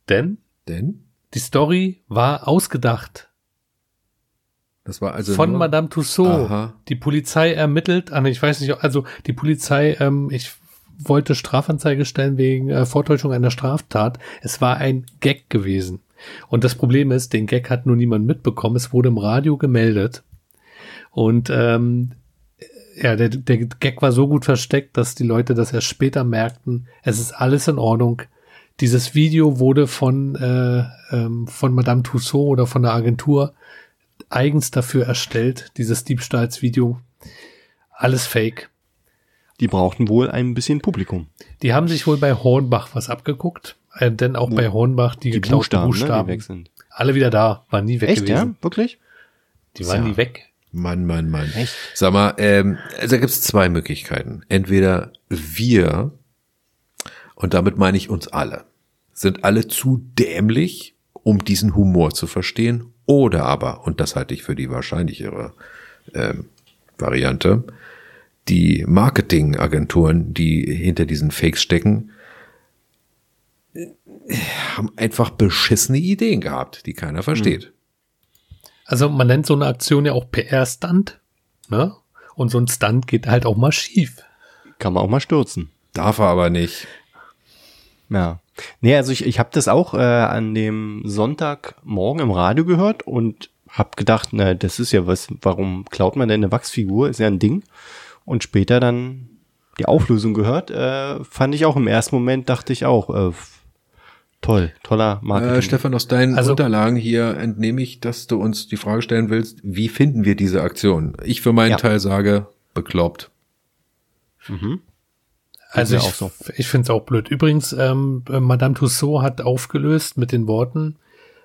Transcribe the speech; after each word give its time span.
Denn? 0.10 0.40
Denn? 0.68 1.06
Die 1.34 1.40
Story 1.40 2.02
war 2.10 2.46
ausgedacht. 2.46 3.30
Das 4.84 5.02
war 5.02 5.14
also 5.14 5.34
von 5.34 5.54
Madame 5.54 5.88
Tussaud. 5.88 6.28
Aha. 6.28 6.74
Die 6.90 6.96
Polizei 6.96 7.54
ermittelt, 7.54 8.12
ich 8.26 8.42
weiß 8.42 8.60
nicht, 8.60 8.84
also 8.84 9.06
die 9.26 9.34
Polizei, 9.34 9.96
ähm, 10.02 10.30
ich 10.32 10.52
wollte 10.98 11.34
Strafanzeige 11.34 12.04
stellen 12.04 12.38
wegen 12.38 12.70
äh, 12.70 12.86
Vortäuschung 12.86 13.32
einer 13.32 13.52
Straftat. 13.52 14.20
Es 14.42 14.60
war 14.60 14.78
ein 14.78 15.06
Gag 15.22 15.50
gewesen. 15.50 16.02
Und 16.50 16.66
das 16.66 16.76
Problem 16.76 17.12
ist, 17.12 17.32
den 17.32 17.48
Gag 17.48 17.70
hat 17.70 17.86
nur 17.86 17.96
niemand 17.96 18.26
mitbekommen. 18.26 18.76
Es 18.76 18.92
wurde 18.92 19.08
im 19.08 19.18
Radio 19.18 19.56
gemeldet. 19.56 20.24
Und 21.12 21.50
ähm, 21.50 22.12
ja, 23.02 23.16
der, 23.16 23.30
der 23.30 23.58
Gag 23.58 24.02
war 24.02 24.12
so 24.12 24.28
gut 24.28 24.46
versteckt, 24.46 24.98
dass 24.98 25.16
die 25.16 25.24
Leute 25.24 25.54
das 25.54 25.72
erst 25.72 25.88
später 25.88 26.24
merkten. 26.24 26.88
Es 27.04 27.20
ist 27.20 27.32
alles 27.32 27.68
in 27.68 27.78
Ordnung. 27.78 28.22
Dieses 28.80 29.16
Video 29.16 29.60
wurde 29.60 29.88
von, 29.88 30.36
äh, 30.36 30.84
ähm, 31.16 31.48
von 31.48 31.74
Madame 31.74 32.04
Tussaud 32.04 32.50
oder 32.50 32.68
von 32.68 32.82
der 32.82 32.94
Agentur 32.94 33.54
eigens 34.30 34.72
dafür 34.72 35.06
erstellt, 35.06 35.72
dieses 35.78 36.04
Diebstahlsvideo. 36.04 37.00
Alles 37.92 38.26
fake. 38.26 38.70
Die 39.60 39.68
brauchten 39.68 40.08
wohl 40.08 40.30
ein 40.30 40.54
bisschen 40.54 40.80
Publikum. 40.80 41.28
Die 41.62 41.74
haben 41.74 41.88
sich 41.88 42.08
wohl 42.08 42.18
bei 42.18 42.34
Hornbach 42.34 42.90
was 42.94 43.10
abgeguckt, 43.10 43.78
äh, 43.96 44.12
denn 44.12 44.36
auch 44.36 44.52
Wo, 44.52 44.56
bei 44.56 44.70
Hornbach 44.70 45.16
die, 45.16 45.32
die 45.32 45.42
geklauten 45.42 45.58
Buchstaben, 45.58 45.88
Buchstaben 45.88 46.30
ne, 46.30 46.38
die 46.38 46.64
alle 46.90 47.16
wieder 47.16 47.30
da, 47.30 47.66
waren 47.70 47.86
nie 47.86 48.02
weg 48.02 48.10
Echt, 48.10 48.26
gewesen. 48.26 48.56
ja? 48.58 48.64
Wirklich? 48.64 49.00
Die 49.78 49.88
waren 49.88 50.04
ja. 50.04 50.10
nie 50.10 50.18
weg. 50.18 50.49
Mann, 50.72 51.06
Mann, 51.06 51.30
Mann. 51.30 51.52
Echt? 51.56 51.74
Sag 51.96 52.14
mal, 52.14 52.36
ähm, 52.38 52.78
also 53.00 53.16
da 53.16 53.20
gibt's 53.20 53.42
zwei 53.42 53.70
Möglichkeiten. 53.70 54.44
Entweder 54.50 55.14
wir, 55.30 56.12
und 57.36 57.54
damit 57.54 57.78
meine 57.78 57.98
ich 57.98 58.10
uns 58.10 58.28
alle, 58.28 58.66
sind 59.14 59.44
alle 59.44 59.68
zu 59.68 60.06
dämlich, 60.18 60.96
um 61.14 61.44
diesen 61.44 61.76
Humor 61.76 62.12
zu 62.12 62.28
verstehen, 62.28 62.94
oder 63.06 63.46
aber, 63.46 63.86
und 63.88 64.00
das 64.00 64.16
halte 64.16 64.34
ich 64.34 64.44
für 64.44 64.56
die 64.56 64.70
wahrscheinlichere 64.70 65.54
ähm, 66.14 66.46
Variante, 66.98 67.64
die 68.48 68.86
Marketingagenturen, 68.88 70.34
die 70.34 70.66
hinter 70.74 71.06
diesen 71.06 71.32
Fakes 71.32 71.62
stecken, 71.62 72.12
haben 74.76 74.92
einfach 74.96 75.32
beschissene 75.32 75.98
Ideen 75.98 76.42
gehabt, 76.42 76.86
die 76.86 76.94
keiner 76.94 77.24
versteht. 77.24 77.74
Also 78.90 79.08
man 79.08 79.28
nennt 79.28 79.46
so 79.46 79.54
eine 79.54 79.68
Aktion 79.68 80.06
ja 80.06 80.14
auch 80.14 80.32
PR-Stunt, 80.32 81.20
ne? 81.70 81.96
Und 82.34 82.50
so 82.50 82.58
ein 82.58 82.68
Stunt 82.68 83.06
geht 83.06 83.28
halt 83.28 83.46
auch 83.46 83.56
mal 83.56 83.72
schief. 83.72 84.24
Kann 84.80 84.94
man 84.94 85.04
auch 85.04 85.10
mal 85.10 85.20
stürzen. 85.20 85.70
Darf 85.94 86.18
er 86.18 86.26
aber 86.26 86.50
nicht. 86.50 86.88
Ja. 88.10 88.40
Nee, 88.82 88.96
also 88.96 89.12
ich, 89.12 89.26
ich 89.26 89.38
habe 89.38 89.50
das 89.52 89.68
auch 89.68 89.94
äh, 89.94 89.98
an 89.98 90.56
dem 90.56 91.04
Sonntagmorgen 91.06 92.24
im 92.24 92.32
Radio 92.32 92.66
gehört 92.66 93.04
und 93.04 93.52
hab 93.70 93.96
gedacht, 93.96 94.30
na, 94.32 94.56
das 94.56 94.80
ist 94.80 94.92
ja 94.92 95.06
was, 95.06 95.28
warum 95.44 95.86
klaut 95.92 96.16
man 96.16 96.28
denn 96.28 96.44
eine 96.44 96.52
Wachsfigur? 96.52 97.10
Ist 97.10 97.20
ja 97.20 97.28
ein 97.28 97.38
Ding. 97.38 97.64
Und 98.26 98.42
später 98.42 98.80
dann 98.80 99.30
die 99.78 99.86
Auflösung 99.86 100.34
gehört, 100.34 100.72
äh, 100.72 101.24
fand 101.24 101.54
ich 101.54 101.66
auch 101.66 101.76
im 101.76 101.86
ersten 101.86 102.16
Moment, 102.16 102.50
dachte 102.50 102.74
ich 102.74 102.86
auch, 102.86 103.10
äh, 103.14 103.34
Toll, 104.42 104.72
toller 104.84 105.20
Marketing. 105.22 105.56
Äh, 105.56 105.62
Stefan, 105.62 105.94
aus 105.94 106.08
deinen 106.08 106.36
Also- 106.36 106.52
Unterlagen 106.52 106.96
hier 106.96 107.36
entnehme 107.38 107.82
ich, 107.82 108.00
dass 108.00 108.28
du 108.28 108.38
uns 108.42 108.68
die 108.68 108.78
Frage 108.78 109.02
stellen 109.02 109.30
willst, 109.30 109.60
wie 109.64 109.90
finden 109.90 110.24
wir 110.24 110.36
diese 110.36 110.62
Aktion? 110.62 111.16
Ich 111.24 111.42
für 111.42 111.52
meinen 111.54 111.72
Ja. 111.72 111.78
Teil 111.78 112.00
sage, 112.00 112.48
bekloppt. 112.74 113.32
Also 115.72 115.96
mir 115.98 116.02
ich, 116.02 116.10
so. 116.14 116.32
ich 116.56 116.68
finde 116.68 116.84
es 116.86 116.90
auch 116.90 117.02
blöd. 117.06 117.30
Übrigens, 117.30 117.74
ähm, 117.74 118.24
äh, 118.30 118.40
Madame 118.40 118.74
Tussaud 118.74 119.22
hat 119.22 119.42
aufgelöst 119.42 120.18
mit 120.18 120.32
den 120.32 120.48
Worten 120.48 120.96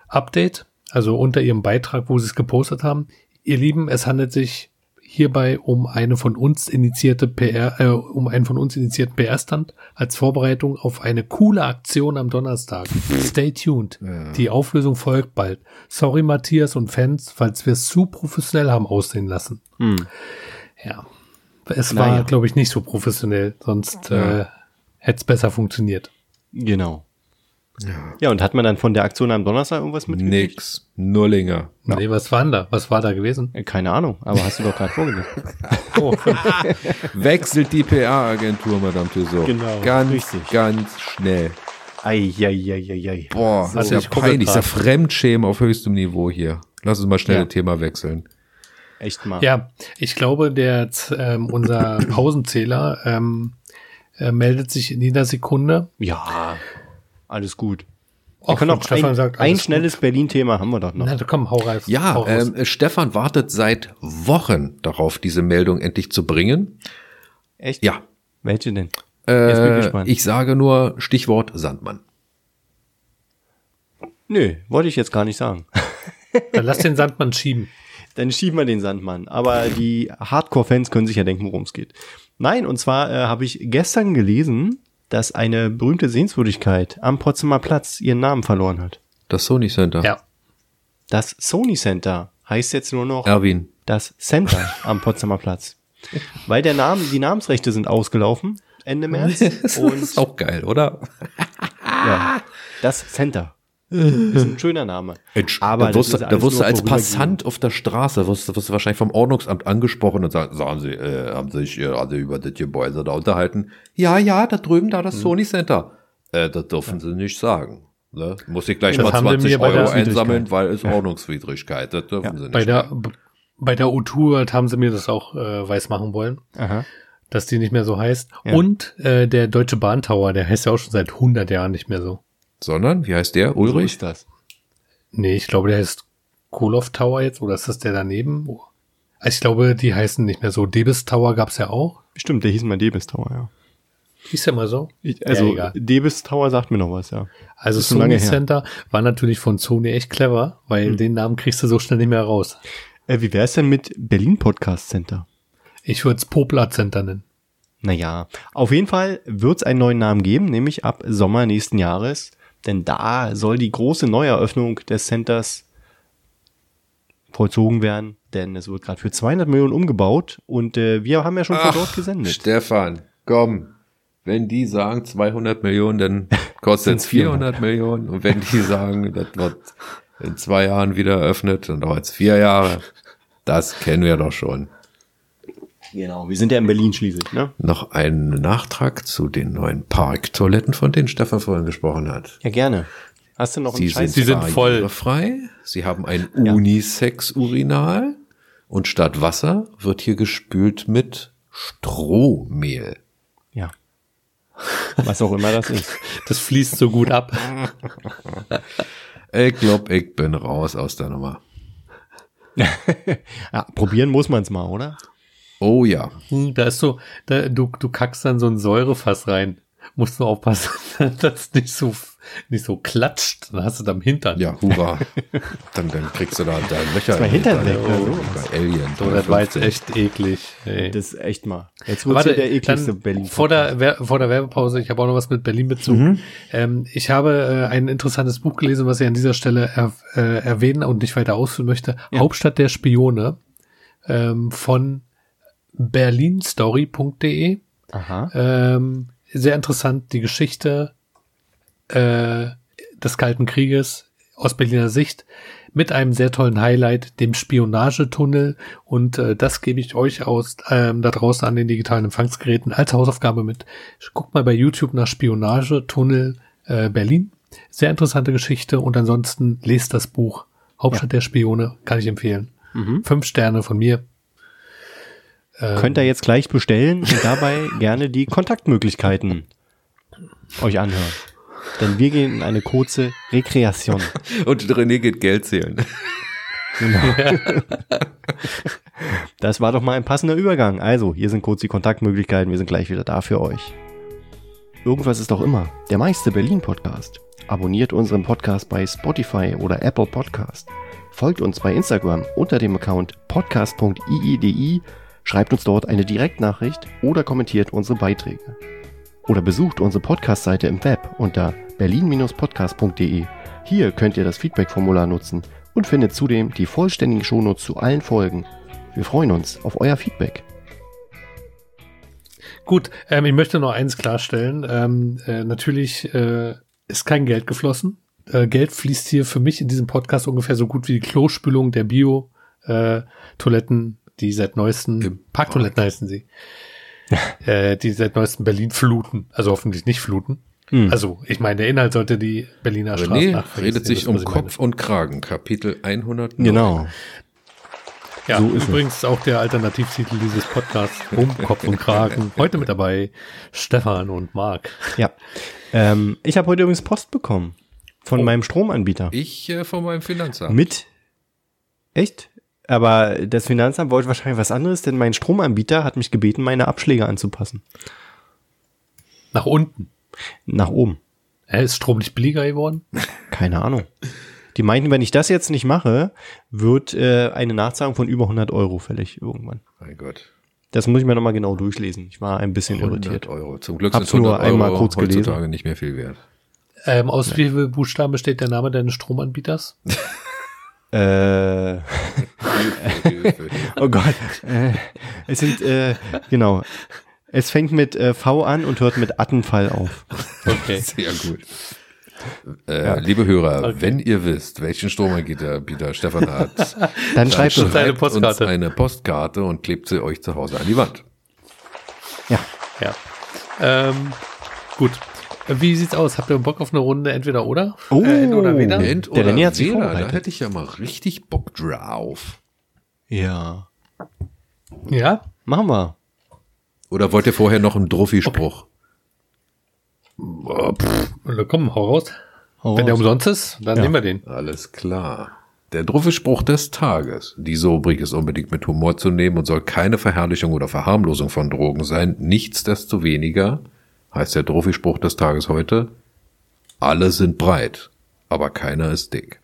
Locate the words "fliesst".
206.40-206.76, 328.72-329.09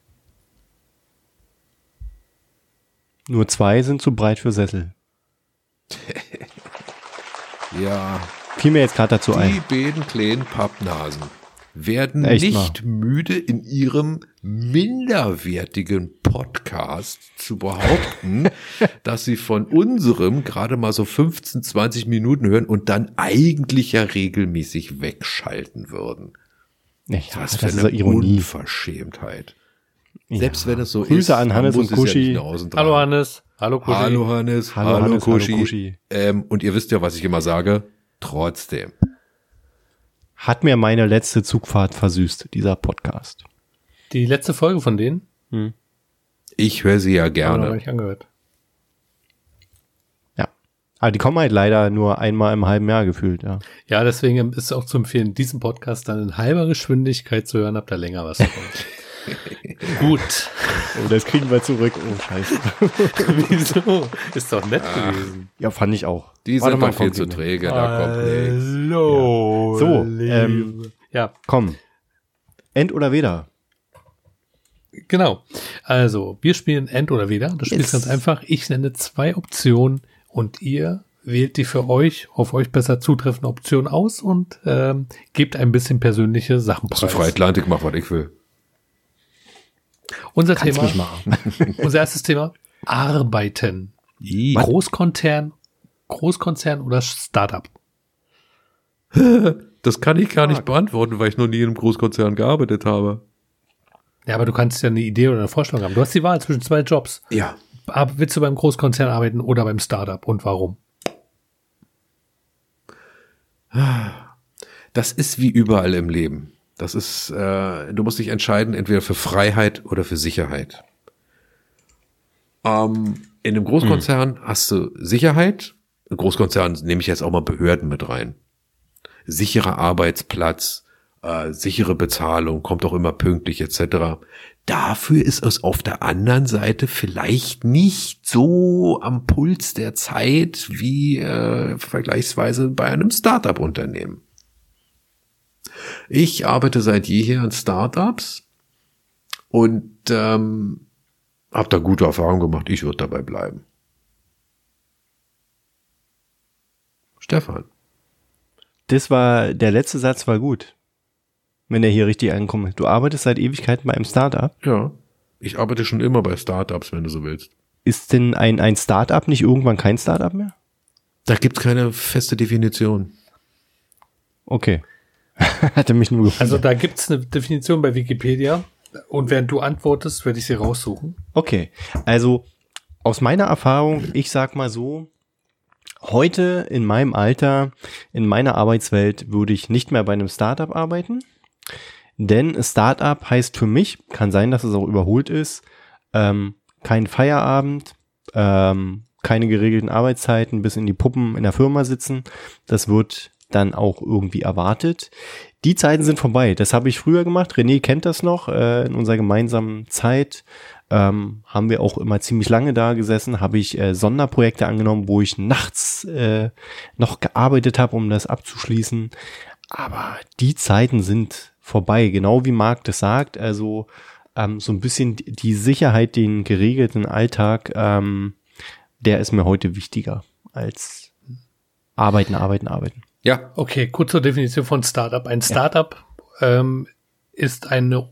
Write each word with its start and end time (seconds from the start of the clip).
Nur 3.29 3.47
zwei 3.49 3.83
sind 3.83 4.03
zu 4.03 4.15
breit 4.15 4.39
für 4.39 4.53
Sessel. 4.53 4.93
Ja, 7.79 8.21
Fiel 8.57 8.73
mir 8.73 8.81
jetzt 8.81 8.97
gerade 8.97 9.11
dazu 9.11 9.31
die 9.31 9.39
ein. 9.39 9.65
beiden 9.71 10.05
kleinen 10.07 10.45
Pappnasen 10.45 11.23
werden 11.87 12.25
Echt 12.25 12.43
nicht 12.45 12.85
müde 12.85 13.37
in 13.37 13.63
ihrem 13.65 14.21
minderwertigen 14.43 16.11
Podcast 16.23 17.21
zu 17.37 17.59
behaupten, 17.59 18.49
dass 19.03 19.25
sie 19.25 19.37
von 19.37 19.65
unserem 19.67 20.45
gerade 20.45 20.77
mal 20.77 20.93
so 20.93 21.05
15, 21.05 21.63
20 21.63 22.07
Minuten 22.07 22.49
hören 22.49 22.67
und 22.67 22.89
dann 22.89 23.13
eigentlich 23.17 23.93
ja 23.93 24.03
regelmäßig 24.03 25.01
wegschalten 25.01 25.91
würden. 25.91 26.33
Ja, 27.09 27.19
Was 27.35 27.53
das 27.53 27.57
für 27.57 27.67
ist 27.67 27.79
eine 27.79 27.91
ja 27.91 27.95
Ironie. 27.99 28.37
Unverschämtheit. 28.37 29.57
Selbst 30.29 30.67
Ja. 30.67 30.73
wenn 30.73 30.81
es 30.81 30.93
so 30.93 31.03
Grüße 31.03 31.19
ist. 31.19 31.31
an 31.31 31.49
man 31.49 31.57
Hannes 31.57 31.77
und 31.77 31.85
es 31.85 31.91
ja 31.91 31.97
Kushi. 31.97 32.19
nicht 32.19 32.33
nach 32.35 32.43
außen 32.43 32.71
tragen. 32.71 32.87
Hallo 32.87 32.97
Hannes. 32.97 33.43
Hallo 33.59 33.81
Kushi. 33.81 33.97
Hallo 33.99 34.29
Hannes. 34.29 34.77
Hallo 34.77 34.89
Hallo, 34.89 35.05
Hannes, 35.05 35.27
hallo 35.27 35.37
Kushi. 35.39 35.53
Kushi. 35.53 35.99
Ähm, 36.11 36.45
und 36.49 36.63
ihr 36.63 36.75
wisst 36.75 36.91
ja, 36.93 37.01
was 37.03 37.17
ich 37.17 37.25
immer 37.25 37.41
sage. 37.41 37.83
Trotzdem. 38.21 38.93
Hat 40.41 40.65
mir 40.65 40.79
meine 40.79 41.05
letzte 41.05 41.43
Zugfahrt 41.43 41.95
versüßt, 41.95 42.55
dieser 42.55 42.75
Podcast. 42.75 43.45
Die 44.13 44.25
letzte 44.25 44.55
Folge 44.55 44.81
von 44.81 44.97
denen? 44.97 45.29
Ich 46.57 46.83
höre 46.83 46.99
sie 46.99 47.15
ja 47.15 47.29
gerne. 47.29 47.75
nicht 47.75 47.89
angehört. 47.89 48.27
Ja. 50.39 50.49
Aber 50.99 51.13
die 51.13 51.19
kommen 51.19 51.39
halt 51.39 51.53
leider 51.53 51.91
nur 51.91 52.21
einmal 52.21 52.55
im 52.55 52.65
halben 52.65 52.89
Jahr 52.89 53.05
gefühlt, 53.05 53.43
ja. 53.43 53.59
Ja, 53.87 54.03
deswegen 54.03 54.55
ist 54.55 54.65
es 54.65 54.73
auch 54.73 54.87
zu 54.87 54.97
empfehlen, 54.97 55.35
diesen 55.35 55.61
Podcast 55.61 56.09
dann 56.09 56.23
in 56.23 56.39
halber 56.39 56.67
Geschwindigkeit 56.67 57.47
zu 57.47 57.59
hören, 57.59 57.77
habt 57.77 57.93
ihr 57.93 57.99
länger 57.99 58.25
was 58.25 58.39
davon. 58.39 58.63
Gut. 60.01 60.49
Oh, 61.05 61.09
das 61.09 61.25
kriegen 61.25 61.51
wir 61.51 61.63
zurück. 61.63 61.93
Oh, 61.97 62.23
scheiße. 62.23 62.55
Wieso? 63.49 64.09
Ist 64.35 64.53
doch 64.53 64.65
nett 64.67 64.83
gewesen. 64.95 65.49
Ja, 65.59 65.71
fand 65.71 65.95
ich 65.95 66.07
auch. 66.07 66.33
Die 66.47 66.61
War 66.61 66.71
sind 66.71 66.81
doch 66.81 66.87
mal 66.87 66.91
doch 66.93 66.99
viel 66.99 67.13
zu 67.13 67.27
träge, 67.27 67.69
da 67.69 68.01
kommt 68.01 68.25
nichts. 68.25 68.65
Hallo. 68.75 69.77
So, 69.79 70.03
Liebe. 70.05 70.33
ähm, 70.33 70.83
ja, 71.13 71.33
Komm. 71.47 71.77
End 72.75 72.93
oder 72.93 73.13
weder? 73.13 73.47
genau. 75.09 75.43
Also, 75.85 76.39
wir 76.41 76.55
spielen 76.55 76.89
End 76.89 77.11
oder 77.11 77.29
Weder. 77.29 77.49
Das 77.59 77.69
Spiel 77.69 77.81
ist 77.81 77.93
ganz 77.93 78.07
einfach. 78.07 78.43
Ich 78.47 78.69
nenne 78.71 78.93
zwei 78.93 79.37
Optionen 79.37 80.03
und 80.29 80.63
ihr 80.63 81.05
wählt 81.23 81.57
die 81.57 81.65
für 81.65 81.89
euch, 81.89 82.29
auf 82.35 82.55
euch 82.55 82.71
besser 82.71 82.99
zutreffende 83.01 83.49
Option 83.49 83.87
aus 83.87 84.21
und 84.21 84.59
ähm, 84.65 85.07
gebt 85.33 85.55
ein 85.57 85.71
bisschen 85.73 86.01
persönliche 86.01 86.61
Sachen 86.61 86.89
So 86.95 87.07
preis. 87.07 87.15
frei 87.15 87.29
Atlantik 87.29 87.69
macht, 87.69 87.85
was 87.85 87.95
ich 87.95 88.11
will. 88.11 88.31
Unser 90.35 90.55
Kannst 90.55 90.81
Thema, 90.81 91.09
unser 91.79 91.99
erstes 91.99 92.23
Thema, 92.23 92.53
Arbeiten. 92.85 93.93
Großkonzern, 94.55 95.53
Großkonzern 96.09 96.81
oder 96.81 97.01
Startup? 97.01 97.69
Das 99.83 100.03
kann 100.03 100.19
ich 100.19 100.29
gar 100.29 100.47
nicht 100.47 100.67
beantworten, 100.67 101.19
weil 101.19 101.31
ich 101.31 101.39
noch 101.39 101.47
nie 101.47 101.61
in 101.61 101.69
einem 101.69 101.75
Großkonzern 101.75 102.35
gearbeitet 102.35 102.85
habe. 102.85 103.23
Ja, 104.27 104.35
aber 104.35 104.45
du 104.45 104.53
kannst 104.53 104.83
ja 104.83 104.91
eine 104.91 105.01
Idee 105.01 105.29
oder 105.29 105.39
eine 105.39 105.49
Vorstellung 105.49 105.83
haben. 105.83 105.95
Du 105.95 106.03
hast 106.03 106.15
die 106.15 106.23
Wahl 106.23 106.39
zwischen 106.41 106.61
zwei 106.61 106.81
Jobs. 106.81 107.23
Ja. 107.31 107.57
Aber 107.87 108.19
willst 108.19 108.37
du 108.37 108.43
beim 108.43 108.55
Großkonzern 108.55 109.09
arbeiten 109.09 109.41
oder 109.41 109.65
beim 109.65 109.79
Startup 109.79 110.27
und 110.29 110.45
warum? 110.45 110.77
Das 114.93 115.13
ist 115.13 115.39
wie 115.39 115.49
überall 115.49 115.95
im 115.95 116.09
Leben. 116.09 116.53
Das 116.81 116.95
ist, 116.95 117.29
äh, 117.29 117.93
du 117.93 118.03
musst 118.05 118.19
dich 118.19 118.29
entscheiden, 118.29 118.73
entweder 118.73 119.03
für 119.03 119.13
Freiheit 119.13 119.85
oder 119.85 120.03
für 120.03 120.17
Sicherheit. 120.17 120.83
Ähm, 122.65 123.17
in 123.43 123.55
einem 123.55 123.67
Großkonzern 123.67 124.41
hast 124.43 124.71
du 124.71 124.91
Sicherheit. 124.95 125.75
Großkonzern 126.09 126.79
nehme 126.85 127.03
ich 127.03 127.07
jetzt 127.07 127.23
auch 127.23 127.31
mal 127.31 127.43
Behörden 127.43 127.91
mit 127.91 128.09
rein. 128.09 128.35
Sicherer 129.27 129.77
Arbeitsplatz, 129.77 130.85
äh, 131.21 131.53
sichere 131.53 131.95
Bezahlung, 131.95 132.63
kommt 132.63 132.87
auch 132.87 132.95
immer 132.95 133.13
pünktlich 133.13 133.61
etc. 133.61 134.19
Dafür 134.65 135.23
ist 135.23 135.45
es 135.45 135.63
auf 135.63 135.83
der 135.83 136.03
anderen 136.03 136.47
Seite 136.47 136.87
vielleicht 136.87 137.63
nicht 137.63 138.27
so 138.27 139.01
am 139.03 139.27
Puls 139.27 139.75
der 139.75 139.95
Zeit 139.95 140.67
wie 140.71 141.19
äh, 141.19 141.77
vergleichsweise 141.77 142.69
bei 142.69 142.87
einem 142.87 143.11
Startup-Unternehmen. 143.11 144.23
Ich 146.09 146.47
arbeite 146.47 146.81
seit 146.81 147.09
jeher 147.09 147.45
in 147.45 147.51
Startups 147.51 148.49
und 149.49 149.99
ähm, 150.11 150.87
habe 151.53 151.69
da 151.69 151.79
gute 151.79 152.05
Erfahrungen 152.05 152.41
gemacht. 152.41 152.69
Ich 152.69 152.83
würde 152.83 152.99
dabei 152.99 153.23
bleiben. 153.23 153.65
Stefan. 157.19 157.65
Das 158.89 159.11
war, 159.11 159.55
der 159.55 159.71
letzte 159.71 159.99
Satz 159.99 160.27
war 160.27 160.39
gut. 160.39 160.75
Wenn 161.69 161.85
er 161.85 161.91
hier 161.91 162.07
richtig 162.07 162.33
ankommt. 162.33 162.81
Du 162.81 162.87
arbeitest 162.87 163.25
seit 163.25 163.39
Ewigkeiten 163.39 163.87
bei 163.87 163.95
einem 163.95 164.05
Startup. 164.05 164.53
Ja. 164.65 164.91
Ich 165.39 165.59
arbeite 165.59 165.85
schon 165.85 166.01
immer 166.01 166.23
bei 166.23 166.37
Startups, 166.37 166.93
wenn 166.93 167.05
du 167.05 167.11
so 167.11 167.23
willst. 167.23 167.53
Ist 167.85 168.13
denn 168.13 168.35
ein, 168.35 168.61
ein 168.61 168.77
Startup 168.77 169.27
nicht 169.27 169.43
irgendwann 169.43 169.77
kein 169.77 169.97
Startup 169.97 170.35
mehr? 170.35 170.55
Da 171.25 171.37
gibt's 171.37 171.61
keine 171.61 171.93
feste 171.93 172.37
Definition. 172.37 173.13
Okay. 174.45 174.83
Hatte 175.75 175.95
mich 175.95 176.11
nur 176.11 176.25
gefragt. 176.25 176.43
Also 176.43 176.59
da 176.59 176.75
gibt's 176.75 177.11
eine 177.11 177.25
Definition 177.25 177.83
bei 177.83 177.95
Wikipedia. 177.95 178.65
Und 179.09 179.31
während 179.31 179.51
du 179.51 179.61
antwortest, 179.61 180.27
werde 180.27 180.41
ich 180.41 180.47
sie 180.47 180.55
raussuchen. 180.55 181.17
Okay. 181.33 181.71
Also 182.07 182.45
aus 183.05 183.21
meiner 183.21 183.45
Erfahrung, 183.45 184.05
ich 184.15 184.31
sag 184.31 184.57
mal 184.57 184.69
so, 184.69 185.11
heute 186.03 186.67
in 186.71 186.85
meinem 186.85 187.15
Alter, 187.15 187.71
in 188.13 188.27
meiner 188.27 188.57
Arbeitswelt 188.57 189.31
würde 189.31 189.53
ich 189.53 189.69
nicht 189.69 189.93
mehr 189.93 190.05
bei 190.05 190.13
einem 190.13 190.29
Startup 190.29 190.75
arbeiten. 190.75 191.21
Denn 192.17 192.63
Startup 192.63 193.31
heißt 193.31 193.57
für 193.57 193.67
mich, 193.67 193.99
kann 194.09 194.33
sein, 194.33 194.51
dass 194.51 194.65
es 194.65 194.75
auch 194.75 194.87
überholt 194.87 195.31
ist, 195.31 195.63
ähm, 196.13 196.55
kein 196.83 197.07
Feierabend, 197.07 197.95
ähm, 198.35 199.05
keine 199.23 199.49
geregelten 199.49 199.89
Arbeitszeiten 199.89 200.63
bis 200.63 200.77
in 200.77 200.87
die 200.87 200.93
Puppen 200.93 201.37
in 201.37 201.43
der 201.43 201.53
Firma 201.53 201.85
sitzen. 201.85 202.25
Das 202.67 202.89
wird 202.89 203.31
dann 203.51 203.75
auch 203.75 204.01
irgendwie 204.01 204.43
erwartet. 204.43 205.11
Die 205.65 205.75
Zeiten 205.75 206.03
sind 206.03 206.19
vorbei. 206.19 206.55
Das 206.55 206.73
habe 206.73 206.89
ich 206.89 206.99
früher 206.99 207.25
gemacht. 207.25 207.53
René 207.55 207.81
kennt 207.81 208.07
das 208.07 208.23
noch. 208.23 208.49
Äh, 208.49 208.87
in 208.87 208.95
unserer 208.95 209.17
gemeinsamen 209.17 209.87
Zeit 209.89 210.45
ähm, 210.91 211.43
haben 211.45 211.69
wir 211.69 211.81
auch 211.81 211.99
immer 211.99 212.21
ziemlich 212.21 212.49
lange 212.49 212.73
da 212.73 212.95
gesessen. 212.95 213.41
Habe 213.41 213.59
ich 213.59 213.79
äh, 213.79 213.95
Sonderprojekte 213.95 214.67
angenommen, 214.67 215.09
wo 215.09 215.21
ich 215.21 215.39
nachts 215.39 216.05
äh, 216.05 216.51
noch 216.97 217.21
gearbeitet 217.21 217.79
habe, 217.79 217.97
um 217.97 218.09
das 218.09 218.27
abzuschließen. 218.27 219.11
Aber 219.69 220.17
die 220.41 220.55
Zeiten 220.55 221.03
sind 221.03 221.53
vorbei. 221.61 222.09
Genau 222.09 222.45
wie 222.45 222.53
Marc 222.53 222.85
das 222.85 222.99
sagt. 222.99 223.39
Also 223.39 223.87
ähm, 224.35 224.61
so 224.61 224.73
ein 224.73 224.81
bisschen 224.81 225.17
die 225.17 225.55
Sicherheit, 225.55 226.17
den 226.17 226.45
geregelten 226.45 227.07
Alltag, 227.07 227.73
ähm, 227.75 228.35
der 228.99 229.21
ist 229.21 229.33
mir 229.33 229.45
heute 229.45 229.77
wichtiger 229.77 230.25
als 230.53 231.13
arbeiten, 231.97 232.35
arbeiten, 232.35 232.69
arbeiten. 232.69 233.03
Ja. 233.23 233.53
Okay, 233.57 233.89
kurz 233.89 234.13
zur 234.13 234.21
Definition 234.21 234.65
von 234.65 234.83
Startup. 234.83 235.27
Ein 235.27 235.43
Startup 235.43 235.97
ja. 236.41 236.61
ähm, 236.61 236.87
ist 237.33 237.71
eine 237.71 238.09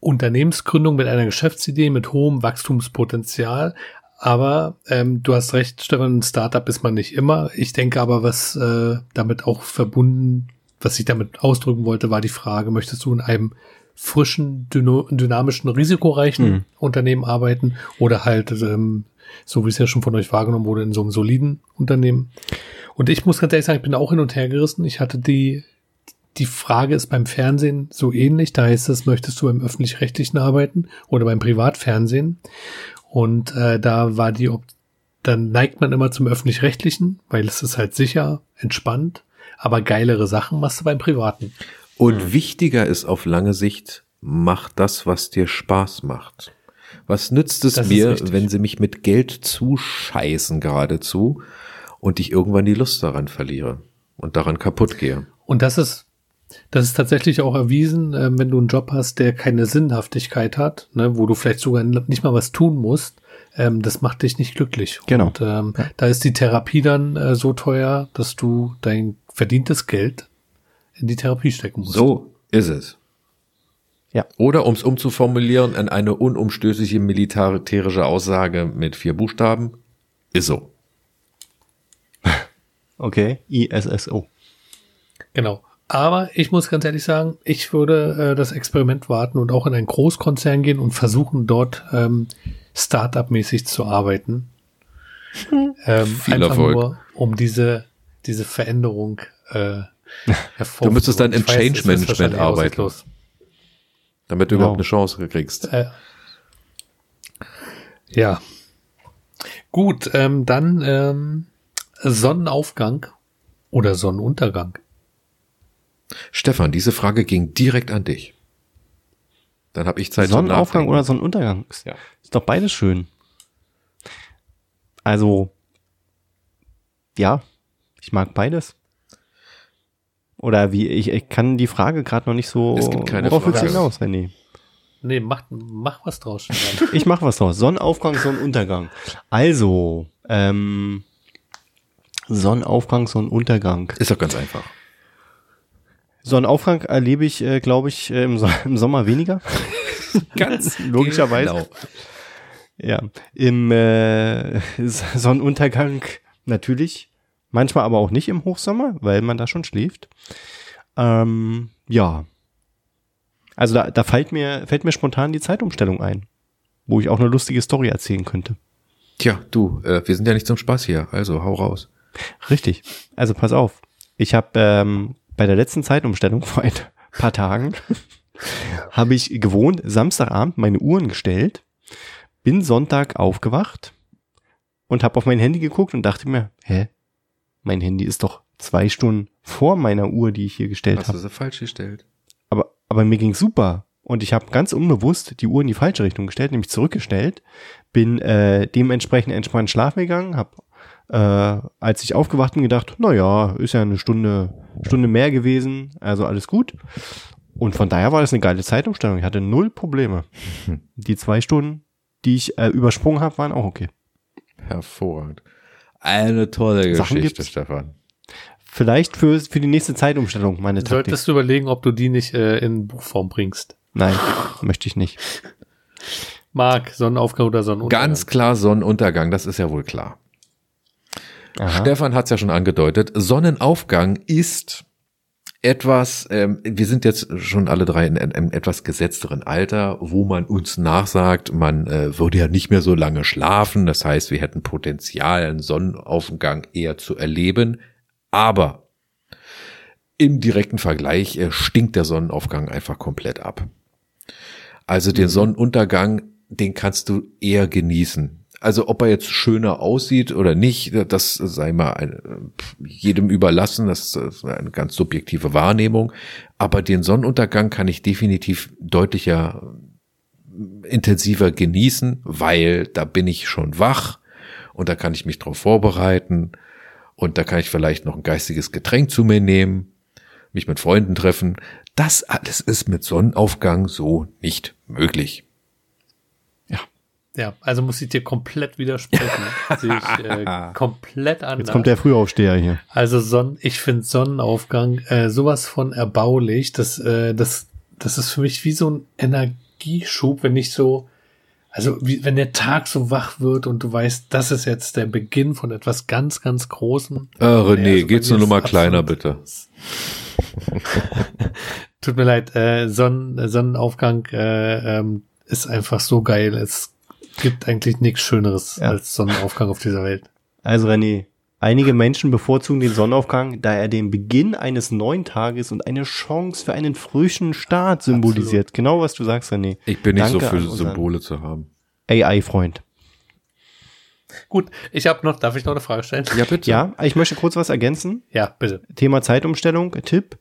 Unternehmensgründung 0.00 0.96
mit 0.96 1.06
einer 1.06 1.26
Geschäftsidee 1.26 1.90
mit 1.90 2.12
hohem 2.12 2.42
Wachstumspotenzial. 2.42 3.74
Aber 4.18 4.76
ähm, 4.88 5.22
du 5.22 5.34
hast 5.34 5.54
recht, 5.54 5.82
Stefan, 5.82 6.18
ein 6.18 6.22
Startup 6.22 6.68
ist 6.68 6.82
man 6.82 6.94
nicht 6.94 7.14
immer. 7.14 7.50
Ich 7.54 7.72
denke 7.72 8.00
aber, 8.00 8.22
was 8.22 8.56
äh, 8.56 8.96
damit 9.14 9.44
auch 9.44 9.62
verbunden, 9.62 10.48
was 10.80 10.98
ich 10.98 11.04
damit 11.04 11.40
ausdrücken 11.40 11.84
wollte, 11.84 12.10
war 12.10 12.20
die 12.20 12.28
Frage, 12.28 12.70
möchtest 12.70 13.04
du 13.04 13.12
in 13.12 13.20
einem 13.20 13.52
frischen, 13.94 14.66
dynamischen, 14.70 15.70
risikoreichen 15.70 16.50
mhm. 16.50 16.64
Unternehmen 16.78 17.24
arbeiten 17.24 17.76
oder 17.98 18.24
halt, 18.24 18.50
ähm, 18.52 19.04
so 19.44 19.64
wie 19.64 19.68
es 19.68 19.78
ja 19.78 19.86
schon 19.86 20.02
von 20.02 20.14
euch 20.14 20.32
wahrgenommen 20.32 20.64
wurde, 20.64 20.82
in 20.82 20.92
so 20.92 21.02
einem 21.02 21.10
soliden 21.10 21.60
Unternehmen? 21.74 22.30
Und 22.94 23.08
ich 23.08 23.26
muss 23.26 23.38
ganz 23.38 23.52
ehrlich 23.52 23.66
sagen, 23.66 23.78
ich 23.78 23.82
bin 23.82 23.94
auch 23.94 24.10
hin 24.10 24.20
und 24.20 24.36
her 24.36 24.48
gerissen. 24.48 24.84
Ich 24.84 25.00
hatte 25.00 25.18
die, 25.18 25.64
die 26.36 26.46
Frage 26.46 26.94
ist 26.94 27.06
beim 27.06 27.26
Fernsehen 27.26 27.88
so 27.90 28.12
ähnlich. 28.12 28.52
Da 28.52 28.64
heißt 28.64 28.88
es, 28.88 29.06
möchtest 29.06 29.40
du 29.40 29.46
beim 29.46 29.62
öffentlich-rechtlichen 29.62 30.38
arbeiten 30.38 30.88
oder 31.08 31.24
beim 31.24 31.38
Privatfernsehen? 31.38 32.38
Und 33.10 33.54
äh, 33.56 33.80
da 33.80 34.16
war 34.16 34.32
die, 34.32 34.50
dann 35.22 35.50
neigt 35.50 35.80
man 35.80 35.92
immer 35.92 36.10
zum 36.10 36.26
öffentlich-rechtlichen, 36.26 37.20
weil 37.28 37.46
es 37.46 37.62
ist 37.62 37.78
halt 37.78 37.94
sicher, 37.94 38.42
entspannt, 38.56 39.24
aber 39.58 39.82
geilere 39.82 40.26
Sachen 40.26 40.60
machst 40.60 40.80
du 40.80 40.84
beim 40.84 40.98
Privaten. 40.98 41.52
Und 41.96 42.32
wichtiger 42.32 42.86
ist 42.86 43.04
auf 43.04 43.26
lange 43.26 43.52
Sicht, 43.52 44.04
mach 44.20 44.70
das, 44.70 45.06
was 45.06 45.30
dir 45.30 45.46
Spaß 45.46 46.02
macht. 46.02 46.52
Was 47.06 47.30
nützt 47.30 47.64
es 47.64 47.74
das 47.74 47.88
mir, 47.88 48.16
wenn 48.32 48.48
sie 48.48 48.58
mich 48.58 48.78
mit 48.78 49.02
Geld 49.02 49.30
zuscheißen 49.30 50.60
geradezu 50.60 51.42
und 52.00 52.20
ich 52.20 52.32
irgendwann 52.32 52.64
die 52.64 52.74
Lust 52.74 53.02
daran 53.02 53.28
verliere 53.28 53.82
und 54.16 54.36
daran 54.36 54.58
kaputt 54.58 54.98
gehe. 54.98 55.26
Und 55.46 55.62
das 55.62 55.78
ist, 55.78 56.06
das 56.70 56.84
ist 56.84 56.96
tatsächlich 56.96 57.40
auch 57.40 57.54
erwiesen, 57.54 58.14
äh, 58.14 58.30
wenn 58.32 58.50
du 58.50 58.58
einen 58.58 58.68
Job 58.68 58.90
hast, 58.92 59.18
der 59.18 59.32
keine 59.34 59.66
Sinnhaftigkeit 59.66 60.58
hat, 60.58 60.88
ne, 60.94 61.16
wo 61.16 61.26
du 61.26 61.34
vielleicht 61.34 61.60
sogar 61.60 61.84
nicht 61.84 62.24
mal 62.24 62.34
was 62.34 62.52
tun 62.52 62.76
musst, 62.76 63.20
ähm, 63.56 63.82
das 63.82 64.02
macht 64.02 64.22
dich 64.22 64.38
nicht 64.38 64.54
glücklich. 64.54 65.00
Genau. 65.06 65.28
Und 65.28 65.40
ähm, 65.40 65.74
ja. 65.76 65.90
da 65.96 66.06
ist 66.06 66.24
die 66.24 66.32
Therapie 66.32 66.82
dann 66.82 67.16
äh, 67.16 67.34
so 67.34 67.52
teuer, 67.52 68.08
dass 68.14 68.36
du 68.36 68.74
dein 68.80 69.16
verdientes 69.32 69.86
Geld 69.86 70.28
in 70.94 71.06
die 71.06 71.16
Therapie 71.16 71.52
stecken 71.52 71.80
musst. 71.80 71.94
So 71.94 72.34
ist 72.50 72.68
es. 72.68 72.96
Ja. 74.12 74.26
Oder 74.38 74.66
um 74.66 74.74
es 74.74 74.82
umzuformulieren 74.82 75.76
an 75.76 75.88
eine 75.88 76.14
unumstößliche 76.14 76.98
militärische 76.98 78.04
Aussage 78.04 78.66
mit 78.66 78.96
vier 78.96 79.14
Buchstaben, 79.14 79.74
ist 80.32 80.46
so. 80.46 80.72
Okay, 83.00 83.38
ISSO. 83.48 84.26
Genau. 85.32 85.62
Aber 85.88 86.30
ich 86.34 86.52
muss 86.52 86.68
ganz 86.68 86.84
ehrlich 86.84 87.02
sagen, 87.02 87.38
ich 87.44 87.72
würde 87.72 88.32
äh, 88.32 88.34
das 88.36 88.52
Experiment 88.52 89.08
warten 89.08 89.38
und 89.38 89.50
auch 89.50 89.66
in 89.66 89.74
einen 89.74 89.86
Großkonzern 89.86 90.62
gehen 90.62 90.78
und 90.78 90.92
versuchen, 90.92 91.46
dort 91.46 91.82
ähm, 91.92 92.28
Startup-mäßig 92.74 93.66
zu 93.66 93.84
arbeiten. 93.84 94.50
Hm. 95.48 95.74
Ähm, 95.86 96.06
Viel 96.06 96.34
einfach 96.34 96.50
Erfolg. 96.50 96.74
nur, 96.74 96.98
um 97.14 97.36
diese, 97.36 97.86
diese 98.26 98.44
Veränderung 98.44 99.22
äh, 99.48 99.80
Du 100.82 100.90
müsstest 100.90 101.20
dann 101.20 101.32
im 101.32 101.46
Change 101.46 101.82
Management 101.86 102.34
arbeiten. 102.34 102.92
Damit 104.28 104.50
du 104.50 104.56
genau. 104.56 104.66
überhaupt 104.66 104.76
eine 104.76 104.84
Chance 104.84 105.26
kriegst. 105.28 105.72
Äh, 105.72 105.86
ja. 108.08 108.42
Gut, 109.72 110.10
ähm, 110.12 110.44
dann 110.44 110.82
ähm, 110.84 111.46
Sonnenaufgang 112.02 113.06
oder 113.70 113.94
Sonnenuntergang? 113.94 114.78
Stefan, 116.32 116.72
diese 116.72 116.92
Frage 116.92 117.24
ging 117.24 117.54
direkt 117.54 117.90
an 117.90 118.04
dich. 118.04 118.34
Dann 119.72 119.86
habe 119.86 120.00
ich 120.00 120.12
Zeit 120.12 120.28
Sonnenaufgang 120.28 120.88
oder 120.88 121.04
Sonnenuntergang. 121.04 121.66
Ist, 121.68 121.86
ja. 121.86 121.94
ist 122.22 122.34
doch 122.34 122.42
beides 122.42 122.72
schön. 122.72 123.06
Also, 125.04 125.52
ja, 127.16 127.42
ich 128.00 128.12
mag 128.12 128.34
beides. 128.34 128.74
Oder 130.36 130.72
wie, 130.72 130.88
ich, 130.88 131.08
ich 131.10 131.28
kann 131.28 131.58
die 131.58 131.66
Frage 131.66 132.02
gerade 132.02 132.28
noch 132.28 132.34
nicht 132.34 132.48
so. 132.48 132.76
Es 132.78 132.90
gibt 132.90 133.06
keine 133.06 133.30
worauf 133.30 133.44
Frage. 133.44 133.68
hinaus, 133.68 134.00
René? 134.00 134.30
Nee, 135.02 135.20
mach, 135.20 135.42
mach 135.50 136.04
was 136.04 136.18
draus. 136.18 136.48
ich 136.92 137.06
mach 137.06 137.22
was 137.22 137.36
draus. 137.36 137.58
Sonnenaufgang, 137.58 138.16
Sonnenuntergang. 138.16 138.90
Also, 139.28 140.06
ähm, 140.28 141.04
Sonnenaufgang, 142.30 143.08
Sonnenuntergang. 143.08 143.92
Ist 143.98 144.10
doch 144.10 144.18
ganz 144.18 144.36
einfach. 144.36 144.62
Sonnenaufgang 146.22 146.82
erlebe 146.82 147.24
ich, 147.24 147.42
äh, 147.42 147.60
glaube 147.60 147.88
ich, 147.88 148.10
äh, 148.10 148.22
im, 148.22 148.38
so 148.38 148.48
im, 148.64 148.76
Sommer 148.76 149.06
weniger. 149.06 149.40
ganz 150.36 150.78
logischerweise. 150.86 151.52
Genau. 151.52 151.66
Ja, 152.78 153.02
im 153.34 153.70
äh, 153.72 154.60
Sonnenuntergang 154.78 156.02
natürlich, 156.46 157.10
manchmal 157.50 157.84
aber 157.84 157.98
auch 157.98 158.10
nicht 158.10 158.28
im 158.28 158.44
Hochsommer, 158.44 158.94
weil 159.00 159.20
man 159.22 159.36
da 159.36 159.46
schon 159.46 159.64
schläft. 159.64 160.08
Ähm, 160.96 161.70
ja, 161.88 162.24
also 163.56 163.74
da, 163.74 163.90
da 163.90 164.04
fällt 164.04 164.32
mir 164.32 164.66
fällt 164.66 164.84
mir 164.84 164.92
spontan 164.92 165.32
die 165.32 165.40
Zeitumstellung 165.40 166.00
ein, 166.00 166.24
wo 166.86 167.00
ich 167.00 167.10
auch 167.10 167.20
eine 167.20 167.28
lustige 167.28 167.60
Story 167.60 167.88
erzählen 167.88 168.24
könnte. 168.24 168.56
Tja, 169.18 169.40
du, 169.50 169.82
äh, 169.84 170.00
wir 170.06 170.16
sind 170.16 170.26
ja 170.26 170.32
nicht 170.32 170.46
zum 170.46 170.56
Spaß 170.56 170.84
hier, 170.84 171.08
also 171.12 171.44
hau 171.44 171.54
raus. 171.54 171.90
Richtig. 172.48 172.82
Also 173.16 173.34
pass 173.34 173.52
auf. 173.52 173.80
Ich 174.16 174.34
habe 174.34 174.48
ähm, 174.54 175.16
bei 175.36 175.46
der 175.46 175.56
letzten 175.56 175.82
Zeitumstellung 175.82 176.42
vor 176.44 176.62
ein 176.62 176.72
paar 177.12 177.32
Tagen 177.32 177.74
habe 178.90 179.14
ich 179.14 179.40
gewohnt 179.40 179.80
Samstagabend 179.84 180.58
meine 180.58 180.78
Uhren 180.78 181.08
gestellt, 181.08 181.64
bin 182.42 182.62
Sonntag 182.62 183.16
aufgewacht 183.16 183.92
und 184.86 185.02
habe 185.02 185.16
auf 185.16 185.26
mein 185.26 185.38
Handy 185.38 185.58
geguckt 185.58 185.94
und 185.94 186.02
dachte 186.02 186.28
mir, 186.28 186.50
hä, 186.64 186.88
mein 187.62 187.80
Handy 187.80 188.04
ist 188.04 188.22
doch 188.22 188.42
zwei 188.58 188.88
Stunden 188.88 189.28
vor 189.42 189.76
meiner 189.76 190.10
Uhr, 190.10 190.32
die 190.32 190.46
ich 190.46 190.54
hier 190.54 190.68
gestellt 190.68 190.98
habe. 190.98 191.08
Hast 191.08 191.14
du 191.14 191.18
sie 191.18 191.30
falsch 191.30 191.60
gestellt? 191.60 192.06
aber 192.90 193.04
mir 193.04 193.16
ging's 193.16 193.38
super. 193.38 193.86
Und 194.02 194.22
ich 194.22 194.32
habe 194.32 194.46
ganz 194.50 194.72
unbewusst 194.72 195.40
die 195.40 195.46
Uhr 195.46 195.60
in 195.62 195.68
die 195.68 195.74
falsche 195.74 196.02
Richtung 196.02 196.26
gestellt, 196.26 196.50
nämlich 196.50 196.68
zurückgestellt, 196.68 197.42
bin 197.92 198.18
äh, 198.18 198.66
dementsprechend 198.66 199.32
entspannt 199.32 199.70
schlafen 199.70 200.00
gegangen, 200.00 200.36
habe 200.36 200.56
äh, 201.10 201.60
als 201.80 202.02
ich 202.02 202.14
aufgewacht 202.14 202.54
bin 202.54 202.62
gedacht, 202.62 202.94
na 202.98 203.12
ja, 203.12 203.52
ist 203.56 203.74
ja 203.74 203.82
eine 203.82 203.98
Stunde 203.98 204.54
Stunde 204.82 205.08
mehr 205.08 205.30
gewesen, 205.30 205.90
also 206.00 206.24
alles 206.26 206.46
gut. 206.46 206.74
Und 207.58 207.74
von 207.74 207.88
daher 207.88 208.12
war 208.12 208.20
das 208.20 208.32
eine 208.32 208.40
geile 208.40 208.62
Zeitumstellung. 208.62 209.18
Ich 209.18 209.24
hatte 209.24 209.40
null 209.40 209.70
Probleme. 209.70 210.24
Die 210.96 211.16
zwei 211.16 211.40
Stunden, 211.40 211.84
die 212.24 212.36
ich 212.36 212.56
äh, 212.58 212.68
übersprungen 212.68 213.20
habe, 213.20 213.36
waren 213.38 213.52
auch 213.52 213.64
okay. 213.64 213.88
Hervorragend. 214.56 215.42
Eine 215.98 216.50
tolle 216.50 216.94
Sachen 216.94 217.16
Geschichte, 217.16 217.42
gibt's. 217.42 217.48
Stefan. 217.48 217.94
Vielleicht 218.64 219.16
für, 219.16 219.38
für 219.40 219.60
die 219.60 219.66
nächste 219.66 219.94
Zeitumstellung 219.94 220.62
meine 220.62 220.78
Taktik. 220.80 221.06
Solltest 221.06 221.28
du 221.28 221.32
überlegen, 221.32 221.68
ob 221.68 221.82
du 221.82 221.90
die 221.90 222.08
nicht 222.08 222.34
äh, 222.34 222.58
in 222.58 222.86
Buchform 222.86 223.28
bringst. 223.28 223.76
Nein, 223.92 224.14
möchte 224.62 224.86
ich 224.86 224.94
nicht. 224.94 225.18
Marc, 226.52 226.90
Sonnenaufgang 226.90 227.48
oder 227.48 227.64
Sonnenuntergang? 227.64 228.08
Ganz 228.08 228.26
klar 228.26 228.54
Sonnenuntergang, 228.54 229.32
das 229.32 229.46
ist 229.46 229.58
ja 229.58 229.70
wohl 229.70 229.82
klar. 229.82 230.19
Aha. 231.58 231.80
Stefan 231.80 232.14
hat 232.14 232.24
es 232.24 232.30
ja 232.30 232.38
schon 232.38 232.50
angedeutet. 232.50 233.12
Sonnenaufgang 233.14 234.16
ist 234.26 234.84
etwas, 235.62 236.26
ähm, 236.30 236.60
wir 236.64 236.86
sind 236.86 237.04
jetzt 237.04 237.28
schon 237.38 237.68
alle 237.68 237.84
drei 237.84 238.06
in 238.06 238.16
einem 238.16 238.50
etwas 238.50 238.82
gesetzteren 238.82 239.42
Alter, 239.42 239.98
wo 240.00 240.24
man 240.24 240.44
uns 240.44 240.78
nachsagt, 240.78 241.52
man 241.52 241.86
äh, 241.86 242.18
würde 242.18 242.38
ja 242.38 242.48
nicht 242.48 242.70
mehr 242.70 242.80
so 242.80 242.94
lange 242.94 243.24
schlafen. 243.24 243.84
Das 243.84 244.04
heißt, 244.04 244.30
wir 244.30 244.40
hätten 244.40 244.62
Potenzial, 244.62 245.44
einen 245.44 245.60
Sonnenaufgang 245.60 246.66
eher 246.72 246.96
zu 246.96 247.16
erleben. 247.16 247.80
Aber 248.30 248.88
im 250.16 250.40
direkten 250.40 250.78
Vergleich 250.78 251.36
äh, 251.36 251.50
stinkt 251.50 251.94
der 251.96 252.04
Sonnenaufgang 252.04 252.68
einfach 252.70 252.98
komplett 252.98 253.40
ab. 253.40 253.66
Also 254.86 255.12
den 255.12 255.28
Sonnenuntergang, 255.28 256.22
den 256.48 256.74
kannst 256.74 257.08
du 257.10 257.22
eher 257.40 257.68
genießen. 257.68 258.39
Also 258.62 258.88
ob 258.88 259.00
er 259.00 259.08
jetzt 259.08 259.30
schöner 259.30 259.80
aussieht 259.80 260.32
oder 260.32 260.54
nicht, 260.54 260.92
das 261.10 261.34
sei 261.34 261.72
mal 261.72 261.92
ein, 261.94 262.52
jedem 262.78 263.30
überlassen, 263.30 263.86
das 263.86 264.14
ist 264.14 264.44
eine 264.44 264.70
ganz 264.70 264.94
subjektive 264.94 265.54
Wahrnehmung. 265.54 266.12
Aber 266.58 266.82
den 266.82 267.02
Sonnenuntergang 267.02 267.70
kann 267.70 267.88
ich 267.88 268.02
definitiv 268.02 268.70
deutlicher, 268.78 269.76
intensiver 270.84 271.52
genießen, 271.52 272.20
weil 272.22 272.86
da 272.86 273.06
bin 273.06 273.26
ich 273.26 273.48
schon 273.48 273.78
wach 273.78 274.18
und 274.74 274.90
da 274.90 274.94
kann 274.94 275.14
ich 275.14 275.24
mich 275.24 275.38
drauf 275.38 275.56
vorbereiten 275.56 276.52
und 277.16 277.38
da 277.38 277.44
kann 277.44 277.60
ich 277.60 277.70
vielleicht 277.70 278.04
noch 278.04 278.16
ein 278.16 278.22
geistiges 278.22 278.72
Getränk 278.72 279.10
zu 279.10 279.24
mir 279.24 279.40
nehmen, 279.40 279.94
mich 280.52 280.68
mit 280.68 280.80
Freunden 280.80 281.14
treffen. 281.14 281.56
Das 281.94 282.24
alles 282.24 282.60
ist 282.60 282.90
mit 282.90 283.04
Sonnenaufgang 283.04 283.88
so 283.88 284.26
nicht 284.42 284.74
möglich. 284.86 285.49
Ja, 287.40 287.54
also 287.62 287.80
muss 287.80 288.02
ich 288.02 288.10
dir 288.10 288.22
komplett 288.22 288.76
widersprechen. 288.76 289.42
Sehe 289.78 289.96
ich 289.96 290.24
äh, 290.26 290.44
komplett 290.74 291.42
anders. 291.42 291.60
Jetzt 291.60 291.72
kommt 291.72 291.86
der 291.86 291.96
Frühaufsteher 291.96 292.54
hier. 292.56 292.78
Also 292.90 293.18
Sonn 293.18 293.56
ich 293.62 293.80
finde 293.80 294.02
Sonnenaufgang 294.02 294.98
äh, 295.08 295.30
sowas 295.30 295.66
von 295.66 295.94
erbaulich. 295.94 296.72
Das, 296.72 296.98
äh, 296.98 297.34
das, 297.34 297.68
das 297.98 298.18
ist 298.18 298.32
für 298.32 298.42
mich 298.42 298.62
wie 298.66 298.72
so 298.72 298.90
ein 298.90 299.06
Energieschub, 299.16 300.42
wenn 300.42 300.54
ich 300.54 300.74
so, 300.74 301.08
also 301.70 301.96
wie, 302.02 302.22
wenn 302.24 302.36
der 302.36 302.52
Tag 302.52 302.88
so 302.88 303.10
wach 303.10 303.40
wird 303.40 303.66
und 303.66 303.82
du 303.82 303.90
weißt, 303.90 304.26
das 304.28 304.50
ist 304.50 304.66
jetzt 304.66 304.98
der 304.98 305.06
Beginn 305.06 305.54
von 305.54 305.70
etwas 305.70 306.06
ganz, 306.06 306.42
ganz 306.42 306.68
Großem. 306.68 307.28
Äh, 307.38 307.44
René, 307.46 307.76
Nee, 307.78 307.94
also 307.94 308.06
geht's 308.06 308.28
Nummer 308.28 308.56
absolut- 308.56 308.64
kleiner, 308.64 309.02
bitte. 309.02 309.38
Tut 312.02 312.16
mir 312.16 312.24
leid, 312.24 312.54
äh, 312.54 312.88
Sonnen, 312.88 313.48
Sonnenaufgang 313.48 314.26
äh, 314.30 314.98
ähm, 314.98 315.22
ist 315.46 315.66
einfach 315.66 316.00
so 316.00 316.20
geil. 316.20 316.54
Es 316.54 316.92
gibt 317.36 317.68
eigentlich 317.68 318.00
nichts 318.00 318.20
Schöneres 318.20 318.76
Ja. 318.76 318.90
als 318.90 319.14
Sonnenaufgang 319.14 319.68
auf 319.68 319.78
dieser 319.80 320.02
Welt. 320.04 320.24
Also 320.62 320.88
René, 320.88 321.26
einige 321.58 321.92
Menschen 321.94 322.30
bevorzugen 322.30 322.80
den 322.80 322.92
Sonnenaufgang, 322.92 323.62
da 323.62 323.74
er 323.74 323.88
den 323.88 324.10
Beginn 324.10 324.54
eines 324.54 324.90
neuen 324.90 325.24
Tages 325.24 325.72
und 325.72 325.86
eine 325.86 326.02
Chance 326.02 326.64
für 326.64 326.72
einen 326.72 326.94
frischen 326.94 327.54
Start 327.54 328.02
symbolisiert. 328.02 328.72
Genau 328.74 329.00
was 329.00 329.14
du 329.14 329.24
sagst, 329.24 329.52
René. 329.52 329.78
Ich 329.86 330.02
bin 330.02 330.16
nicht 330.16 330.26
Danke 330.26 330.40
so 330.40 330.50
für 330.50 330.60
Symbole 330.60 331.20
zu 331.20 331.40
haben. 331.40 331.70
AI-Freund. 332.08 332.82
Gut, 334.48 334.70
ich 334.92 335.06
habe 335.06 335.26
noch, 335.26 335.38
darf 335.40 335.56
ich 335.56 335.64
noch 335.64 335.72
eine 335.72 335.80
Frage 335.80 336.02
stellen? 336.04 336.24
Ja, 336.36 336.44
bitte. 336.44 336.70
Ja, 336.70 336.92
ich 337.02 337.16
möchte 337.16 337.34
kurz 337.34 337.56
was 337.56 337.68
ergänzen. 337.68 338.22
Ja, 338.30 338.54
bitte. 338.58 338.82
Thema 338.94 339.22
Zeitumstellung, 339.22 339.92
Tipp. 340.04 340.36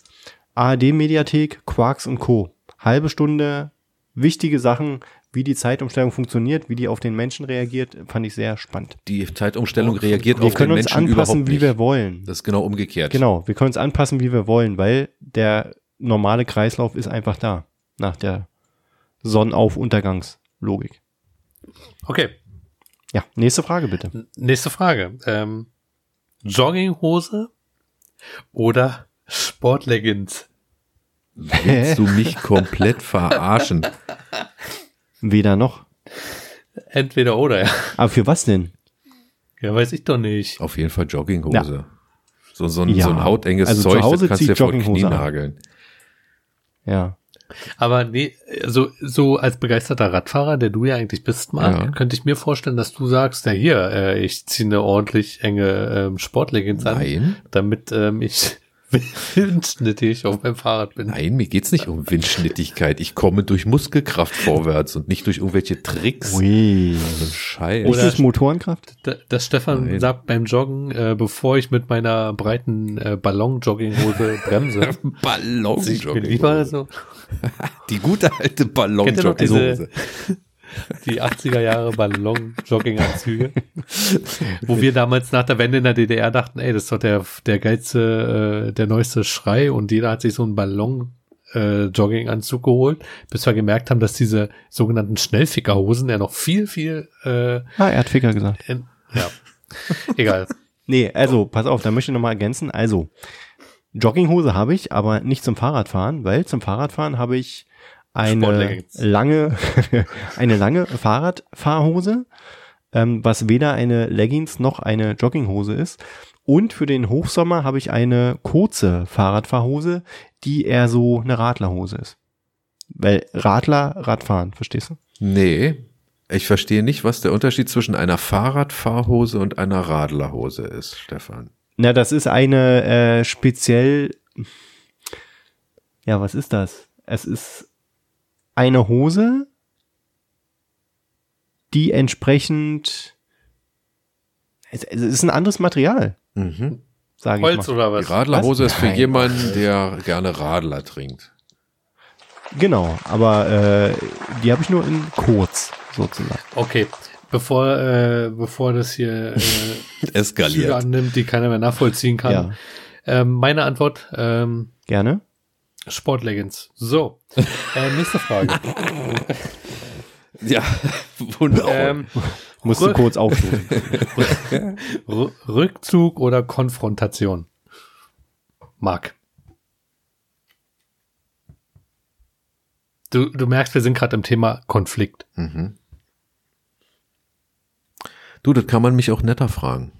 ARD-Mediathek, 0.56 1.66
Quarks 1.66 2.06
und 2.06 2.20
Co. 2.20 2.54
Halbe 2.78 3.10
Stunde, 3.10 3.72
wichtige 4.14 4.60
Sachen, 4.60 5.00
wie 5.32 5.44
die 5.44 5.54
Zeitumstellung 5.56 6.12
funktioniert, 6.12 6.70
wie 6.70 6.76
die 6.76 6.88
auf 6.88 7.00
den 7.00 7.16
Menschen 7.16 7.46
reagiert, 7.46 7.96
fand 8.08 8.26
ich 8.26 8.34
sehr 8.34 8.58
spannend. 8.58 8.98
Die 9.08 9.32
Zeitumstellung 9.32 9.96
reagiert 9.98 10.40
Wir 10.40 10.46
auf 10.46 10.54
den 10.54 10.58
können 10.58 10.72
uns 10.72 10.86
Menschen 10.86 11.10
anpassen, 11.10 11.36
überhaupt 11.42 11.52
wie 11.52 11.62
wir 11.62 11.78
wollen. 11.78 12.26
Das 12.26 12.38
ist 12.40 12.44
genau 12.44 12.62
umgekehrt. 12.62 13.12
Genau, 13.12 13.48
wir 13.48 13.54
können 13.56 13.68
uns 13.70 13.78
anpassen, 13.78 14.20
wie 14.20 14.32
wir 14.34 14.48
wollen, 14.48 14.78
weil 14.78 15.10
der 15.20 15.76
normale 16.00 16.46
Kreislauf 16.46 16.96
ist 16.96 17.08
einfach 17.08 17.38
da. 17.38 17.66
Nach 18.00 18.16
der 18.16 18.48
Sonnenauf-Untergangslogik. 19.24 21.02
Okay, 22.06 22.30
Ja, 23.14 23.24
nächste 23.36 23.62
Frage 23.64 23.88
bitte. 23.88 24.10
n- 24.14 24.28
nächste 24.36 24.70
Frage. 24.70 25.18
Ähm, 25.26 25.68
Jogginghose 26.44 27.50
oder 28.52 29.08
Sportleggings? 29.28 30.48
Willst 31.36 31.98
du 32.00 32.04
mich 32.04 32.36
komplett 32.38 33.02
verarschen? 33.04 33.86
Weder 35.22 35.56
noch. 35.56 35.86
Entweder 36.90 37.38
oder, 37.38 37.64
ja. 37.64 37.70
Aber 37.98 38.10
für 38.10 38.26
was 38.28 38.46
denn? 38.46 38.72
Ja, 39.62 39.76
weiß 39.76 39.92
ich 39.94 40.04
doch 40.06 40.18
nicht. 40.18 40.62
Auf 40.62 40.78
jeden 40.78 40.90
Fall 40.90 41.06
Jogginghose. 41.08 41.86
So, 42.54 42.68
so, 42.68 42.82
ein, 42.82 42.90
Ja, 42.90 43.06
so 43.06 43.12
ein 43.12 43.24
hautenges 43.24 43.68
also 43.70 43.84
zu 43.84 43.90
Zeug, 43.90 44.02
Hause 44.04 44.28
das 44.28 44.40
kannst 44.40 44.44
du 44.44 44.48
dir 44.48 44.56
vor 44.56 44.72
Knie 44.72 45.04
nageln. 45.04 45.60
Ja. 46.86 47.18
Aber 47.78 48.04
nee, 48.04 48.36
so, 48.66 48.90
so 49.02 49.38
als 49.38 49.58
begeisterter 49.58 50.14
Radfahrer, 50.14 50.58
der 50.58 50.70
du 50.70 50.86
ja 50.86 50.96
eigentlich 50.96 51.24
bist, 51.24 51.52
Marc, 51.54 51.80
Ja. 51.80 51.92
könnte 51.92 52.16
ich 52.16 52.24
mir 52.26 52.36
vorstellen, 52.36 52.78
dass 52.78 52.94
du 52.94 53.08
sagst, 53.08 53.46
ja 53.46 53.52
hier, 53.52 53.90
äh, 53.92 54.20
ich 54.20 54.46
ziehe 54.46 54.68
eine 54.68 54.82
ordentlich 54.82 55.44
enge 55.44 55.68
ähm, 56.08 56.18
Sportleggings 56.20 56.86
an, 56.86 57.36
damit 57.50 57.92
ähm, 57.92 58.22
ich 58.22 58.58
windschnittig 59.36 60.26
auf 60.26 60.42
meinem 60.44 60.56
Fahrrad 60.56 60.96
bin. 60.96 61.08
nein, 61.08 61.36
mir 61.36 61.48
geht's 61.48 61.72
nicht 61.72 61.88
um 61.88 62.10
Windschnittigkeit. 62.10 63.00
Ich 63.00 63.16
komme 63.16 63.44
durch 63.44 63.66
Muskelkraft 63.66 64.36
vorwärts 64.36 64.96
und 64.96 65.08
nicht 65.08 65.26
durch 65.28 65.38
irgendwelche 65.38 65.82
Tricks. 65.84 66.34
Ui. 66.34 66.96
So 66.96 67.26
ein 67.26 67.32
Scheiß. 67.32 67.90
Ist 67.90 68.02
das 68.04 68.18
Motorenkraft? 68.20 68.96
Da- 69.04 69.16
Dass 69.30 69.46
Stefan 69.46 69.86
Nein. 69.86 70.00
sagt 70.00 70.26
beim 70.26 70.46
Joggen, 70.46 70.92
äh, 70.92 71.16
bevor 71.18 71.58
ich 71.58 71.72
mit 71.72 71.90
meiner 71.90 72.34
breiten 72.34 72.98
äh, 72.98 73.16
Ballon-Jogginghose 73.16 74.40
bremse, 74.46 74.90
Ballon 75.22 75.82
ziehe 75.82 75.96
ich 75.98 76.06
mir 76.06 76.20
lieber 76.22 76.66
so 76.66 76.88
Die 77.90 78.00
gute 78.00 78.32
alte 78.40 78.66
ballon 78.66 79.08
Die 81.06 81.22
80er 81.22 81.60
Jahre 81.60 81.92
Ballon-Jogginganzüge, 81.92 83.52
wo 84.62 84.82
wir 84.82 84.94
damals 84.94 85.32
nach 85.32 85.44
der 85.44 85.58
Wende 85.58 85.80
in 85.80 85.84
der 85.84 85.94
DDR 85.94 86.32
dachten, 86.32 86.60
ey, 86.60 86.74
das 86.74 86.84
ist 86.84 86.92
doch 86.92 87.00
der, 87.00 87.26
der 87.46 87.60
geilste, 87.60 88.68
äh, 88.70 88.74
der 88.74 88.88
neueste 88.88 89.24
Schrei 89.24 89.72
und 89.72 89.92
jeder 89.92 90.12
hat 90.12 90.22
sich 90.22 90.34
so 90.34 90.44
einen 90.44 90.56
Ballon 90.56 91.14
äh, 91.54 91.86
Jogginganzug 91.86 92.64
geholt, 92.64 93.04
bis 93.30 93.46
wir 93.46 93.54
gemerkt 93.54 93.90
haben, 93.90 94.00
dass 94.00 94.14
diese 94.14 94.50
sogenannten 94.70 95.18
Schnellfickerhosen 95.18 96.10
ja 96.10 96.18
noch 96.18 96.32
viel, 96.32 96.68
viel 96.68 97.10
äh, 97.24 97.62
Ah, 97.78 97.90
er 97.90 98.00
hat 98.00 98.10
Ficker 98.10 98.34
gesagt. 98.34 98.68
in, 98.68 98.86
ja, 99.14 99.30
egal. 100.18 100.48
Nee, 100.86 101.12
also, 101.14 101.46
pass 101.46 101.66
auf, 101.66 101.82
da 101.82 101.92
möchte 101.92 102.12
ich 102.12 102.14
nochmal 102.14 102.34
ergänzen. 102.34 102.72
Also, 102.72 103.10
Jogginghose 103.94 104.54
habe 104.54 104.74
ich, 104.74 104.92
aber 104.92 105.20
nicht 105.20 105.44
zum 105.44 105.56
Fahrradfahren, 105.56 106.24
weil 106.24 106.46
zum 106.46 106.62
Fahrradfahren 106.62 107.18
habe 107.18 107.38
ich 107.38 107.66
eine 108.14 108.84
lange, 108.94 109.58
eine 110.36 110.58
lange 110.58 110.86
Fahrradfahrhose, 110.86 112.26
ähm, 112.92 113.24
was 113.24 113.48
weder 113.50 113.74
eine 113.74 114.08
Leggings 114.08 114.60
noch 114.60 114.80
eine 114.80 115.12
Jogginghose 115.12 115.74
ist. 115.74 116.04
Und 116.44 116.74
für 116.74 116.88
den 116.88 117.10
Hochsommer 117.10 117.64
habe 117.64 117.78
ich 117.78 117.92
eine 117.92 118.40
kurze 118.42 119.06
Fahrradfahrhose, 119.06 120.04
die 120.44 120.66
eher 120.66 120.88
so 120.88 121.22
eine 121.22 121.38
Radlerhose 121.38 121.98
ist. 121.98 122.18
Weil 122.90 123.26
Radler, 123.34 123.96
Radfahren, 123.98 124.54
verstehst 124.54 124.90
du? 124.90 124.98
Nee, 125.20 125.86
ich 126.28 126.48
verstehe 126.48 126.84
nicht, 126.84 127.04
was 127.04 127.22
der 127.22 127.34
Unterschied 127.34 127.70
zwischen 127.70 127.96
einer 127.96 128.18
Fahrradfahrhose 128.18 129.40
und 129.40 129.58
einer 129.58 129.82
Radlerhose 129.82 130.64
ist, 130.64 130.98
Stefan. 130.98 131.52
Na, 131.78 131.94
das 131.94 132.12
ist 132.12 132.28
eine 132.28 132.84
äh, 132.84 133.24
speziell. 133.24 134.16
Ja, 136.06 136.20
was 136.22 136.36
ist 136.36 136.54
das? 136.54 136.88
Es 137.06 137.26
ist 137.26 137.69
eine 138.60 138.88
Hose, 138.90 139.48
die 141.74 141.92
entsprechend. 141.92 143.16
Es, 144.72 144.84
es 144.84 145.02
ist 145.02 145.24
ein 145.24 145.30
anderes 145.30 145.60
Material, 145.60 146.18
Mhm. 146.36 146.82
ich 147.18 147.26
Holz 147.26 147.68
mal. 147.68 147.74
oder 147.74 147.88
Die 147.88 147.94
was? 147.94 148.10
Radlerhose 148.10 148.66
Was? 148.66 148.74
ist 148.74 148.80
für 148.80 148.86
Nein. 148.88 148.98
jemanden, 148.98 149.54
der 149.54 149.98
gerne 150.06 150.38
Radler 150.40 150.84
trinkt. 150.84 151.32
Genau, 152.58 152.98
aber 153.04 153.48
äh, 153.50 153.94
die 154.44 154.52
habe 154.52 154.62
ich 154.62 154.70
nur 154.70 154.86
in 154.86 155.06
kurz 155.16 155.72
sozusagen. 155.96 156.40
Okay, 156.56 156.88
bevor, 157.32 157.78
äh, 157.78 158.30
bevor 158.30 158.74
das 158.74 158.92
hier 158.94 159.34
äh, 159.36 159.40
Züge 159.40 160.14
Eskaliert. 160.14 160.72
annimmt, 160.72 161.16
die 161.16 161.24
keiner 161.24 161.50
mehr 161.50 161.60
nachvollziehen 161.60 162.18
kann. 162.18 162.32
Ja. 162.32 162.52
Ähm, 163.06 163.32
meine 163.34 163.64
Antwort, 163.64 164.08
ähm, 164.16 164.72
Gerne. 164.88 165.22
Sportleggings. 165.88 166.70
So, 166.76 167.20
äh, 167.76 167.92
nächste 167.96 168.20
Frage. 168.20 168.60
Ja, 170.42 170.64
wunderbar. 171.40 171.74
ähm, 171.74 172.08
Musst 172.64 172.82
du 172.82 172.94
kurz 172.94 173.18
aufrufen. 173.18 174.78
Rückzug 175.48 176.20
oder 176.20 176.44
Konfrontation? 176.44 177.46
Marc. 178.78 179.16
Du, 183.10 183.26
du 183.30 183.48
merkst, 183.48 183.74
wir 183.74 183.82
sind 183.82 183.96
gerade 183.96 184.16
im 184.16 184.24
Thema 184.24 184.62
Konflikt. 184.68 185.26
du, 188.44 188.54
das 188.54 188.68
kann 188.68 188.82
man 188.82 188.96
mich 188.96 189.12
auch 189.12 189.22
netter 189.22 189.50
fragen. 189.50 189.92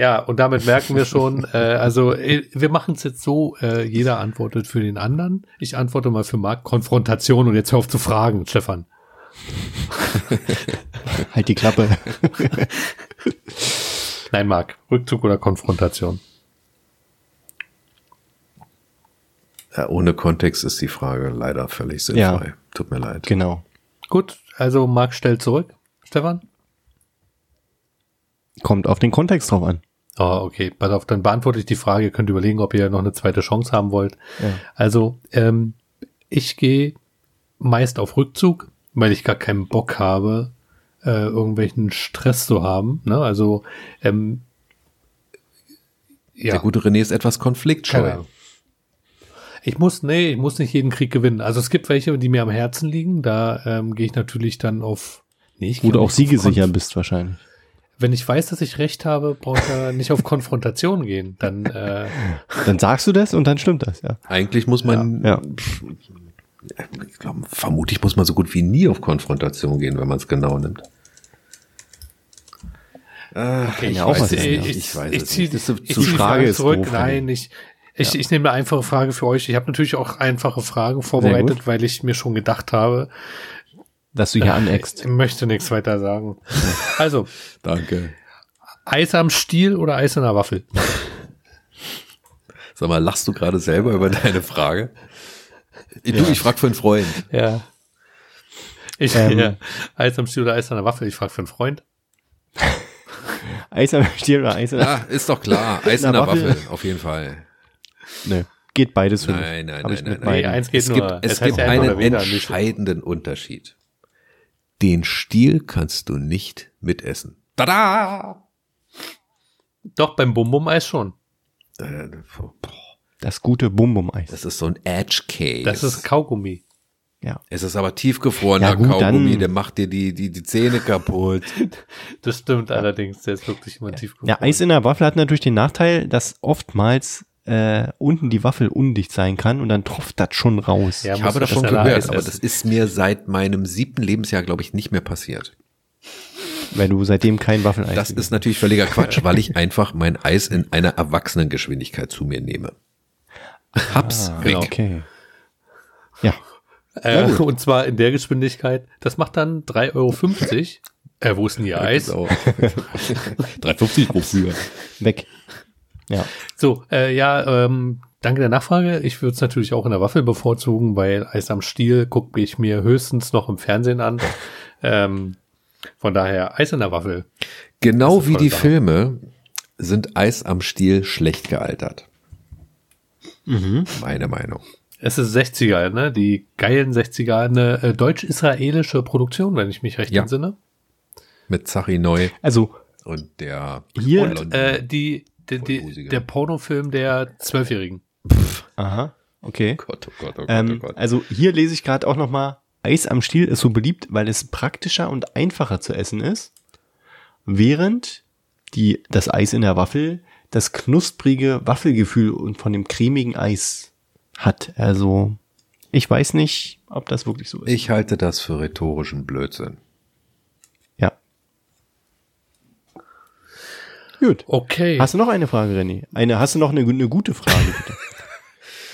Ja, 0.00 0.18
und 0.18 0.40
damit 0.40 0.64
merken 0.64 0.96
wir 0.96 1.04
schon, 1.04 1.44
äh, 1.52 1.58
also 1.58 2.14
äh, 2.14 2.48
wir 2.54 2.70
machen 2.70 2.94
es 2.94 3.02
jetzt 3.02 3.20
so, 3.20 3.54
äh, 3.60 3.82
jeder 3.82 4.18
antwortet 4.18 4.66
für 4.66 4.80
den 4.80 4.96
anderen. 4.96 5.46
Ich 5.58 5.76
antworte 5.76 6.10
mal 6.10 6.24
für 6.24 6.38
Marc 6.38 6.64
Konfrontation 6.64 7.46
und 7.46 7.54
jetzt 7.54 7.70
hör 7.70 7.80
auf 7.80 7.88
zu 7.88 7.98
fragen, 7.98 8.46
Stefan. 8.46 8.86
halt 11.34 11.48
die 11.48 11.54
Klappe. 11.54 11.86
Nein, 14.32 14.46
Marc, 14.46 14.78
Rückzug 14.90 15.22
oder 15.22 15.36
Konfrontation? 15.36 16.18
Ja, 19.76 19.86
ohne 19.90 20.14
Kontext 20.14 20.64
ist 20.64 20.80
die 20.80 20.88
Frage 20.88 21.28
leider 21.28 21.68
völlig 21.68 22.06
sinnfrei. 22.06 22.54
Tut 22.72 22.90
mir 22.90 23.00
leid. 23.00 23.24
genau. 23.24 23.64
Gut, 24.08 24.38
also 24.56 24.86
Marc 24.86 25.12
stellt 25.12 25.42
zurück. 25.42 25.74
Stefan? 26.04 26.40
Kommt 28.62 28.86
auf 28.86 28.98
den 28.98 29.10
Kontext 29.10 29.50
drauf 29.50 29.62
an. 29.62 29.82
Oh, 30.18 30.40
okay. 30.42 30.70
Pass 30.70 30.90
auf, 30.90 31.06
dann 31.06 31.22
beantworte 31.22 31.58
ich 31.58 31.66
die 31.66 31.76
Frage. 31.76 32.04
Ihr 32.04 32.10
könnt 32.10 32.30
überlegen, 32.30 32.60
ob 32.60 32.74
ihr 32.74 32.90
noch 32.90 32.98
eine 32.98 33.12
zweite 33.12 33.40
Chance 33.40 33.72
haben 33.72 33.90
wollt. 33.90 34.16
Ja. 34.40 34.52
Also, 34.74 35.18
ähm, 35.32 35.74
ich 36.28 36.56
gehe 36.56 36.94
meist 37.58 37.98
auf 37.98 38.16
Rückzug, 38.16 38.70
weil 38.94 39.12
ich 39.12 39.24
gar 39.24 39.36
keinen 39.36 39.68
Bock 39.68 39.98
habe, 39.98 40.50
äh, 41.04 41.26
irgendwelchen 41.26 41.90
Stress 41.90 42.46
zu 42.46 42.62
haben. 42.62 43.00
Ne? 43.04 43.18
Also, 43.18 43.62
ähm, 44.02 44.42
ja. 46.34 46.52
Der 46.52 46.60
gute 46.60 46.80
René 46.80 47.00
ist 47.00 47.10
etwas 47.10 47.38
konfliktscheu. 47.38 48.22
Ich 49.62 49.78
muss, 49.78 50.02
nee, 50.02 50.30
ich 50.30 50.38
muss 50.38 50.58
nicht 50.58 50.72
jeden 50.72 50.90
Krieg 50.90 51.10
gewinnen. 51.10 51.42
Also 51.42 51.60
es 51.60 51.68
gibt 51.68 51.90
welche, 51.90 52.16
die 52.16 52.30
mir 52.30 52.42
am 52.42 52.48
Herzen 52.48 52.88
liegen. 52.88 53.20
Da 53.20 53.60
ähm, 53.66 53.94
gehe 53.94 54.06
ich 54.06 54.14
natürlich 54.14 54.56
dann 54.56 54.80
auf. 54.80 55.22
Nee, 55.58 55.68
ich 55.68 55.84
Wo 55.84 55.90
du 55.90 56.00
auch 56.00 56.08
siegesicher 56.08 56.66
bist 56.68 56.96
wahrscheinlich. 56.96 57.36
Wenn 58.00 58.12
ich 58.12 58.26
weiß, 58.26 58.46
dass 58.46 58.60
ich 58.62 58.78
recht 58.78 59.04
habe, 59.04 59.34
brauche 59.38 59.58
ich 59.60 59.68
ja 59.68 59.92
nicht 59.92 60.10
auf 60.10 60.24
Konfrontation 60.24 61.04
gehen. 61.04 61.36
Dann 61.38 61.66
äh, 61.66 62.06
Dann 62.66 62.78
sagst 62.78 63.06
du 63.06 63.12
das 63.12 63.34
und 63.34 63.46
dann 63.46 63.58
stimmt 63.58 63.86
das, 63.86 64.00
ja. 64.02 64.16
Eigentlich 64.26 64.66
muss 64.66 64.84
man, 64.84 65.22
Ja. 65.24 65.40
ich 67.06 67.18
glaube, 67.18 67.42
vermutlich 67.52 68.02
muss 68.02 68.16
man 68.16 68.24
so 68.24 68.34
gut 68.34 68.52
wie 68.54 68.62
nie 68.62 68.88
auf 68.88 69.00
Konfrontation 69.00 69.78
gehen, 69.78 69.98
wenn 69.98 70.08
man 70.08 70.16
es 70.16 70.26
genau 70.26 70.58
nimmt. 70.58 70.82
Okay, 73.32 73.90
ja 73.90 74.06
auch 74.06 74.18
was 74.18 74.30
sein, 74.30 74.38
ja. 74.38 74.60
ich, 74.62 74.76
Ich 74.78 74.96
weiß 74.96 75.12
ich 75.12 75.22
es 75.22 75.28
zieh, 75.28 75.42
nicht. 75.42 75.54
Ich 75.54 75.62
zu 75.64 75.74
zieh 75.76 75.94
die 75.94 76.16
Frage 76.16 76.52
zurück. 76.52 76.82
doof, 76.82 76.92
Nein, 76.92 77.28
ich, 77.28 77.50
ich, 77.94 78.18
ich 78.18 78.30
nehme 78.30 78.48
eine 78.48 78.58
einfache 78.58 78.82
Frage 78.82 79.12
für 79.12 79.26
euch. 79.26 79.48
Ich 79.48 79.54
habe 79.54 79.66
natürlich 79.66 79.94
auch 79.94 80.18
einfache 80.18 80.62
Fragen 80.62 81.02
vorbereitet, 81.02 81.66
weil 81.66 81.84
ich 81.84 82.02
mir 82.02 82.14
schon 82.14 82.34
gedacht 82.34 82.72
habe, 82.72 83.08
Dass 84.12 84.32
du 84.32 84.40
hier 84.42 84.54
aneckst. 84.54 85.00
ich 85.00 85.06
möchte 85.06 85.46
nichts 85.46 85.70
weiter 85.70 85.98
sagen. 86.00 86.36
Also, 86.98 87.26
Danke. 87.62 88.12
Eis 88.84 89.14
am 89.14 89.30
Stiel 89.30 89.76
oder 89.76 89.96
Eis 89.96 90.16
in 90.16 90.22
der 90.22 90.34
Waffel? 90.34 90.64
Sag 92.74 92.88
mal, 92.88 92.98
lachst 92.98 93.28
du 93.28 93.32
gerade 93.32 93.58
selber 93.58 93.92
über 93.92 94.10
deine 94.10 94.42
Frage? 94.42 94.90
Du, 96.04 96.12
ich 96.30 96.40
frag 96.40 96.58
für 96.58 96.66
einen 96.66 96.74
Freund. 96.74 97.06
Ja. 97.30 97.60
Ich, 98.98 99.14
Ähm. 99.14 99.38
ja. 99.38 99.56
Eis 99.96 100.18
am 100.18 100.26
Stiel 100.26 100.42
oder 100.44 100.54
Eis 100.54 100.70
an 100.70 100.76
der 100.78 100.84
Waffel? 100.84 101.06
Ich 101.08 101.14
frage 101.14 101.30
für 101.32 101.38
einen 101.42 101.46
Freund. 101.46 101.82
Eis 103.70 103.94
am 103.94 104.04
Stiel 104.18 104.40
oder 104.40 104.54
Eis 104.56 104.72
am 104.72 104.80
Ja, 104.80 104.96
ist 105.08 105.28
doch 105.28 105.40
klar. 105.40 105.80
Eis 105.84 106.02
in 106.02 106.10
Na, 106.12 106.18
der 106.18 106.26
Waffel. 106.26 106.48
Waffel, 106.50 106.68
auf 106.68 106.84
jeden 106.84 106.98
Fall. 106.98 107.46
Nö, 108.24 108.42
geht 108.74 108.92
beides 108.94 109.24
für 109.26 109.32
mich. 109.32 109.40
Nein, 109.40 109.66
nein, 109.66 109.84
Hab 109.84 109.90
nein, 109.92 110.00
nein, 110.04 110.18
nein. 110.20 110.32
Nee, 110.40 110.46
eins 110.46 110.70
geht 110.70 110.80
Es 110.82 110.88
nur. 110.88 110.96
gibt, 111.20 111.24
es 111.24 111.32
heißt 111.40 111.42
gibt 111.44 111.58
ja 111.58 111.64
einen 111.66 111.84
oder 111.84 111.98
weder, 111.98 112.18
nicht- 112.20 112.32
entscheidenden 112.32 113.02
Unterschied. 113.02 113.76
Den 114.82 115.04
Stiel 115.04 115.60
kannst 115.60 116.08
du 116.08 116.16
nicht 116.16 116.70
mitessen. 116.80 117.36
Tada! 117.56 118.48
Doch, 119.82 120.16
beim 120.16 120.34
Bum-Bum-Eis 120.34 120.86
schon. 120.86 121.14
Äh, 121.78 122.08
Das 123.20 123.40
gute 123.42 123.70
Bum-Bum-Eis. 123.70 124.30
Das 124.30 124.44
ist 124.44 124.58
so 124.58 124.66
ein 124.66 124.78
Edge 124.84 125.22
Case. 125.28 125.64
Das 125.64 125.82
ist 125.82 126.02
Kaugummi. 126.02 126.64
Ja. 127.22 127.38
es 127.50 127.62
ist 127.62 127.76
aber 127.76 127.94
tiefgefrorener 127.94 128.68
Ja, 128.68 128.74
gut, 128.74 128.86
Kaugummi, 128.88 129.36
der 129.36 129.48
macht 129.50 129.76
dir 129.76 129.86
die, 129.86 130.14
die, 130.14 130.30
die 130.30 130.42
Zähne 130.42 130.80
kaputt. 130.80 131.42
Das 132.22 132.38
stimmt 132.38 132.70
allerdings. 132.70 133.20
Der 133.22 133.34
ist 133.34 133.46
wirklich 133.46 133.78
immer 133.78 133.92
tief 133.92 134.14
Ja, 134.22 134.40
Eis 134.40 134.62
in 134.62 134.70
der 134.70 134.84
Waffel 134.84 135.06
hat 135.06 135.16
natürlich 135.16 135.40
den 135.40 135.52
Nachteil, 135.52 136.08
dass 136.08 136.36
oftmals 136.40 137.26
äh, 137.50 137.92
unten 137.98 138.30
die 138.30 138.44
Waffel 138.44 138.68
undicht 138.68 139.12
sein 139.12 139.36
kann 139.36 139.60
und 139.60 139.68
dann 139.68 139.84
tropft 139.84 140.20
das 140.20 140.28
schon 140.32 140.58
raus. 140.58 141.02
Ja, 141.02 141.14
Ich 141.16 141.22
habe 141.22 141.40
das 141.40 141.50
schon 141.50 141.60
schneller 141.60 141.82
gehört, 141.84 141.98
Eis 141.98 142.08
aber 142.08 142.18
essen. 142.18 142.26
das 142.26 142.38
ist 142.38 142.64
mir 142.64 142.86
seit 142.86 143.28
meinem 143.28 143.66
siebten 143.66 144.02
Lebensjahr, 144.02 144.42
glaube 144.42 144.62
ich, 144.62 144.72
nicht 144.72 144.90
mehr 144.92 145.00
passiert. 145.00 145.56
Weil 146.72 146.88
du 146.88 147.02
seitdem 147.04 147.38
kein 147.38 147.64
Waffeleis 147.64 147.94
Das 147.96 148.10
ist 148.10 148.30
natürlich 148.30 148.58
völliger 148.58 148.86
Quatsch, 148.86 149.24
weil 149.24 149.38
ich 149.38 149.56
einfach 149.56 149.92
mein 149.92 150.16
Eis 150.16 150.46
in 150.46 150.72
einer 150.72 150.90
Erwachsenengeschwindigkeit 150.90 152.10
zu 152.12 152.24
mir 152.24 152.40
nehme. 152.40 152.72
Hab's 153.94 154.30
weg. 154.40 154.44
genau. 154.44 154.60
Okay. 154.60 155.02
Ja. 156.22 156.34
Äh, 156.94 157.24
und 157.32 157.58
zwar 157.60 157.86
in 157.86 157.96
der 157.96 158.10
Geschwindigkeit. 158.12 158.86
Das 159.00 159.16
macht 159.16 159.36
dann 159.36 159.64
3,50 159.64 159.94
Euro. 159.94 160.14
Äh, 161.20 161.36
wo 161.36 161.46
ist 161.46 161.58
denn 161.58 161.66
ihr 161.66 161.80
Eis? 161.80 162.06
Genau. 162.06 162.26
3,50 162.26 164.08
wofür? 164.14 164.54
Weg. 165.00 165.26
Ja. 166.10 166.24
So, 166.56 166.82
äh, 166.90 167.14
ja, 167.14 167.64
ähm, 167.64 168.00
danke 168.20 168.40
der 168.40 168.48
Nachfrage. 168.50 168.98
Ich 169.00 169.22
würde 169.22 169.34
es 169.34 169.40
natürlich 169.40 169.72
auch 169.72 169.84
in 169.86 169.92
der 169.92 170.00
Waffel 170.00 170.22
bevorzugen, 170.22 170.96
weil 170.96 171.26
Eis 171.30 171.50
am 171.50 171.62
Stiel 171.62 172.04
gucke 172.06 172.40
ich 172.40 172.58
mir 172.58 172.82
höchstens 172.82 173.32
noch 173.32 173.48
im 173.48 173.56
Fernsehen 173.58 174.00
an. 174.00 174.20
Ähm, 174.82 175.36
von 175.98 176.14
daher 176.14 176.58
Eis 176.58 176.72
in 176.72 176.78
der 176.80 176.90
Waffel. 176.90 177.26
Genau 177.80 178.26
wie 178.26 178.36
die 178.38 178.48
Sache. 178.48 178.60
Filme 178.62 179.20
sind 179.76 180.16
Eis 180.16 180.42
am 180.42 180.62
Stiel 180.62 181.04
schlecht 181.04 181.50
gealtert. 181.50 182.08
Meine 183.44 184.28
Meinung. 184.28 184.60
Es 185.00 185.18
ist 185.18 185.36
60er, 185.36 185.90
ne? 185.90 186.12
Die 186.12 186.46
geilen 186.56 186.92
60er, 186.92 187.44
eine 187.44 187.82
äh, 187.82 187.92
deutsch-israelische 187.92 189.02
Produktion, 189.02 189.54
wenn 189.56 189.68
ich 189.68 189.82
mich 189.82 189.98
recht 189.98 190.12
Ja. 190.12 190.22
entsinne. 190.22 190.56
Mit 191.48 191.68
Zachi 191.68 191.98
Neu 191.98 192.28
Also 192.42 192.74
und 193.04 193.28
der 193.40 193.84
Hier- 193.98 194.26
Blondine. 194.28 194.54
Äh, 194.78 194.82
die, 194.82 195.24
die, 195.58 195.78
Vollbusiger. 195.78 196.10
der 196.10 196.20
Pornofilm 196.20 196.90
der 196.90 197.36
Zwölfjährigen. 197.38 198.00
Aha, 198.76 199.14
okay. 199.42 199.74
Gott, 199.76 200.08
oh 200.08 200.12
Gott, 200.20 200.34
oh 200.38 200.42
Gott, 200.42 200.48
oh 200.48 200.52
Ähm, 200.52 200.78
Gott. 200.78 200.96
also 200.96 201.22
hier 201.28 201.52
lese 201.52 201.74
ich 201.74 201.82
gerade 201.82 202.06
auch 202.06 202.16
noch 202.16 202.30
mal, 202.30 202.58
Eis 202.82 203.06
am 203.06 203.20
Stiel 203.20 203.44
ist 203.46 203.60
so 203.60 203.70
beliebt, 203.70 204.06
weil 204.10 204.26
es 204.28 204.44
praktischer 204.44 205.10
und 205.10 205.36
einfacher 205.36 205.80
zu 205.80 205.92
essen 205.92 206.20
ist, 206.20 206.52
während 207.44 208.22
die, 208.74 209.02
das 209.10 209.28
Eis 209.32 209.52
in 209.52 209.62
der 209.62 209.76
Waffel 209.76 210.22
das 210.50 210.72
knusprige 210.72 211.60
Waffelgefühl 211.64 212.30
und 212.30 212.58
von 212.58 212.72
dem 212.72 212.88
cremigen 212.88 213.36
Eis 213.36 213.92
hat. 214.38 214.72
Also 214.76 215.36
ich 215.92 216.08
weiß 216.08 216.34
nicht, 216.34 216.80
ob 216.88 217.08
das 217.08 217.26
wirklich 217.26 217.48
so 217.50 217.62
ist. 217.62 217.72
Ich 217.72 217.90
halte 217.90 218.16
das 218.16 218.40
für 218.40 218.58
rhetorischen 218.60 219.26
Blödsinn. 219.26 219.76
Gut. 224.20 224.44
Okay. 224.46 224.98
Hast 224.98 225.14
du 225.14 225.18
noch 225.18 225.28
eine 225.28 225.46
Frage, 225.46 225.72
René? 225.72 226.04
Eine, 226.14 226.38
hast 226.38 226.54
du 226.54 226.58
noch 226.58 226.70
eine, 226.70 226.82
eine 226.82 227.08
gute 227.08 227.34
Frage, 227.34 227.74
bitte? 227.78 227.98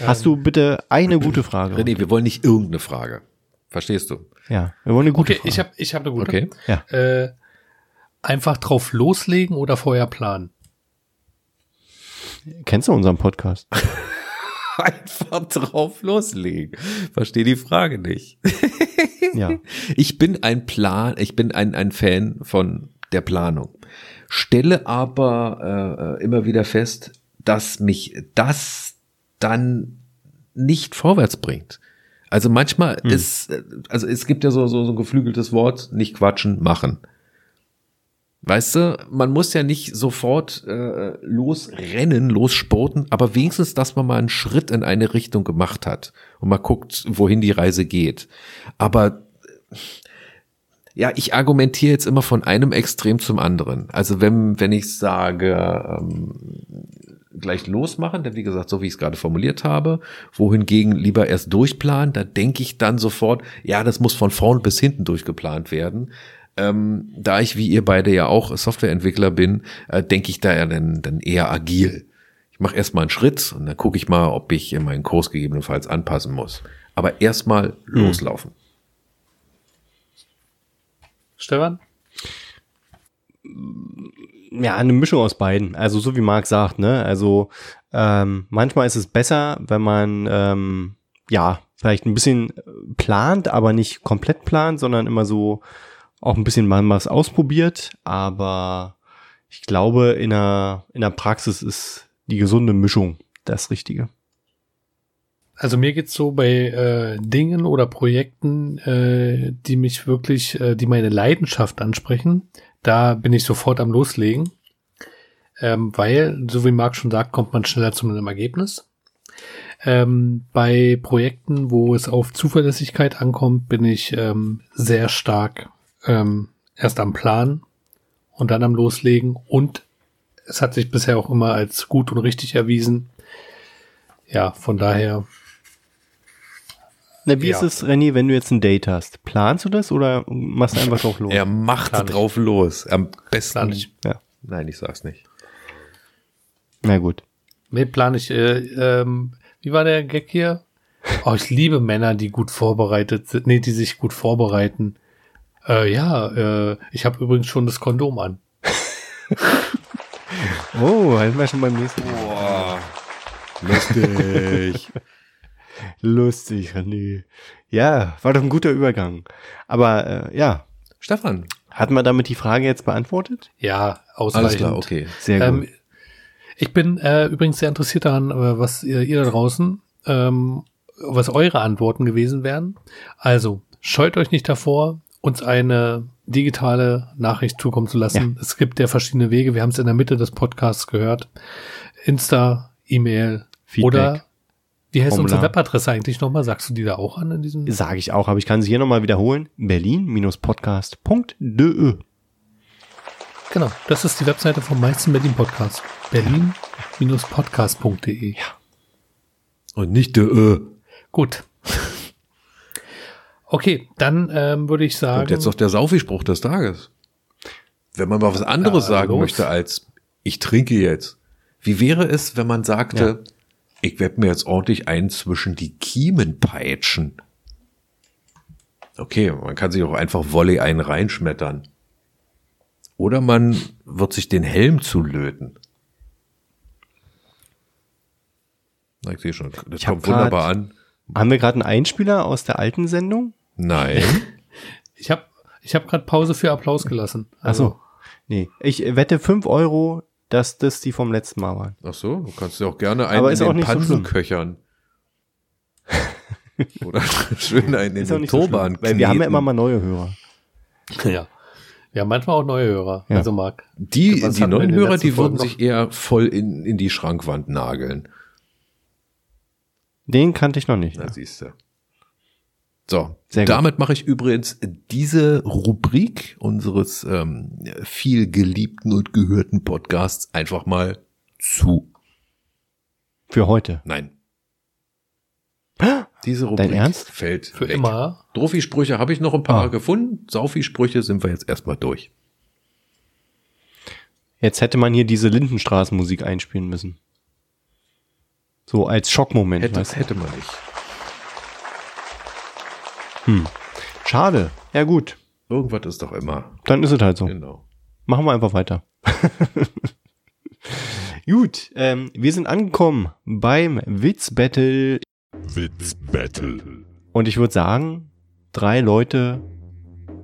hast 0.06 0.24
du 0.24 0.36
bitte 0.36 0.84
eine 0.88 1.18
gute 1.18 1.42
Frage? 1.42 1.74
René, 1.74 1.98
wir 1.98 2.08
wollen 2.08 2.24
nicht 2.24 2.44
irgendeine 2.44 2.78
Frage. 2.78 3.22
Verstehst 3.68 4.10
du? 4.10 4.24
Ja, 4.48 4.74
wir 4.84 4.94
wollen 4.94 5.08
eine 5.08 5.12
gute 5.12 5.32
okay, 5.32 5.40
Frage. 5.40 5.48
ich 5.48 5.58
habe 5.58 5.70
ich 5.76 5.94
hab 5.94 6.02
eine 6.02 6.12
gute. 6.12 6.28
Okay. 6.28 6.50
ja. 6.68 6.84
Äh, 6.96 7.32
einfach 8.22 8.56
drauf 8.56 8.92
loslegen 8.92 9.56
oder 9.56 9.76
vorher 9.76 10.06
planen? 10.06 10.50
Kennst 12.64 12.86
du 12.86 12.92
unseren 12.92 13.16
Podcast? 13.16 13.66
Einfach 14.78 15.46
drauf 15.48 16.02
loslegen. 16.02 16.78
Verstehe 17.12 17.44
die 17.44 17.56
Frage 17.56 17.98
nicht. 17.98 18.38
ja. 19.34 19.58
Ich 19.96 20.18
bin 20.18 20.42
ein 20.42 20.66
Plan, 20.66 21.14
ich 21.18 21.34
bin 21.34 21.50
ein, 21.52 21.74
ein 21.74 21.92
Fan 21.92 22.38
von 22.42 22.90
der 23.12 23.22
Planung. 23.22 23.78
Stelle 24.28 24.86
aber 24.86 26.18
äh, 26.20 26.24
immer 26.24 26.44
wieder 26.44 26.64
fest, 26.64 27.12
dass 27.38 27.80
mich 27.80 28.14
das 28.34 28.94
dann 29.38 29.98
nicht 30.54 30.94
vorwärts 30.94 31.36
bringt. 31.36 31.80
Also 32.30 32.50
manchmal 32.50 32.96
hm. 33.02 33.10
ist, 33.10 33.52
also 33.88 34.06
es 34.06 34.26
gibt 34.26 34.44
ja 34.44 34.50
so, 34.50 34.66
so, 34.66 34.84
so 34.84 34.92
ein 34.92 34.96
geflügeltes 34.96 35.52
Wort, 35.52 35.90
nicht 35.92 36.14
quatschen, 36.14 36.62
machen. 36.62 36.98
Weißt 38.42 38.76
du, 38.76 38.96
man 39.10 39.32
muss 39.32 39.52
ja 39.54 39.62
nicht 39.62 39.96
sofort 39.96 40.64
äh, 40.68 41.14
losrennen, 41.22 42.30
lossporten, 42.30 43.06
aber 43.10 43.34
wenigstens, 43.34 43.74
dass 43.74 43.96
man 43.96 44.06
mal 44.06 44.18
einen 44.18 44.28
Schritt 44.28 44.70
in 44.70 44.84
eine 44.84 45.14
Richtung 45.14 45.42
gemacht 45.42 45.86
hat 45.86 46.12
und 46.38 46.48
mal 46.48 46.58
guckt, 46.58 47.04
wohin 47.08 47.40
die 47.40 47.50
Reise 47.50 47.84
geht. 47.84 48.28
Aber 48.78 49.22
ja, 50.96 51.12
ich 51.14 51.34
argumentiere 51.34 51.92
jetzt 51.92 52.06
immer 52.06 52.22
von 52.22 52.42
einem 52.42 52.72
Extrem 52.72 53.18
zum 53.18 53.38
anderen. 53.38 53.88
Also 53.90 54.22
wenn, 54.22 54.58
wenn 54.58 54.72
ich 54.72 54.96
sage, 54.96 55.98
ähm, 56.00 56.32
gleich 57.38 57.66
losmachen, 57.66 58.24
denn 58.24 58.34
wie 58.34 58.42
gesagt, 58.42 58.70
so 58.70 58.80
wie 58.80 58.86
ich 58.86 58.94
es 58.94 58.98
gerade 58.98 59.18
formuliert 59.18 59.62
habe, 59.62 60.00
wohingegen 60.32 60.92
lieber 60.92 61.26
erst 61.26 61.52
durchplanen, 61.52 62.14
da 62.14 62.24
denke 62.24 62.62
ich 62.62 62.78
dann 62.78 62.96
sofort, 62.96 63.42
ja, 63.62 63.84
das 63.84 64.00
muss 64.00 64.14
von 64.14 64.30
vorn 64.30 64.62
bis 64.62 64.80
hinten 64.80 65.04
durchgeplant 65.04 65.70
werden. 65.70 66.12
Ähm, 66.56 67.12
da 67.14 67.40
ich 67.40 67.56
wie 67.56 67.68
ihr 67.68 67.84
beide 67.84 68.10
ja 68.10 68.24
auch 68.24 68.56
Softwareentwickler 68.56 69.30
bin, 69.30 69.64
äh, 69.88 70.02
denke 70.02 70.30
ich 70.30 70.40
da 70.40 70.56
ja 70.56 70.64
dann, 70.64 71.02
dann 71.02 71.20
eher 71.20 71.52
agil. 71.52 72.06
Ich 72.52 72.58
mache 72.58 72.74
erstmal 72.74 73.02
einen 73.02 73.10
Schritt 73.10 73.54
und 73.54 73.66
dann 73.66 73.76
gucke 73.76 73.98
ich 73.98 74.08
mal, 74.08 74.28
ob 74.28 74.50
ich 74.50 74.72
in 74.72 74.82
meinen 74.82 75.02
Kurs 75.02 75.30
gegebenenfalls 75.30 75.86
anpassen 75.86 76.32
muss. 76.32 76.62
Aber 76.94 77.20
erstmal 77.20 77.74
hm. 77.84 78.06
loslaufen. 78.06 78.52
Stefan? 81.36 81.80
Ja, 84.50 84.76
eine 84.76 84.92
Mischung 84.92 85.20
aus 85.20 85.36
beiden. 85.36 85.74
Also 85.74 86.00
so 86.00 86.16
wie 86.16 86.20
Marc 86.20 86.46
sagt, 86.46 86.78
ne? 86.78 87.04
Also 87.04 87.50
ähm, 87.92 88.46
manchmal 88.50 88.86
ist 88.86 88.96
es 88.96 89.06
besser, 89.06 89.58
wenn 89.60 89.82
man 89.82 90.28
ähm, 90.30 90.96
ja 91.30 91.60
vielleicht 91.76 92.06
ein 92.06 92.14
bisschen 92.14 92.52
plant, 92.96 93.48
aber 93.48 93.72
nicht 93.72 94.02
komplett 94.02 94.44
plant, 94.44 94.80
sondern 94.80 95.06
immer 95.06 95.24
so 95.24 95.60
auch 96.20 96.36
ein 96.36 96.44
bisschen 96.44 96.66
mal 96.66 96.86
was 96.88 97.06
ausprobiert. 97.06 97.90
Aber 98.04 98.96
ich 99.48 99.62
glaube, 99.62 100.12
in 100.12 100.30
der, 100.30 100.84
in 100.92 101.02
der 101.02 101.10
Praxis 101.10 101.62
ist 101.62 102.08
die 102.26 102.38
gesunde 102.38 102.72
Mischung 102.72 103.18
das 103.44 103.70
Richtige. 103.70 104.08
Also 105.56 105.78
mir 105.78 105.94
geht's 105.94 106.12
so 106.12 106.32
bei 106.32 106.48
äh, 106.48 107.16
Dingen 107.18 107.64
oder 107.64 107.86
Projekten, 107.86 108.78
äh, 108.78 109.52
die 109.66 109.76
mich 109.76 110.06
wirklich, 110.06 110.60
äh, 110.60 110.74
die 110.74 110.86
meine 110.86 111.08
Leidenschaft 111.08 111.80
ansprechen, 111.80 112.48
da 112.82 113.14
bin 113.14 113.32
ich 113.32 113.44
sofort 113.44 113.80
am 113.80 113.90
Loslegen. 113.90 114.50
Ähm, 115.58 115.96
weil, 115.96 116.46
so 116.50 116.64
wie 116.66 116.70
Marc 116.72 116.96
schon 116.96 117.10
sagt, 117.10 117.32
kommt 117.32 117.54
man 117.54 117.64
schneller 117.64 117.92
zu 117.92 118.06
einem 118.06 118.26
Ergebnis. 118.26 118.86
Ähm, 119.82 120.44
bei 120.52 120.98
Projekten, 121.02 121.70
wo 121.70 121.94
es 121.94 122.08
auf 122.08 122.34
Zuverlässigkeit 122.34 123.22
ankommt, 123.22 123.68
bin 123.68 123.84
ich 123.84 124.12
ähm, 124.16 124.60
sehr 124.74 125.08
stark 125.08 125.70
ähm, 126.04 126.50
erst 126.76 127.00
am 127.00 127.14
Plan 127.14 127.62
und 128.32 128.50
dann 128.50 128.62
am 128.62 128.74
Loslegen. 128.74 129.38
Und 129.48 129.84
es 130.46 130.60
hat 130.60 130.74
sich 130.74 130.90
bisher 130.90 131.18
auch 131.18 131.30
immer 131.30 131.54
als 131.54 131.88
gut 131.88 132.12
und 132.12 132.18
richtig 132.18 132.54
erwiesen. 132.54 133.08
Ja, 134.26 134.50
von 134.52 134.76
daher 134.76 135.24
na, 137.26 137.42
wie 137.42 137.48
ja. 137.48 137.56
ist 137.56 137.62
es, 137.62 137.84
René, 137.84 138.14
wenn 138.14 138.28
du 138.28 138.34
jetzt 138.34 138.52
ein 138.52 138.60
Date 138.60 138.86
hast? 138.86 139.22
Planst 139.24 139.64
du 139.64 139.68
das 139.68 139.90
oder 139.90 140.24
machst 140.28 140.76
du 140.76 140.80
einfach 140.80 141.00
drauf 141.00 141.18
los? 141.18 141.32
Er 141.32 141.44
macht 141.44 141.92
Plan 141.92 142.06
drauf 142.06 142.36
nicht. 142.36 142.46
los. 142.46 142.86
Am 142.86 143.08
besten. 143.30 143.72
Ich. 143.72 143.92
Ja. 144.04 144.20
Nein, 144.42 144.68
ich 144.68 144.78
sag's 144.78 145.02
nicht. 145.02 145.24
Na 146.82 146.98
gut. 146.98 147.24
Nee, 147.70 147.84
plan 147.84 148.14
ich. 148.14 148.30
Äh, 148.30 148.58
ähm, 148.58 149.34
wie 149.60 149.72
war 149.72 149.82
der 149.82 150.04
Gag 150.04 150.30
hier? 150.30 150.62
Oh, 151.24 151.34
ich 151.34 151.50
liebe 151.50 151.80
Männer, 151.80 152.14
die 152.14 152.30
gut 152.30 152.52
vorbereitet 152.52 153.28
sind. 153.28 153.48
Nee, 153.48 153.58
die 153.58 153.72
sich 153.72 153.98
gut 153.98 154.12
vorbereiten. 154.12 154.94
Äh, 155.66 155.92
ja, 155.92 156.28
äh, 156.28 156.76
ich 156.92 157.04
habe 157.04 157.22
übrigens 157.22 157.48
schon 157.48 157.66
das 157.66 157.80
Kondom 157.80 158.20
an. 158.20 158.38
oh, 160.80 161.18
halten 161.18 161.38
wir 161.38 161.46
schon 161.48 161.60
beim 161.60 161.74
nächsten 161.74 162.04
Mal. 162.04 162.12
Boah, 162.12 162.78
lustig. 163.62 164.92
Lustig, 166.00 166.74
René. 166.74 167.24
Ja, 167.68 168.16
war 168.22 168.32
doch 168.32 168.42
ein 168.42 168.48
guter 168.48 168.70
Übergang. 168.70 169.24
Aber 169.66 170.30
äh, 170.32 170.36
ja. 170.36 170.66
Stefan. 170.98 171.46
Hat 171.70 171.90
man 171.90 172.04
damit 172.04 172.28
die 172.28 172.34
Frage 172.34 172.64
jetzt 172.64 172.84
beantwortet? 172.84 173.50
Ja, 173.58 174.00
ausreichend. 174.14 174.46
Alles 174.46 174.56
klar, 174.56 174.76
okay. 174.76 175.06
Sehr 175.20 175.42
ähm, 175.42 175.60
gut. 175.60 175.68
ich 176.56 176.72
bin 176.72 176.96
äh, 176.98 177.26
übrigens 177.26 177.58
sehr 177.58 177.68
interessiert 177.68 178.06
daran, 178.06 178.30
äh, 178.30 178.58
was 178.58 178.82
ihr, 178.82 179.02
ihr 179.02 179.22
da 179.22 179.30
draußen, 179.30 179.82
ähm, 180.06 180.64
was 180.98 181.28
eure 181.28 181.60
Antworten 181.60 182.06
gewesen 182.06 182.42
wären. 182.42 182.76
Also, 183.18 183.60
scheut 183.80 184.16
euch 184.16 184.30
nicht 184.30 184.48
davor, 184.48 185.00
uns 185.20 185.42
eine 185.42 186.08
digitale 186.26 187.08
Nachricht 187.16 187.60
zukommen 187.60 187.88
zu 187.88 187.98
lassen. 187.98 188.34
Ja. 188.36 188.40
Es 188.40 188.56
gibt 188.56 188.78
ja 188.80 188.86
verschiedene 188.86 189.30
Wege. 189.30 189.54
Wir 189.54 189.62
haben 189.62 189.70
es 189.70 189.78
in 189.78 189.86
der 189.86 189.94
Mitte 189.94 190.16
des 190.16 190.30
Podcasts 190.30 190.86
gehört. 190.86 191.28
Insta, 192.04 192.70
E-Mail 192.86 193.44
oder 193.82 194.25
wie 194.96 195.02
heißt 195.02 195.10
Formular. 195.10 195.36
unsere 195.36 195.42
Webadresse 195.42 195.92
eigentlich 195.92 196.20
nochmal? 196.22 196.42
Sagst 196.42 196.70
du 196.70 196.74
die 196.74 196.82
da 196.82 196.94
auch 196.94 197.18
an 197.18 197.30
in 197.30 197.42
diesem? 197.42 197.70
Sage 197.70 197.98
ich 197.98 198.12
auch, 198.12 198.28
aber 198.28 198.38
ich 198.38 198.46
kann 198.46 198.62
sie 198.62 198.68
hier 198.68 198.78
nochmal 198.78 199.02
wiederholen. 199.02 199.50
Berlin-podcast.de 199.58 201.98
Genau, 203.52 203.70
das 203.88 204.06
ist 204.06 204.18
die 204.20 204.26
Webseite 204.26 204.62
vom 204.62 204.80
meisten 204.80 205.12
Berlin 205.12 205.34
Podcast. 205.34 205.82
Berlin-podcast.de 206.10 208.30
Ja. 208.30 208.38
Und 209.74 209.92
nicht 209.92 210.16
de. 210.16 210.62
Gut. 211.12 211.44
Okay, 213.44 213.90
dann 213.98 214.30
ähm, 214.32 214.70
würde 214.70 214.86
ich 214.86 214.96
sagen. 214.96 215.24
Und 215.24 215.30
jetzt 215.30 215.44
noch 215.44 215.52
der 215.52 215.68
Saufi-Spruch 215.68 216.24
des 216.24 216.40
Tages. 216.40 216.90
Wenn 217.94 218.08
man 218.08 218.20
mal 218.20 218.34
was 218.34 218.40
anderes 218.40 218.84
ja, 218.84 218.94
sagen 218.94 219.10
los. 219.10 219.20
möchte 219.20 219.46
als 219.46 219.88
ich 220.22 220.38
trinke 220.38 220.74
jetzt. 220.74 221.18
Wie 221.60 221.80
wäre 221.80 222.04
es, 222.04 222.38
wenn 222.38 222.46
man 222.46 222.64
sagte, 222.64 223.04
ja 223.04 223.18
ich 223.86 224.00
werde 224.00 224.20
mir 224.20 224.26
jetzt 224.26 224.46
ordentlich 224.46 224.88
ein 224.88 225.10
zwischen 225.10 225.54
die 225.54 225.76
Kiemen 225.76 226.40
peitschen. 226.40 227.20
Okay, 228.98 229.30
man 229.30 229.54
kann 229.54 229.70
sich 229.70 229.82
auch 229.82 229.92
einfach 229.92 230.24
Volley 230.28 230.60
einen 230.60 230.80
reinschmettern. 230.80 231.68
Oder 232.96 233.20
man 233.20 233.56
wird 233.84 234.12
sich 234.12 234.28
den 234.28 234.42
Helm 234.42 234.80
zulöten. 234.80 235.58
Ich 239.10 239.20
sehe 239.20 239.32
schon, 239.32 239.52
das 239.66 239.80
ich 239.80 239.86
kommt 239.86 240.02
grad, 240.02 240.16
wunderbar 240.16 240.48
an. 240.48 240.72
Haben 241.14 241.30
wir 241.30 241.38
gerade 241.38 241.54
einen 241.54 241.62
Einspieler 241.62 242.24
aus 242.24 242.44
der 242.44 242.58
alten 242.58 242.88
Sendung? 242.88 243.34
Nein. 243.56 244.02
ich 244.94 245.10
habe 245.10 245.24
ich 245.60 245.74
hab 245.74 245.86
gerade 245.88 246.04
Pause 246.04 246.34
für 246.34 246.50
Applaus 246.50 246.86
gelassen. 246.86 247.26
Also. 247.40 247.64
Ach 247.64 247.70
so. 247.72 247.80
Nee, 248.28 248.48
ich 248.60 248.80
wette 248.96 249.18
fünf 249.18 249.46
Euro, 249.46 250.02
dass 250.28 250.58
das 250.58 250.80
die 250.80 250.92
vom 250.92 251.12
letzten 251.12 251.40
Mal 251.40 251.56
waren. 251.56 251.76
Ach 251.82 251.94
so, 251.94 252.20
du 252.20 252.32
kannst 252.32 252.60
ja 252.60 252.66
auch 252.66 252.78
gerne 252.78 253.08
einen 253.08 253.18
Aber 253.18 253.32
in 253.32 253.38
den 253.38 253.60
Pansen 253.60 253.98
so 253.98 254.02
köchern. 254.02 254.56
Oder 256.84 257.02
schön 257.38 257.74
einen 257.74 257.96
in 257.96 258.06
den 258.06 258.26
Turban 258.26 258.76
so 258.76 258.82
Weil 258.82 258.98
wir 258.98 259.08
haben 259.08 259.20
ja 259.20 259.26
immer 259.26 259.40
mal 259.40 259.52
neue 259.52 259.80
Hörer. 259.80 260.14
Ja. 261.04 261.26
Wir 261.92 262.02
haben 262.02 262.08
manchmal 262.10 262.36
auch 262.36 262.44
neue 262.44 262.66
Hörer. 262.66 263.06
Ja. 263.08 263.16
Also 263.16 263.32
Marc. 263.32 263.64
Die, 263.78 264.20
die 264.20 264.46
neuen 264.46 264.70
Hörer, 264.70 264.98
die 264.98 265.16
würden 265.16 265.38
sich 265.38 265.58
eher 265.58 265.90
voll 265.90 266.26
in, 266.26 266.66
in 266.66 266.76
die 266.76 266.90
Schrankwand 266.90 267.48
nageln. 267.48 268.06
Den 270.04 270.34
kannte 270.34 270.58
ich 270.58 270.68
noch 270.68 270.76
nicht. 270.76 270.98
Na, 270.98 271.06
ja. 271.06 271.12
siehst 271.12 271.40
du. 271.40 271.46
So, 272.88 273.16
damit 273.32 273.80
mache 273.80 273.92
ich 273.92 274.04
übrigens 274.04 274.60
diese 274.90 275.42
Rubrik 275.42 276.36
unseres 276.38 277.02
ähm, 277.02 277.58
viel 277.82 278.30
geliebten 278.30 278.92
und 278.92 279.12
gehörten 279.12 279.64
Podcasts 279.64 280.32
einfach 280.32 280.66
mal 280.66 280.98
zu. 281.38 281.90
Für 283.28 283.48
heute? 283.48 283.82
Nein. 283.84 284.12
Diese 286.26 286.46
Rubrik 286.46 286.70
Dein 286.70 286.78
Ernst? 286.78 287.10
fällt 287.10 287.46
Für 287.46 287.68
weg. 287.68 287.76
immer. 287.76 288.24
Drophi-Sprüche 288.34 288.98
habe 288.98 289.12
ich 289.12 289.20
noch 289.20 289.34
ein 289.34 289.44
paar 289.44 289.64
ah. 289.64 289.68
gefunden. 289.68 290.26
Saufi-Sprüche 290.28 291.02
sind 291.02 291.22
wir 291.22 291.30
jetzt 291.30 291.48
erstmal 291.48 291.76
durch. 291.76 292.10
Jetzt 294.40 294.60
hätte 294.60 294.76
man 294.76 294.92
hier 294.92 295.04
diese 295.04 295.28
Lindenstraßenmusik 295.28 296.22
einspielen 296.24 296.68
müssen. 296.68 296.98
So 298.66 298.86
als 298.86 299.10
Schockmoment. 299.10 299.64
Hätte, 299.64 299.82
hätte 299.96 300.14
man 300.14 300.28
nicht. 300.34 300.48
Hm. 303.26 303.44
Schade. 304.04 304.50
Ja, 304.72 304.84
gut. 304.84 305.16
Irgendwas 305.48 305.84
ist 305.86 306.02
doch 306.02 306.12
immer. 306.12 306.52
Dann 306.64 306.82
ist 306.82 306.92
es 306.92 307.00
halt 307.00 307.16
so. 307.16 307.26
Genau. 307.26 307.64
Machen 308.06 308.24
wir 308.24 308.32
einfach 308.32 308.52
weiter. 308.52 308.84
gut, 311.26 311.70
ähm, 311.74 312.10
wir 312.14 312.32
sind 312.32 312.46
angekommen 312.46 313.08
beim 313.24 313.80
Witz-Battle. 313.84 315.00
Witz-Battle. 315.54 316.84
Und 317.12 317.26
ich 317.26 317.36
würde 317.36 317.52
sagen, 317.52 318.10
drei 318.52 318.80
Leute, 318.80 319.40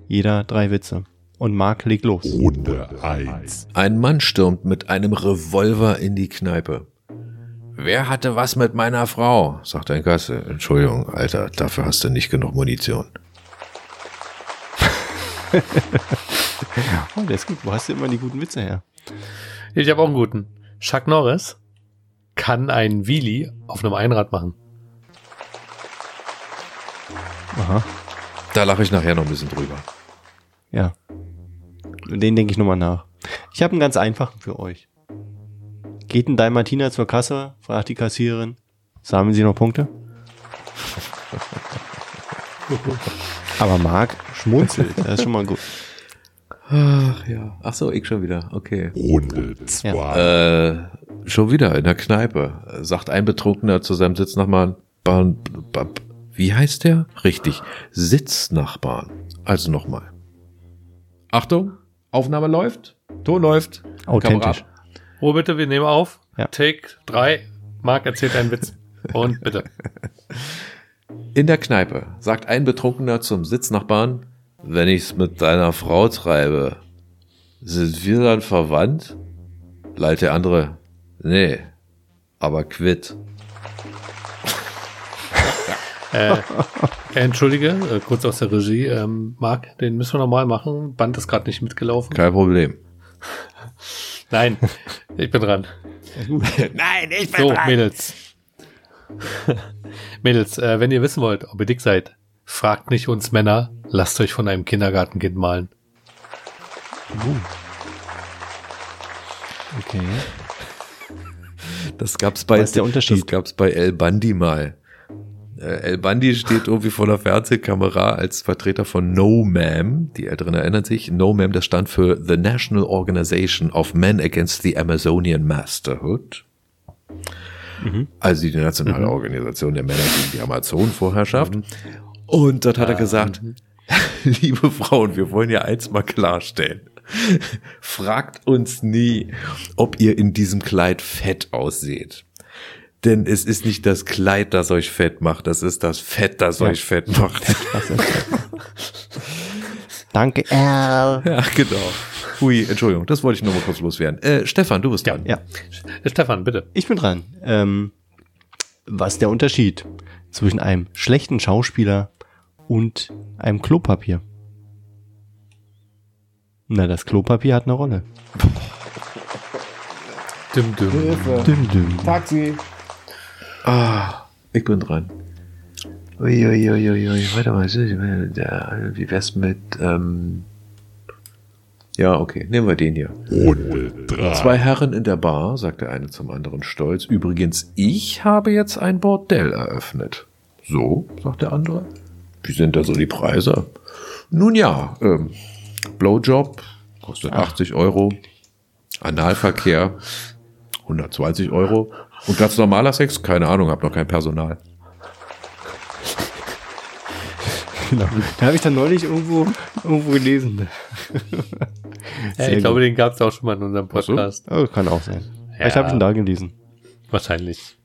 jeder 0.07 0.45
drei 0.45 0.71
Witze. 0.71 1.05
Und 1.39 1.57
Marc 1.57 1.85
legt 1.85 2.05
los. 2.05 2.25
Runde 2.25 3.03
1. 3.03 3.67
Ein 3.75 3.99
Mann 3.99 4.21
stürmt 4.21 4.65
mit 4.65 4.91
einem 4.91 5.13
Revolver 5.13 5.99
in 5.99 6.15
die 6.15 6.29
Kneipe. 6.29 6.87
Wer 7.85 8.09
hatte 8.09 8.37
was 8.37 8.55
mit 8.55 8.75
meiner 8.75 9.09
Frau? 9.09 9.59
sagt 9.65 9.91
ein 9.91 10.05
Gasse. 10.05 10.45
Entschuldigung, 10.49 11.09
Alter, 11.09 11.51
dafür 11.51 11.85
hast 11.85 12.05
du 12.05 12.11
nicht 12.11 12.31
genug 12.31 12.55
Munition. 12.55 13.11
oh, 17.17 17.23
der 17.23 17.35
ist 17.35 17.47
gut. 17.47 17.59
Wo 17.65 17.73
hast 17.73 17.89
du 17.89 17.95
immer 17.95 18.07
die 18.07 18.19
guten 18.19 18.41
Witze 18.41 18.61
her? 18.61 18.85
Ich 19.75 19.91
habe 19.91 20.01
auch 20.01 20.07
einen 20.07 20.15
guten. 20.15 20.47
Chuck 20.79 21.09
Norris 21.09 21.57
kann 22.37 22.71
einen 22.71 23.09
Wheelie 23.09 23.53
auf 23.67 23.85
einem 23.85 23.95
Einrad 23.95 24.31
machen. 24.31 24.55
Aha. 27.59 27.83
Da 28.55 28.63
lache 28.63 28.85
ich 28.85 28.93
nachher 28.93 29.17
noch 29.17 29.25
ein 29.25 29.29
bisschen 29.29 29.49
drüber. 29.49 29.77
Ja. 30.71 30.93
Den 32.07 32.37
denke 32.37 32.53
ich 32.53 32.59
nochmal 32.59 32.77
nach. 32.77 33.07
Ich 33.53 33.61
habe 33.61 33.73
einen 33.73 33.81
ganz 33.81 33.97
einfachen 33.97 34.39
für 34.39 34.61
euch. 34.61 34.89
Geht 36.13 36.29
ein 36.29 36.37
Dalmatiner 36.37 36.91
zur 36.91 37.07
Kasse, 37.07 37.55
fragt 37.61 37.89
die 37.89 37.95
Kassiererin, 37.95 38.57
sammeln 39.01 39.33
Sie 39.33 39.43
noch 39.43 39.55
Punkte? 39.55 39.89
Aber 43.59 43.79
Marc 43.79 44.15
schmunzelt, 44.35 44.91
das 44.99 45.15
ist 45.15 45.23
schon 45.23 45.33
mal 45.33 45.47
gut. 45.47 45.59
Ach 46.69 47.27
ja. 47.27 47.57
Ach 47.63 47.73
so, 47.73 47.91
ich 47.91 48.07
schon 48.07 48.21
wieder. 48.21 48.51
Okay. 48.53 48.93
Runde 48.95 49.55
2. 49.65 49.89
Ja. 49.89 50.69
Äh, 50.69 50.89
schon 51.25 51.51
wieder 51.51 51.75
in 51.77 51.85
der 51.85 51.95
Kneipe. 51.95 52.83
Sagt 52.83 53.09
ein 53.09 53.25
Betrunkener 53.25 53.81
zu 53.81 53.95
seinem 53.95 54.15
Sitznachbarn, 54.15 55.39
wie 56.31 56.53
heißt 56.53 56.85
der? 56.85 57.07
Richtig, 57.25 57.63
Sitznachbarn. 57.91 59.11
Also 59.45 59.71
nochmal. 59.71 60.13
Achtung, 61.31 61.73
Aufnahme 62.11 62.49
läuft, 62.49 62.99
Ton 63.25 63.41
läuft. 63.41 63.83
Authentisch. 64.05 64.67
Oh, 65.23 65.33
bitte, 65.35 65.57
wir 65.57 65.69
nehmen 65.69 65.87
auf. 65.87 66.19
Ja. 66.37 66.49
Take 66.49 66.89
3. 67.07 67.47
Marc 67.81 68.07
erzählt 68.07 68.35
einen 68.35 68.51
Witz. 68.51 68.75
Und 69.13 69.41
bitte. 69.41 69.63
In 71.35 71.47
der 71.47 71.59
Kneipe 71.59 72.09
sagt 72.19 72.47
ein 72.49 72.65
Betrunkener 72.65 73.21
zum 73.21 73.45
Sitznachbarn, 73.45 74.27
wenn 74.65 74.89
ich's 74.89 75.15
mit 75.15 75.41
deiner 75.41 75.73
Frau 75.73 76.09
treibe, 76.09 76.79
sind 77.61 78.05
wir 78.05 78.21
dann 78.25 78.41
verwandt? 78.41 79.17
Leiht 79.95 80.23
der 80.23 80.35
andere, 80.35 80.79
nee, 81.21 81.61
aber 82.41 82.65
quitt. 82.65 83.15
äh, 86.13 86.37
entschuldige, 87.15 87.69
äh, 87.69 88.01
kurz 88.01 88.25
aus 88.25 88.41
der 88.41 88.51
Regie. 88.51 88.87
Ähm, 88.87 89.37
Marc, 89.39 89.79
den 89.79 89.97
müssen 89.97 90.15
wir 90.15 90.19
nochmal 90.19 90.47
machen. 90.47 90.97
Band 90.97 91.17
ist 91.17 91.29
gerade 91.29 91.47
nicht 91.47 91.63
mitgelaufen. 91.63 92.13
Kein 92.13 92.33
Problem. 92.33 92.77
Nein, 94.33 94.57
ich 95.17 95.31
bin 95.31 95.41
dran. 95.41 95.67
Nein, 96.75 97.11
ich 97.11 97.31
bin 97.31 97.41
so, 97.41 97.49
dran. 97.53 97.67
Mädels. 97.67 98.15
Mädels, 100.23 100.59
äh, 100.59 100.81
wenn 100.81 100.91
ihr 100.91 101.03
wissen 101.03 101.23
wollt, 101.23 101.45
ob 101.45 101.61
ihr 101.61 101.67
dick 101.67 101.83
seid, 101.83 102.17
fragt 102.45 102.91
nicht 102.91 103.09
uns 103.09 103.31
Männer, 103.31 103.71
lasst 103.89 104.21
euch 104.21 104.33
von 104.33 104.49
einem 104.49 104.65
Kindergartenkind 104.65 105.37
malen. 105.37 105.69
Uh. 107.15 107.37
Okay. 109.81 110.01
Das 111.99 112.17
gab's 112.17 112.45
bei, 112.45 112.59
Was 112.59 112.71
ist 112.71 112.77
der 112.77 112.85
Unterschied? 112.85 113.19
Das 113.19 113.27
gab's 113.27 113.53
bei 113.53 113.71
El 113.71 113.93
Bandi 113.93 114.33
mal. 114.33 114.77
Äh, 115.63 115.83
El 115.83 115.99
Bandi 115.99 116.35
steht 116.35 116.67
irgendwie 116.67 116.91
vor 116.91 117.07
der 117.07 117.19
Fernsehkamera 117.19 118.13
als 118.13 118.43
Vertreter 118.43 118.85
von 118.85 119.13
No 119.13 119.45
Ma'am. 119.45 120.13
Die 120.17 120.27
Älteren 120.27 120.55
erinnern 120.55 120.85
sich. 120.85 121.11
No 121.11 121.31
Ma'am, 121.31 121.53
das 121.53 121.65
stand 121.65 121.89
für 121.89 122.21
The 122.23 122.37
National 122.37 122.85
Organization 122.85 123.71
of 123.71 123.95
Men 123.95 124.21
Against 124.21 124.63
the 124.63 124.77
Amazonian 124.77 125.47
Masterhood. 125.47 126.45
Mhm. 127.85 128.09
Also 128.19 128.49
die 128.49 128.57
nationale 128.57 129.07
mhm. 129.07 129.13
Organisation 129.13 129.75
der 129.75 129.85
Männer 129.85 129.99
gegen 129.99 130.33
die 130.33 130.41
Amazonenvorherrschaft. 130.41 131.55
Mhm. 131.55 131.65
Und 132.27 132.65
dort 132.65 132.79
hat 132.79 132.89
er 132.89 132.95
gesagt, 132.97 133.43
mhm. 133.43 133.55
liebe 134.25 134.71
Frauen, 134.71 135.17
wir 135.17 135.31
wollen 135.31 135.51
ja 135.51 135.63
eins 135.63 135.91
mal 135.91 136.03
klarstellen. 136.03 136.81
Fragt 137.81 138.47
uns 138.47 138.83
nie, 138.83 139.33
ob 139.77 140.01
ihr 140.01 140.17
in 140.17 140.33
diesem 140.33 140.63
Kleid 140.63 141.03
fett 141.03 141.49
ausseht. 141.53 142.25
Denn 143.05 143.27
es 143.27 143.45
ist 143.45 143.65
nicht 143.65 143.85
das 143.85 144.05
Kleid, 144.05 144.55
das 144.55 144.71
euch 144.71 144.91
fett 144.91 145.21
macht, 145.21 145.49
das 145.49 145.63
ist 145.63 145.83
das 145.83 145.99
Fett, 145.99 146.41
das 146.41 146.61
ja. 146.61 146.67
euch 146.67 146.85
fett 146.85 147.09
macht. 147.19 147.43
Danke, 150.13 150.45
Al. 150.51 151.23
Ja, 151.25 151.43
genau. 151.55 151.91
Hui, 152.41 152.65
Entschuldigung, 152.69 153.07
das 153.07 153.25
wollte 153.25 153.39
ich 153.39 153.45
nur 153.45 153.55
mal 153.55 153.61
kurz 153.61 153.81
loswerden. 153.81 154.23
Äh, 154.23 154.47
Stefan, 154.47 154.83
du 154.83 154.91
bist 154.91 155.07
dran. 155.07 155.23
Ja. 155.25 155.39
ja. 156.05 156.11
Stefan, 156.11 156.45
bitte. 156.45 156.69
Ich 156.75 156.87
bin 156.87 156.97
dran. 156.97 157.25
Ähm, 157.43 157.93
was 158.87 159.15
ist 159.15 159.23
der 159.23 159.31
Unterschied 159.31 159.85
zwischen 160.31 160.61
einem 160.61 160.87
schlechten 160.93 161.41
Schauspieler 161.41 162.11
und 162.69 163.13
einem 163.39 163.63
Klopapier? 163.63 164.21
Na, 166.69 166.87
das 166.87 167.05
Klopapier 167.05 167.55
hat 167.55 167.65
eine 167.65 167.75
Rolle. 167.75 168.03
Düm, 170.55 170.77
düm. 170.77 170.91
Hilfe. 170.91 171.43
Düm, 171.47 171.69
düm. 171.69 171.97
Taxi. 172.05 172.55
Ah, 173.65 174.27
ich 174.53 174.65
bin 174.65 174.81
dran. 174.81 175.11
Uiuiuiui, 176.19 176.91
ui, 176.91 177.09
ui. 177.09 177.29
warte 177.35 177.53
mal, 177.53 177.67
wie 178.95 179.11
wär's 179.11 179.35
mit, 179.35 179.59
ähm, 179.81 180.45
ja, 181.97 182.19
okay, 182.19 182.47
nehmen 182.49 182.67
wir 182.67 182.75
den 182.75 182.95
hier. 182.95 183.11
Runde 183.31 183.93
3. 184.07 184.33
Zwei 184.33 184.57
Herren 184.57 184.93
in 184.93 185.05
der 185.05 185.17
Bar, 185.17 185.59
sagt 185.59 185.83
der 185.83 185.91
eine 185.91 186.09
zum 186.09 186.31
anderen 186.31 186.63
stolz. 186.63 187.05
Übrigens, 187.05 187.71
ich 187.75 188.25
habe 188.25 188.51
jetzt 188.51 188.79
ein 188.79 188.99
Bordell 188.99 189.53
eröffnet. 189.53 190.27
So, 190.67 191.07
sagt 191.23 191.43
der 191.43 191.53
andere. 191.53 191.85
Wie 192.43 192.53
sind 192.53 192.77
da 192.77 192.85
so 192.85 192.95
die 192.95 193.07
Preise? 193.07 193.67
Nun 194.31 194.55
ja, 194.55 194.97
ähm, 195.03 195.31
Blowjob 195.99 196.63
kostet 197.03 197.33
Ach. 197.35 197.51
80 197.51 197.75
Euro. 197.75 198.11
Analverkehr 199.01 199.99
120 200.85 201.51
Euro. 201.51 201.93
Und 202.27 202.39
ganz 202.39 202.57
normaler 202.57 202.93
Sex? 202.93 203.23
Keine 203.23 203.49
Ahnung, 203.49 203.71
hab 203.71 203.83
noch 203.83 203.93
kein 203.93 204.07
Personal. 204.07 204.59
Genau. 207.91 208.09
Da 208.39 208.47
habe 208.47 208.57
ich 208.57 208.63
dann 208.63 208.75
neulich 208.75 209.05
irgendwo, 209.05 209.47
irgendwo 209.85 210.13
gelesen. 210.13 210.67
ja, 212.39 212.49
ich 212.49 212.59
glaube, 212.61 212.81
den 212.81 212.95
gab 212.95 213.13
es 213.13 213.21
auch 213.21 213.31
schon 213.31 213.45
mal 213.45 213.57
in 213.57 213.63
unserem 213.63 213.87
Podcast. 213.87 214.47
So? 214.49 214.57
Oh, 214.57 214.67
kann 214.67 214.89
auch 214.89 215.03
sein. 215.03 215.21
Ja. 215.51 215.57
Vielleicht 215.57 215.77
habe 215.77 215.89
ich 215.89 215.95
ihn 215.95 216.01
da 216.01 216.13
gelesen. 216.13 216.55
Wahrscheinlich. 217.11 217.77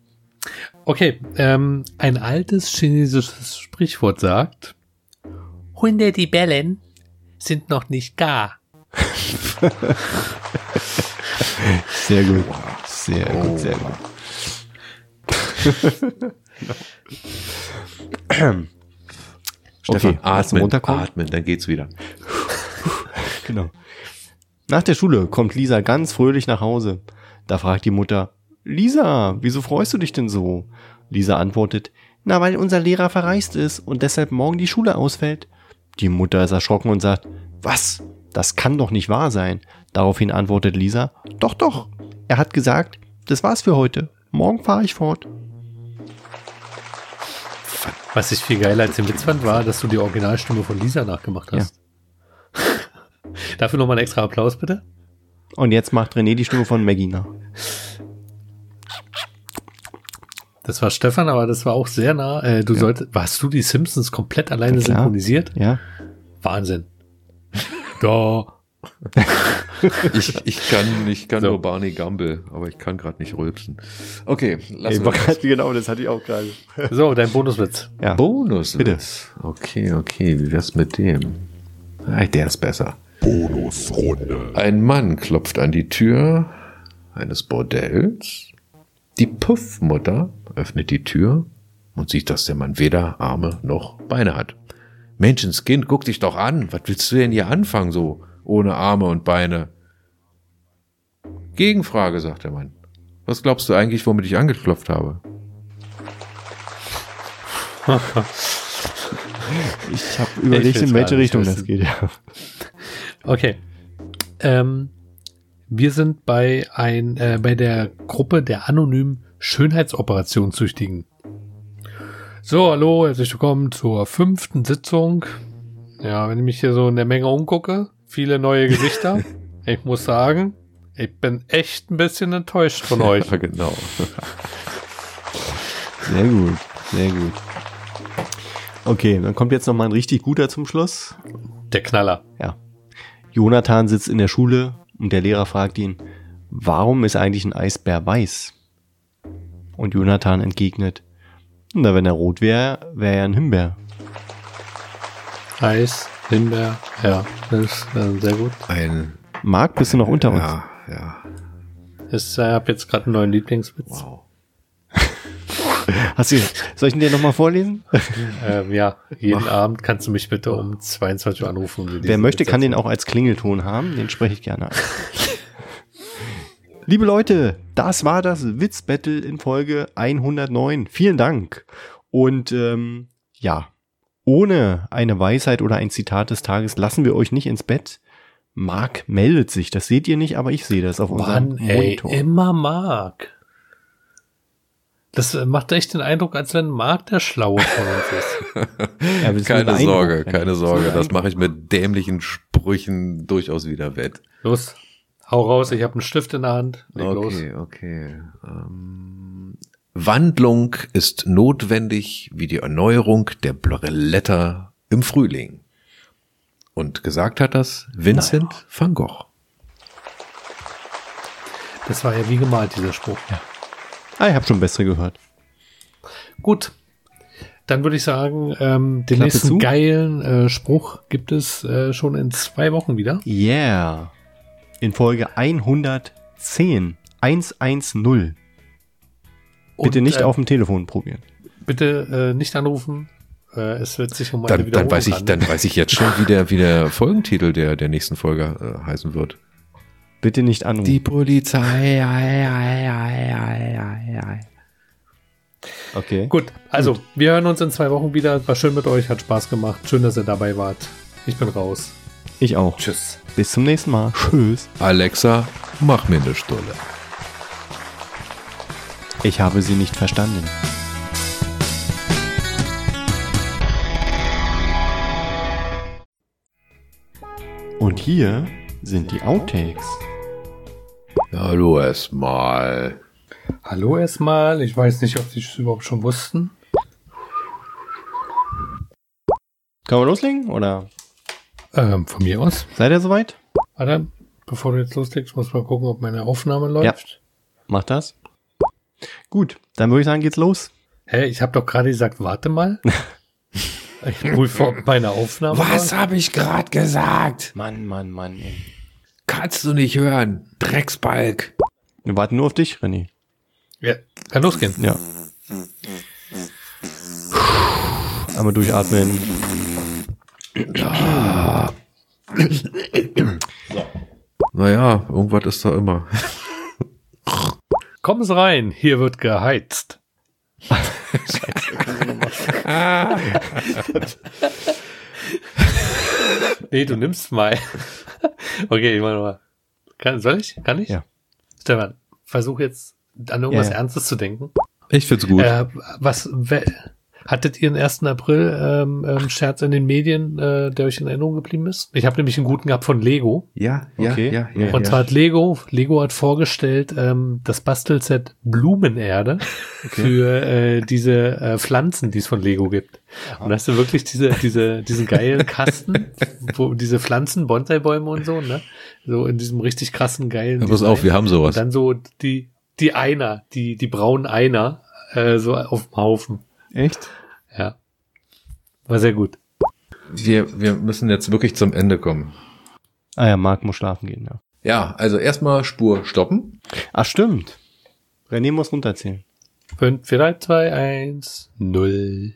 Okay, 0.85 1.19
ähm, 1.35 1.83
ein 1.97 2.17
altes 2.17 2.69
chinesisches 2.69 3.57
Sprichwort 3.57 4.21
sagt, 4.21 4.75
Hunde, 5.75 6.13
die 6.13 6.27
bellen, 6.27 6.79
sind 7.37 7.69
noch 7.69 7.89
nicht 7.89 8.15
gar. 8.15 8.59
sehr 12.07 12.23
gut. 12.23 12.45
Sehr 12.85 13.27
oh. 13.35 13.41
gut, 13.41 13.59
sehr 13.59 13.75
gut. 13.75 13.91
Stefan, 18.29 18.67
okay, 19.87 20.19
atmen, 20.21 20.73
atmen, 20.73 21.27
dann 21.27 21.43
geht's 21.45 21.67
wieder. 21.67 21.89
genau. 23.47 23.69
Nach 24.69 24.83
der 24.83 24.95
Schule 24.95 25.27
kommt 25.27 25.55
Lisa 25.55 25.81
ganz 25.81 26.11
fröhlich 26.11 26.47
nach 26.47 26.59
Hause. 26.59 27.01
Da 27.47 27.57
fragt 27.57 27.85
die 27.85 27.91
Mutter, 27.91 28.33
Lisa, 28.65 29.37
wieso 29.39 29.61
freust 29.61 29.93
du 29.93 29.97
dich 29.97 30.11
denn 30.11 30.27
so? 30.27 30.65
Lisa 31.09 31.37
antwortet, 31.37 31.91
na, 32.25 32.41
weil 32.41 32.57
unser 32.57 32.81
Lehrer 32.81 33.09
verreist 33.09 33.55
ist 33.55 33.79
und 33.79 34.03
deshalb 34.03 34.31
morgen 34.33 34.57
die 34.57 34.67
Schule 34.67 34.97
ausfällt. 34.97 35.47
Die 36.01 36.09
Mutter 36.09 36.43
ist 36.43 36.51
erschrocken 36.51 36.89
und 36.89 37.01
sagt, 37.01 37.25
was? 37.61 38.03
Das 38.33 38.57
kann 38.57 38.77
doch 38.77 38.91
nicht 38.91 39.07
wahr 39.07 39.31
sein. 39.31 39.61
Daraufhin 39.93 40.31
antwortet 40.31 40.75
Lisa, 40.75 41.13
doch, 41.39 41.53
doch. 41.53 41.87
Er 42.27 42.37
hat 42.37 42.53
gesagt, 42.53 42.99
das 43.25 43.43
war's 43.43 43.61
für 43.61 43.77
heute. 43.77 44.09
Morgen 44.31 44.61
fahre 44.61 44.83
ich 44.83 44.93
fort. 44.93 45.25
Was 48.13 48.31
ich 48.31 48.39
viel 48.39 48.59
geiler 48.59 48.83
als 48.83 48.95
den 48.95 49.07
Witz 49.07 49.23
fand, 49.23 49.43
war, 49.43 49.63
dass 49.63 49.79
du 49.79 49.87
die 49.87 49.97
Originalstimme 49.97 50.63
von 50.63 50.79
Lisa 50.79 51.03
nachgemacht 51.03 51.51
hast. 51.51 51.75
Ja. 52.55 52.61
Dafür 53.57 53.79
nochmal 53.79 53.97
einen 53.97 54.03
extra 54.03 54.23
Applaus, 54.23 54.57
bitte. 54.57 54.83
Und 55.55 55.71
jetzt 55.71 55.93
macht 55.93 56.15
René 56.15 56.35
die 56.35 56.45
Stimme 56.45 56.65
von 56.65 56.83
Maggie 56.83 57.07
nach. 57.07 57.25
Das 60.63 60.81
war 60.81 60.91
Stefan, 60.91 61.29
aber 61.29 61.47
das 61.47 61.65
war 61.65 61.73
auch 61.73 61.87
sehr 61.87 62.13
nah. 62.13 62.41
Äh, 62.43 62.65
du 62.65 62.73
ja. 62.73 62.79
solltest, 62.79 63.15
warst 63.15 63.41
du 63.41 63.47
die 63.47 63.61
Simpsons 63.61 64.11
komplett 64.11 64.51
alleine 64.51 64.81
synchronisiert? 64.81 65.51
Ja. 65.55 65.79
Wahnsinn. 66.41 66.85
da. 68.01 68.56
ich, 70.13 70.35
ich 70.45 70.69
kann, 70.69 71.07
ich 71.07 71.27
kann 71.27 71.41
so. 71.41 71.49
nur 71.49 71.61
Barney 71.61 71.91
Gumble, 71.91 72.43
aber 72.51 72.67
ich 72.67 72.77
kann 72.77 72.97
gerade 72.97 73.21
nicht 73.21 73.37
rülpsen. 73.37 73.77
Okay, 74.25 74.57
lass 74.69 74.99
uns. 74.99 75.39
Genau, 75.41 75.73
das 75.73 75.87
hatte 75.87 76.01
ich 76.01 76.07
auch 76.07 76.23
gerade. 76.23 76.47
So, 76.91 77.13
dein 77.13 77.29
Bonuswitz. 77.29 77.89
Ja. 78.01 78.15
Bonuswitz. 78.15 78.77
Bitte. 78.77 78.97
Okay, 79.47 79.93
okay, 79.93 80.39
wie 80.39 80.51
wär's 80.51 80.75
mit 80.75 80.97
dem? 80.97 81.35
Der 82.33 82.47
ist 82.47 82.57
besser. 82.57 82.97
Bonusrunde. 83.19 84.51
Ein 84.55 84.81
Mann 84.81 85.17
klopft 85.17 85.59
an 85.59 85.71
die 85.71 85.89
Tür 85.89 86.49
eines 87.13 87.43
Bordells. 87.43 88.51
Die 89.19 89.27
Puffmutter 89.27 90.29
öffnet 90.55 90.89
die 90.91 91.03
Tür 91.03 91.45
und 91.95 92.09
sieht, 92.09 92.29
dass 92.29 92.45
der 92.45 92.55
Mann 92.55 92.79
weder 92.79 93.19
Arme 93.19 93.59
noch 93.63 93.99
Beine 94.03 94.35
hat. 94.35 94.55
Menschenskind, 95.17 95.87
guck 95.87 96.05
dich 96.05 96.19
doch 96.19 96.35
an. 96.35 96.71
Was 96.71 96.81
willst 96.85 97.11
du 97.11 97.15
denn 97.15 97.31
hier 97.31 97.47
anfangen, 97.47 97.91
so 97.91 98.23
ohne 98.47 98.75
Arme 98.75 99.05
und 99.05 99.23
Beine? 99.23 99.69
Gegenfrage, 101.55 102.19
sagt 102.19 102.43
der 102.43 102.51
Mann. 102.51 102.73
Was 103.25 103.43
glaubst 103.43 103.67
du 103.67 103.73
eigentlich, 103.73 104.05
womit 104.05 104.25
ich 104.25 104.37
angeklopft 104.37 104.89
habe? 104.89 105.21
Ich 109.93 110.19
habe 110.19 110.29
überlegt, 110.41 110.81
in 110.81 110.93
welche 110.93 111.17
Richtung 111.17 111.43
das 111.43 111.63
geht. 111.63 111.81
Ja. 111.81 112.09
Okay. 113.23 113.55
Ähm, 114.41 114.89
wir 115.69 115.91
sind 115.91 116.25
bei 116.25 116.67
ein 116.73 117.15
äh, 117.15 117.39
bei 117.41 117.55
der 117.55 117.87
Gruppe 118.07 118.43
der 118.43 118.67
anonymen 118.67 119.23
Schönheitsoperation-Süchtigen. 119.39 121.05
So, 122.41 122.71
hallo, 122.71 123.07
herzlich 123.07 123.31
willkommen 123.31 123.71
zur 123.71 124.05
fünften 124.05 124.65
Sitzung. 124.65 125.25
Ja, 126.01 126.29
wenn 126.29 126.39
ich 126.39 126.43
mich 126.43 126.59
hier 126.59 126.73
so 126.73 126.89
in 126.89 126.97
der 126.97 127.05
Menge 127.05 127.27
umgucke, 127.27 127.89
viele 128.07 128.39
neue 128.39 128.67
Gesichter. 128.67 129.23
ich 129.65 129.83
muss 129.85 130.05
sagen, 130.05 130.53
ich 130.95 131.15
bin 131.19 131.43
echt 131.47 131.91
ein 131.91 131.97
bisschen 131.97 132.33
enttäuscht 132.33 132.85
von 132.85 133.01
euch. 133.03 133.29
Ja, 133.29 133.37
genau. 133.37 133.73
Sehr 136.01 136.23
gut, 136.23 136.57
sehr 136.91 137.11
gut. 137.11 137.33
Okay, 138.85 139.19
dann 139.21 139.35
kommt 139.35 139.51
jetzt 139.51 139.67
noch 139.67 139.73
mal 139.73 139.85
ein 139.85 139.91
richtig 139.91 140.21
guter 140.21 140.47
zum 140.47 140.65
Schluss. 140.65 141.15
Der 141.73 141.83
Knaller. 141.83 142.23
Ja. 142.39 142.55
Jonathan 143.31 143.87
sitzt 143.87 144.07
in 144.07 144.17
der 144.17 144.29
Schule 144.29 144.73
und 144.97 145.11
der 145.11 145.21
Lehrer 145.21 145.45
fragt 145.45 145.77
ihn, 145.77 145.97
warum 146.49 147.03
ist 147.03 147.17
eigentlich 147.17 147.43
ein 147.43 147.53
Eisbär 147.53 148.05
weiß? 148.05 148.53
Und 149.75 149.93
Jonathan 149.93 150.41
entgegnet, 150.41 151.03
na, 151.73 151.93
wenn 151.93 152.05
er 152.05 152.13
rot 152.13 152.41
wäre, 152.41 152.91
wäre 152.95 153.17
er 153.17 153.25
ein 153.25 153.33
Himbeer. 153.33 153.75
Eis, 155.59 156.09
Himbeer, 156.29 156.77
ja, 157.03 157.25
das 157.49 157.59
ist 157.61 157.87
äh, 157.95 158.19
sehr 158.19 158.33
gut. 158.33 158.51
Ein, 158.67 159.13
Marc, 159.43 159.75
bist 159.75 159.93
du 159.93 159.97
noch 159.97 160.07
unter 160.09 160.31
uns? 160.31 160.39
ja, 160.39 160.63
ja, 160.89 161.23
Ich 162.11 162.37
äh, 162.37 162.41
habe 162.43 162.71
jetzt 162.71 162.89
gerade 162.89 163.05
einen 163.05 163.13
neuen 163.13 163.31
Lieblingswitz. 163.31 163.89
wow. 163.89 164.21
Hast 166.15 166.31
du, 166.33 166.37
soll 166.75 166.89
ich 166.89 166.95
ihn 166.95 166.99
dir 166.99 167.09
nochmal 167.11 167.33
vorlesen? 167.33 167.83
Ähm, 168.45 168.71
ja, 168.73 168.97
jeden 169.19 169.47
Abend 169.47 169.83
kannst 169.83 170.07
du 170.07 170.11
mich 170.11 170.29
bitte 170.29 170.51
um 170.53 170.79
22 170.79 171.43
Uhr 171.43 171.49
anrufen. 171.49 171.87
um 171.87 172.03
Wer 172.03 172.17
möchte, 172.17 172.41
Witz 172.41 172.49
kann 172.49 172.61
den 172.61 172.73
auch 172.73 172.85
als 172.85 173.05
Klingelton 173.05 173.63
haben. 173.63 173.95
Den 173.95 174.09
spreche 174.09 174.33
ich 174.33 174.41
gerne 174.41 174.67
an. 174.67 174.71
Liebe 176.85 177.05
Leute, 177.05 177.59
das 177.75 178.05
war 178.05 178.21
das 178.21 178.59
Witzbattle 178.59 179.19
in 179.19 179.39
Folge 179.39 179.87
109. 179.95 180.87
Vielen 180.87 181.17
Dank. 181.17 181.65
Und 182.09 182.51
ähm, 182.51 183.09
ja, 183.33 183.67
ohne 184.27 184.87
eine 184.91 185.17
Weisheit 185.19 185.61
oder 185.61 185.77
ein 185.77 185.89
Zitat 185.89 186.31
des 186.31 186.41
Tages 186.41 186.75
lassen 186.77 187.05
wir 187.05 187.15
euch 187.15 187.31
nicht 187.31 187.47
ins 187.47 187.63
Bett. 187.63 188.01
Marc 188.53 189.07
meldet 189.07 189.49
sich. 189.51 189.71
Das 189.71 189.87
seht 189.87 190.05
ihr 190.09 190.17
nicht, 190.17 190.37
aber 190.37 190.51
ich 190.51 190.65
sehe 190.65 190.81
das 190.81 190.99
auf 190.99 191.09
unserem 191.11 191.49
Mann, 191.49 191.57
ey, 191.59 191.75
Monitor. 191.77 192.11
immer 192.11 192.51
Mark. 192.51 193.29
Das 195.13 195.33
äh, 195.33 195.45
macht 195.45 195.71
echt 195.71 195.93
den 195.93 196.01
Eindruck, 196.01 196.35
als 196.35 196.53
wenn 196.53 196.67
Mark 196.67 197.05
der 197.05 197.21
Schlaue 197.21 197.61
von 197.61 197.85
uns 197.87 198.05
ist. 198.19 198.87
Ja, 199.23 199.31
Keine 199.43 199.77
Sorge, 199.77 200.25
keine 200.25 200.55
Sorge. 200.55 200.91
Das 200.93 201.11
mache 201.11 201.29
ich 201.29 201.37
mit 201.37 201.71
dämlichen 201.71 202.19
Sprüchen 202.19 203.27
durchaus 203.27 203.65
wieder 203.65 203.95
wett. 203.95 204.21
Los, 204.43 204.75
hau 205.29 205.41
raus, 205.41 205.71
ich 205.71 205.83
habe 205.83 205.93
einen 205.93 206.01
Stift 206.01 206.33
in 206.33 206.41
der 206.41 206.53
Hand. 206.53 206.85
Leg 206.93 207.05
los. 207.05 207.33
Okay, 207.35 207.53
okay. 207.55 208.21
Ähm, 208.43 209.57
Wandlung 209.99 210.75
ist 210.93 211.25
notwendig 211.25 212.29
wie 212.31 212.45
die 212.45 212.57
Erneuerung 212.59 213.31
der 213.41 213.53
Blätter 213.53 214.71
im 214.91 215.01
Frühling. 215.01 215.61
Und 216.75 217.03
gesagt 217.03 217.41
hat 217.41 217.55
das 217.55 217.87
Vincent 217.95 218.67
van 218.69 218.93
Gogh. 218.93 219.25
Das 221.87 222.03
war 222.03 222.15
ja 222.15 222.29
wie 222.29 222.37
gemalt, 222.37 222.75
dieser 222.75 222.93
Spruch. 222.93 223.17
Ah, 224.19 224.27
ich 224.27 224.35
habe 224.35 224.45
schon 224.45 224.59
bessere 224.59 224.85
gehört. 224.85 225.19
Gut. 226.43 226.73
Dann 227.65 227.83
würde 227.83 227.95
ich 227.95 228.03
sagen, 228.03 228.55
ähm, 228.59 229.03
den 229.07 229.17
Klappe 229.17 229.23
nächsten 229.23 229.47
zu. 229.47 229.57
geilen 229.57 230.21
äh, 230.21 230.47
Spruch 230.47 230.99
gibt 231.09 231.31
es 231.31 231.63
äh, 231.63 231.91
schon 231.91 232.13
in 232.13 232.29
zwei 232.29 232.71
Wochen 232.71 232.97
wieder. 232.97 233.19
Yeah. 233.25 234.11
In 234.79 234.93
Folge 234.93 235.35
110. 235.35 236.97
110. 237.19 238.37
Bitte 239.81 239.99
Und, 239.99 240.03
nicht 240.05 240.21
äh, 240.21 240.23
auf 240.23 240.35
dem 240.35 240.45
Telefon 240.45 240.85
probieren. 240.85 241.19
Bitte 241.65 242.31
äh, 242.31 242.33
nicht 242.33 242.55
anrufen. 242.55 243.09
Äh, 243.55 243.81
es 243.81 243.97
wird 243.99 244.13
sich 244.15 244.33
um 244.33 244.45
eine 244.45 244.57
Dann, 244.57 244.71
dann, 244.71 244.91
weiß 244.91 245.07
ich, 245.07 245.15
handeln. 245.15 245.39
dann 245.41 245.49
weiß 245.49 245.63
ich 245.65 245.75
jetzt 245.75 245.93
schon, 245.93 246.07
wie 246.17 246.25
der, 246.25 246.49
wie 246.49 246.57
der 246.57 246.89
Folgentitel 246.89 247.53
der, 247.53 247.75
der 247.75 247.89
nächsten 247.89 248.15
Folge 248.15 248.55
äh, 248.83 248.85
heißen 248.85 249.13
wird. 249.13 249.37
Bitte 250.21 250.41
nicht 250.43 250.65
anrufen. 250.65 250.85
Die 250.85 250.99
Polizei. 250.99 251.59
Ei, 251.59 252.03
ei, 252.03 252.49
ei, 252.49 253.33
ei, 253.33 253.79
ei, 253.79 254.19
ei. 254.25 254.39
okay. 255.93 256.27
Gut, 256.27 256.45
also 256.71 256.97
wir 257.15 257.31
hören 257.31 257.45
uns 257.45 257.61
in 257.61 257.69
zwei 257.71 257.91
Wochen 257.91 258.13
wieder. 258.13 258.45
War 258.47 258.55
schön 258.55 258.73
mit 258.73 258.87
euch, 258.87 259.09
hat 259.09 259.21
Spaß 259.21 259.49
gemacht. 259.49 259.87
Schön, 259.87 260.01
dass 260.01 260.17
ihr 260.17 260.23
dabei 260.23 260.57
wart. 260.57 260.77
Ich 261.27 261.35
bin 261.35 261.49
raus. 261.49 261.91
Ich 262.39 262.57
auch. 262.57 262.77
Tschüss. 262.77 263.19
Bis 263.35 263.51
zum 263.51 263.63
nächsten 263.63 263.91
Mal. 263.91 264.11
Tschüss. 264.13 264.69
Alexa, 264.79 265.47
mach 265.79 266.09
mir 266.09 266.21
eine 266.21 266.33
Stulle. 266.33 266.73
Ich 269.23 269.39
habe 269.41 269.61
Sie 269.61 269.73
nicht 269.75 269.95
verstanden. 269.95 270.43
Und 277.79 277.99
hier 277.99 278.47
sind 278.81 279.11
die 279.11 279.21
Outtakes. 279.21 279.85
Hallo 281.31 281.79
erstmal. 281.79 282.99
Hallo 283.63 283.97
erstmal. 283.97 284.61
Ich 284.61 284.75
weiß 284.75 285.01
nicht, 285.01 285.19
ob 285.19 285.25
Sie 285.25 285.39
es 285.39 285.57
überhaupt 285.57 285.83
schon 285.83 286.03
wussten. 286.03 286.51
Können 289.87 290.01
wir 290.01 290.05
loslegen? 290.05 290.49
Oder 290.49 290.89
Ähm, 291.73 292.07
von 292.07 292.23
mir 292.23 292.41
aus. 292.41 292.65
seid 292.75 292.91
ihr 292.91 292.99
soweit? 292.99 293.37
Warte, 293.75 294.07
bevor 294.45 294.71
du 294.73 294.79
jetzt 294.79 294.95
loslegst, 294.95 295.35
muss 295.35 295.53
mal 295.53 295.63
gucken, 295.63 295.87
ob 295.87 296.01
meine 296.01 296.23
Aufnahme 296.23 296.67
läuft. 296.67 297.21
Macht 297.67 297.89
das. 297.89 298.15
Gut, 299.29 299.57
dann 299.75 299.89
würde 299.89 300.01
ich 300.01 300.05
sagen, 300.05 300.21
geht's 300.21 300.37
los. 300.37 300.71
Hä, 301.05 301.25
ich 301.25 301.41
habe 301.41 301.51
doch 301.53 301.65
gerade 301.65 301.89
gesagt, 301.89 302.19
warte 302.19 302.49
mal. 302.49 302.81
ich 304.05 304.19
prüfe, 304.19 304.67
ob 304.67 304.85
meine 304.85 305.11
Aufnahme 305.11 305.57
Was 305.57 305.93
habe 305.93 306.15
ich 306.15 306.31
gerade 306.33 306.69
gesagt? 306.69 307.55
Mann, 307.55 307.85
Mann, 307.85 308.11
Mann. 308.11 308.39
Ey. 308.39 308.55
Kannst 309.25 309.63
du 309.63 309.73
nicht 309.73 309.97
hören? 309.97 310.49
Drecksbalg. 310.59 311.53
Wir 312.03 312.15
warten 312.15 312.37
nur 312.37 312.47
auf 312.47 312.53
dich, 312.53 312.77
René. 312.77 313.07
Ja, 313.79 313.95
kann 314.31 314.41
losgehen. 314.41 314.73
Ja. 314.79 314.97
Einmal 318.37 318.53
durchatmen. 318.53 319.19
Naja, 324.53 325.05
irgendwas 325.09 325.45
ist 325.45 325.65
da 325.65 325.75
immer. 325.75 326.07
Kommen 328.07 328.23
Sie 328.23 328.33
rein, 328.33 328.71
hier 328.71 328.99
wird 328.99 329.17
geheizt. 329.17 329.99
nee, 336.71 336.85
du 336.85 336.95
nimmst 336.95 337.33
mal. 337.33 337.57
okay, 338.69 338.95
ich 338.95 339.01
mach 339.01 339.19
mal. 339.19 339.41
Kann, 339.97 340.21
soll 340.21 340.39
ich? 340.39 340.57
Kann 340.63 340.79
ich? 340.79 340.87
Ja. 340.87 341.03
Stefan, 341.59 341.95
versuch 342.23 342.61
jetzt 342.61 342.95
an 343.29 343.43
irgendwas 343.43 343.67
Ja, 343.67 343.73
ja. 343.73 343.79
Ernstes 343.79 344.05
zu 344.05 344.15
denken. 344.15 344.51
Ich 344.87 345.05
find's 345.05 345.27
gut. 345.27 345.43
Äh, 345.43 345.65
was, 345.99 346.29
we, 346.31 346.63
hattet 347.27 347.61
ihr 347.61 347.69
einen 347.69 347.79
1. 347.81 348.03
April 348.03 348.57
ähm, 348.59 349.05
ähm, 349.07 349.29
Scherz 349.29 349.61
in 349.61 349.71
den 349.71 349.85
Medien, 349.85 350.39
äh, 350.39 350.71
der 350.71 350.85
euch 350.85 350.99
in 350.99 351.07
Erinnerung 351.07 351.35
geblieben 351.35 351.67
ist? 351.67 351.89
Ich 351.93 352.05
habe 352.05 352.15
nämlich 352.17 352.37
einen 352.37 352.47
guten 352.47 352.67
gehabt 352.67 352.85
von 352.85 353.01
Lego. 353.01 353.49
ja, 353.53 353.87
Okay. 353.97 354.31
ja, 354.33 354.49
ja, 354.55 354.67
ja. 354.67 354.73
Und 354.73 354.85
zwar 354.87 354.99
hat 354.99 355.11
Lego, 355.11 355.59
Lego 355.69 356.01
hat 356.01 356.13
vorgestellt 356.13 356.95
ähm, 356.97 357.41
das 357.43 357.61
Bastelset 357.61 358.35
Blumenerde 358.43 359.37
für 359.89 360.41
äh, 360.41 360.81
diese 360.81 361.39
äh, 361.39 361.57
Pflanzen, 361.57 362.09
die 362.11 362.19
es 362.19 362.27
von 362.27 362.41
Lego 362.41 362.69
gibt. 362.69 363.01
Und 363.39 363.49
da 363.49 363.55
hast 363.55 363.67
du 363.67 363.77
wirklich 363.77 364.03
diese, 364.05 364.29
diese, 364.41 364.81
diesen 364.83 365.05
geilen 365.05 365.45
Kasten, 365.45 366.07
wo 366.55 366.73
diese 366.73 366.99
Pflanzen, 366.99 367.45
Bonsai-Bäume 367.47 368.09
und 368.09 368.25
so, 368.25 368.41
ne? 368.41 368.61
So 369.05 369.25
in 369.25 369.37
diesem 369.37 369.59
richtig 369.61 369.93
krassen, 369.93 370.29
geilen. 370.29 370.61
Ja, 370.61 370.67
pass 370.67 370.83
auf, 370.83 371.03
wir 371.03 371.13
haben 371.13 371.25
Und 371.25 371.29
sowas. 371.29 371.55
dann 371.55 371.71
so 371.71 371.93
die, 372.21 372.49
die 372.79 372.93
Einer, 372.93 373.43
die, 373.53 373.75
die 373.75 373.87
braunen 373.87 374.25
Einer, 374.25 374.81
äh, 375.13 375.37
so 375.37 375.55
auf 375.55 375.87
dem 375.89 375.97
Haufen. 375.97 376.39
Echt? 376.73 377.09
Ja. 377.57 377.75
War 378.85 378.99
sehr 378.99 379.13
gut. 379.13 379.37
Wir, 380.11 380.59
wir 380.59 380.75
müssen 380.75 381.09
jetzt 381.09 381.31
wirklich 381.31 381.55
zum 381.55 381.73
Ende 381.73 381.97
kommen. 381.97 382.33
Ah 383.15 383.27
ja, 383.27 383.37
Marc 383.37 383.63
muss 383.63 383.75
schlafen 383.75 384.07
gehen, 384.07 384.25
ja. 384.29 384.41
Ja, 384.63 384.95
also 384.97 385.17
erstmal 385.17 385.63
Spur 385.63 386.05
stoppen. 386.05 386.59
Ach, 386.93 387.05
stimmt. 387.05 387.57
René 388.29 388.51
muss 388.51 388.71
runterzählen. 388.71 389.23
5, 389.77 390.07
4, 390.07 390.17
3, 390.17 390.33
2, 390.39 390.73
1, 390.73 391.51
0. 391.57 392.33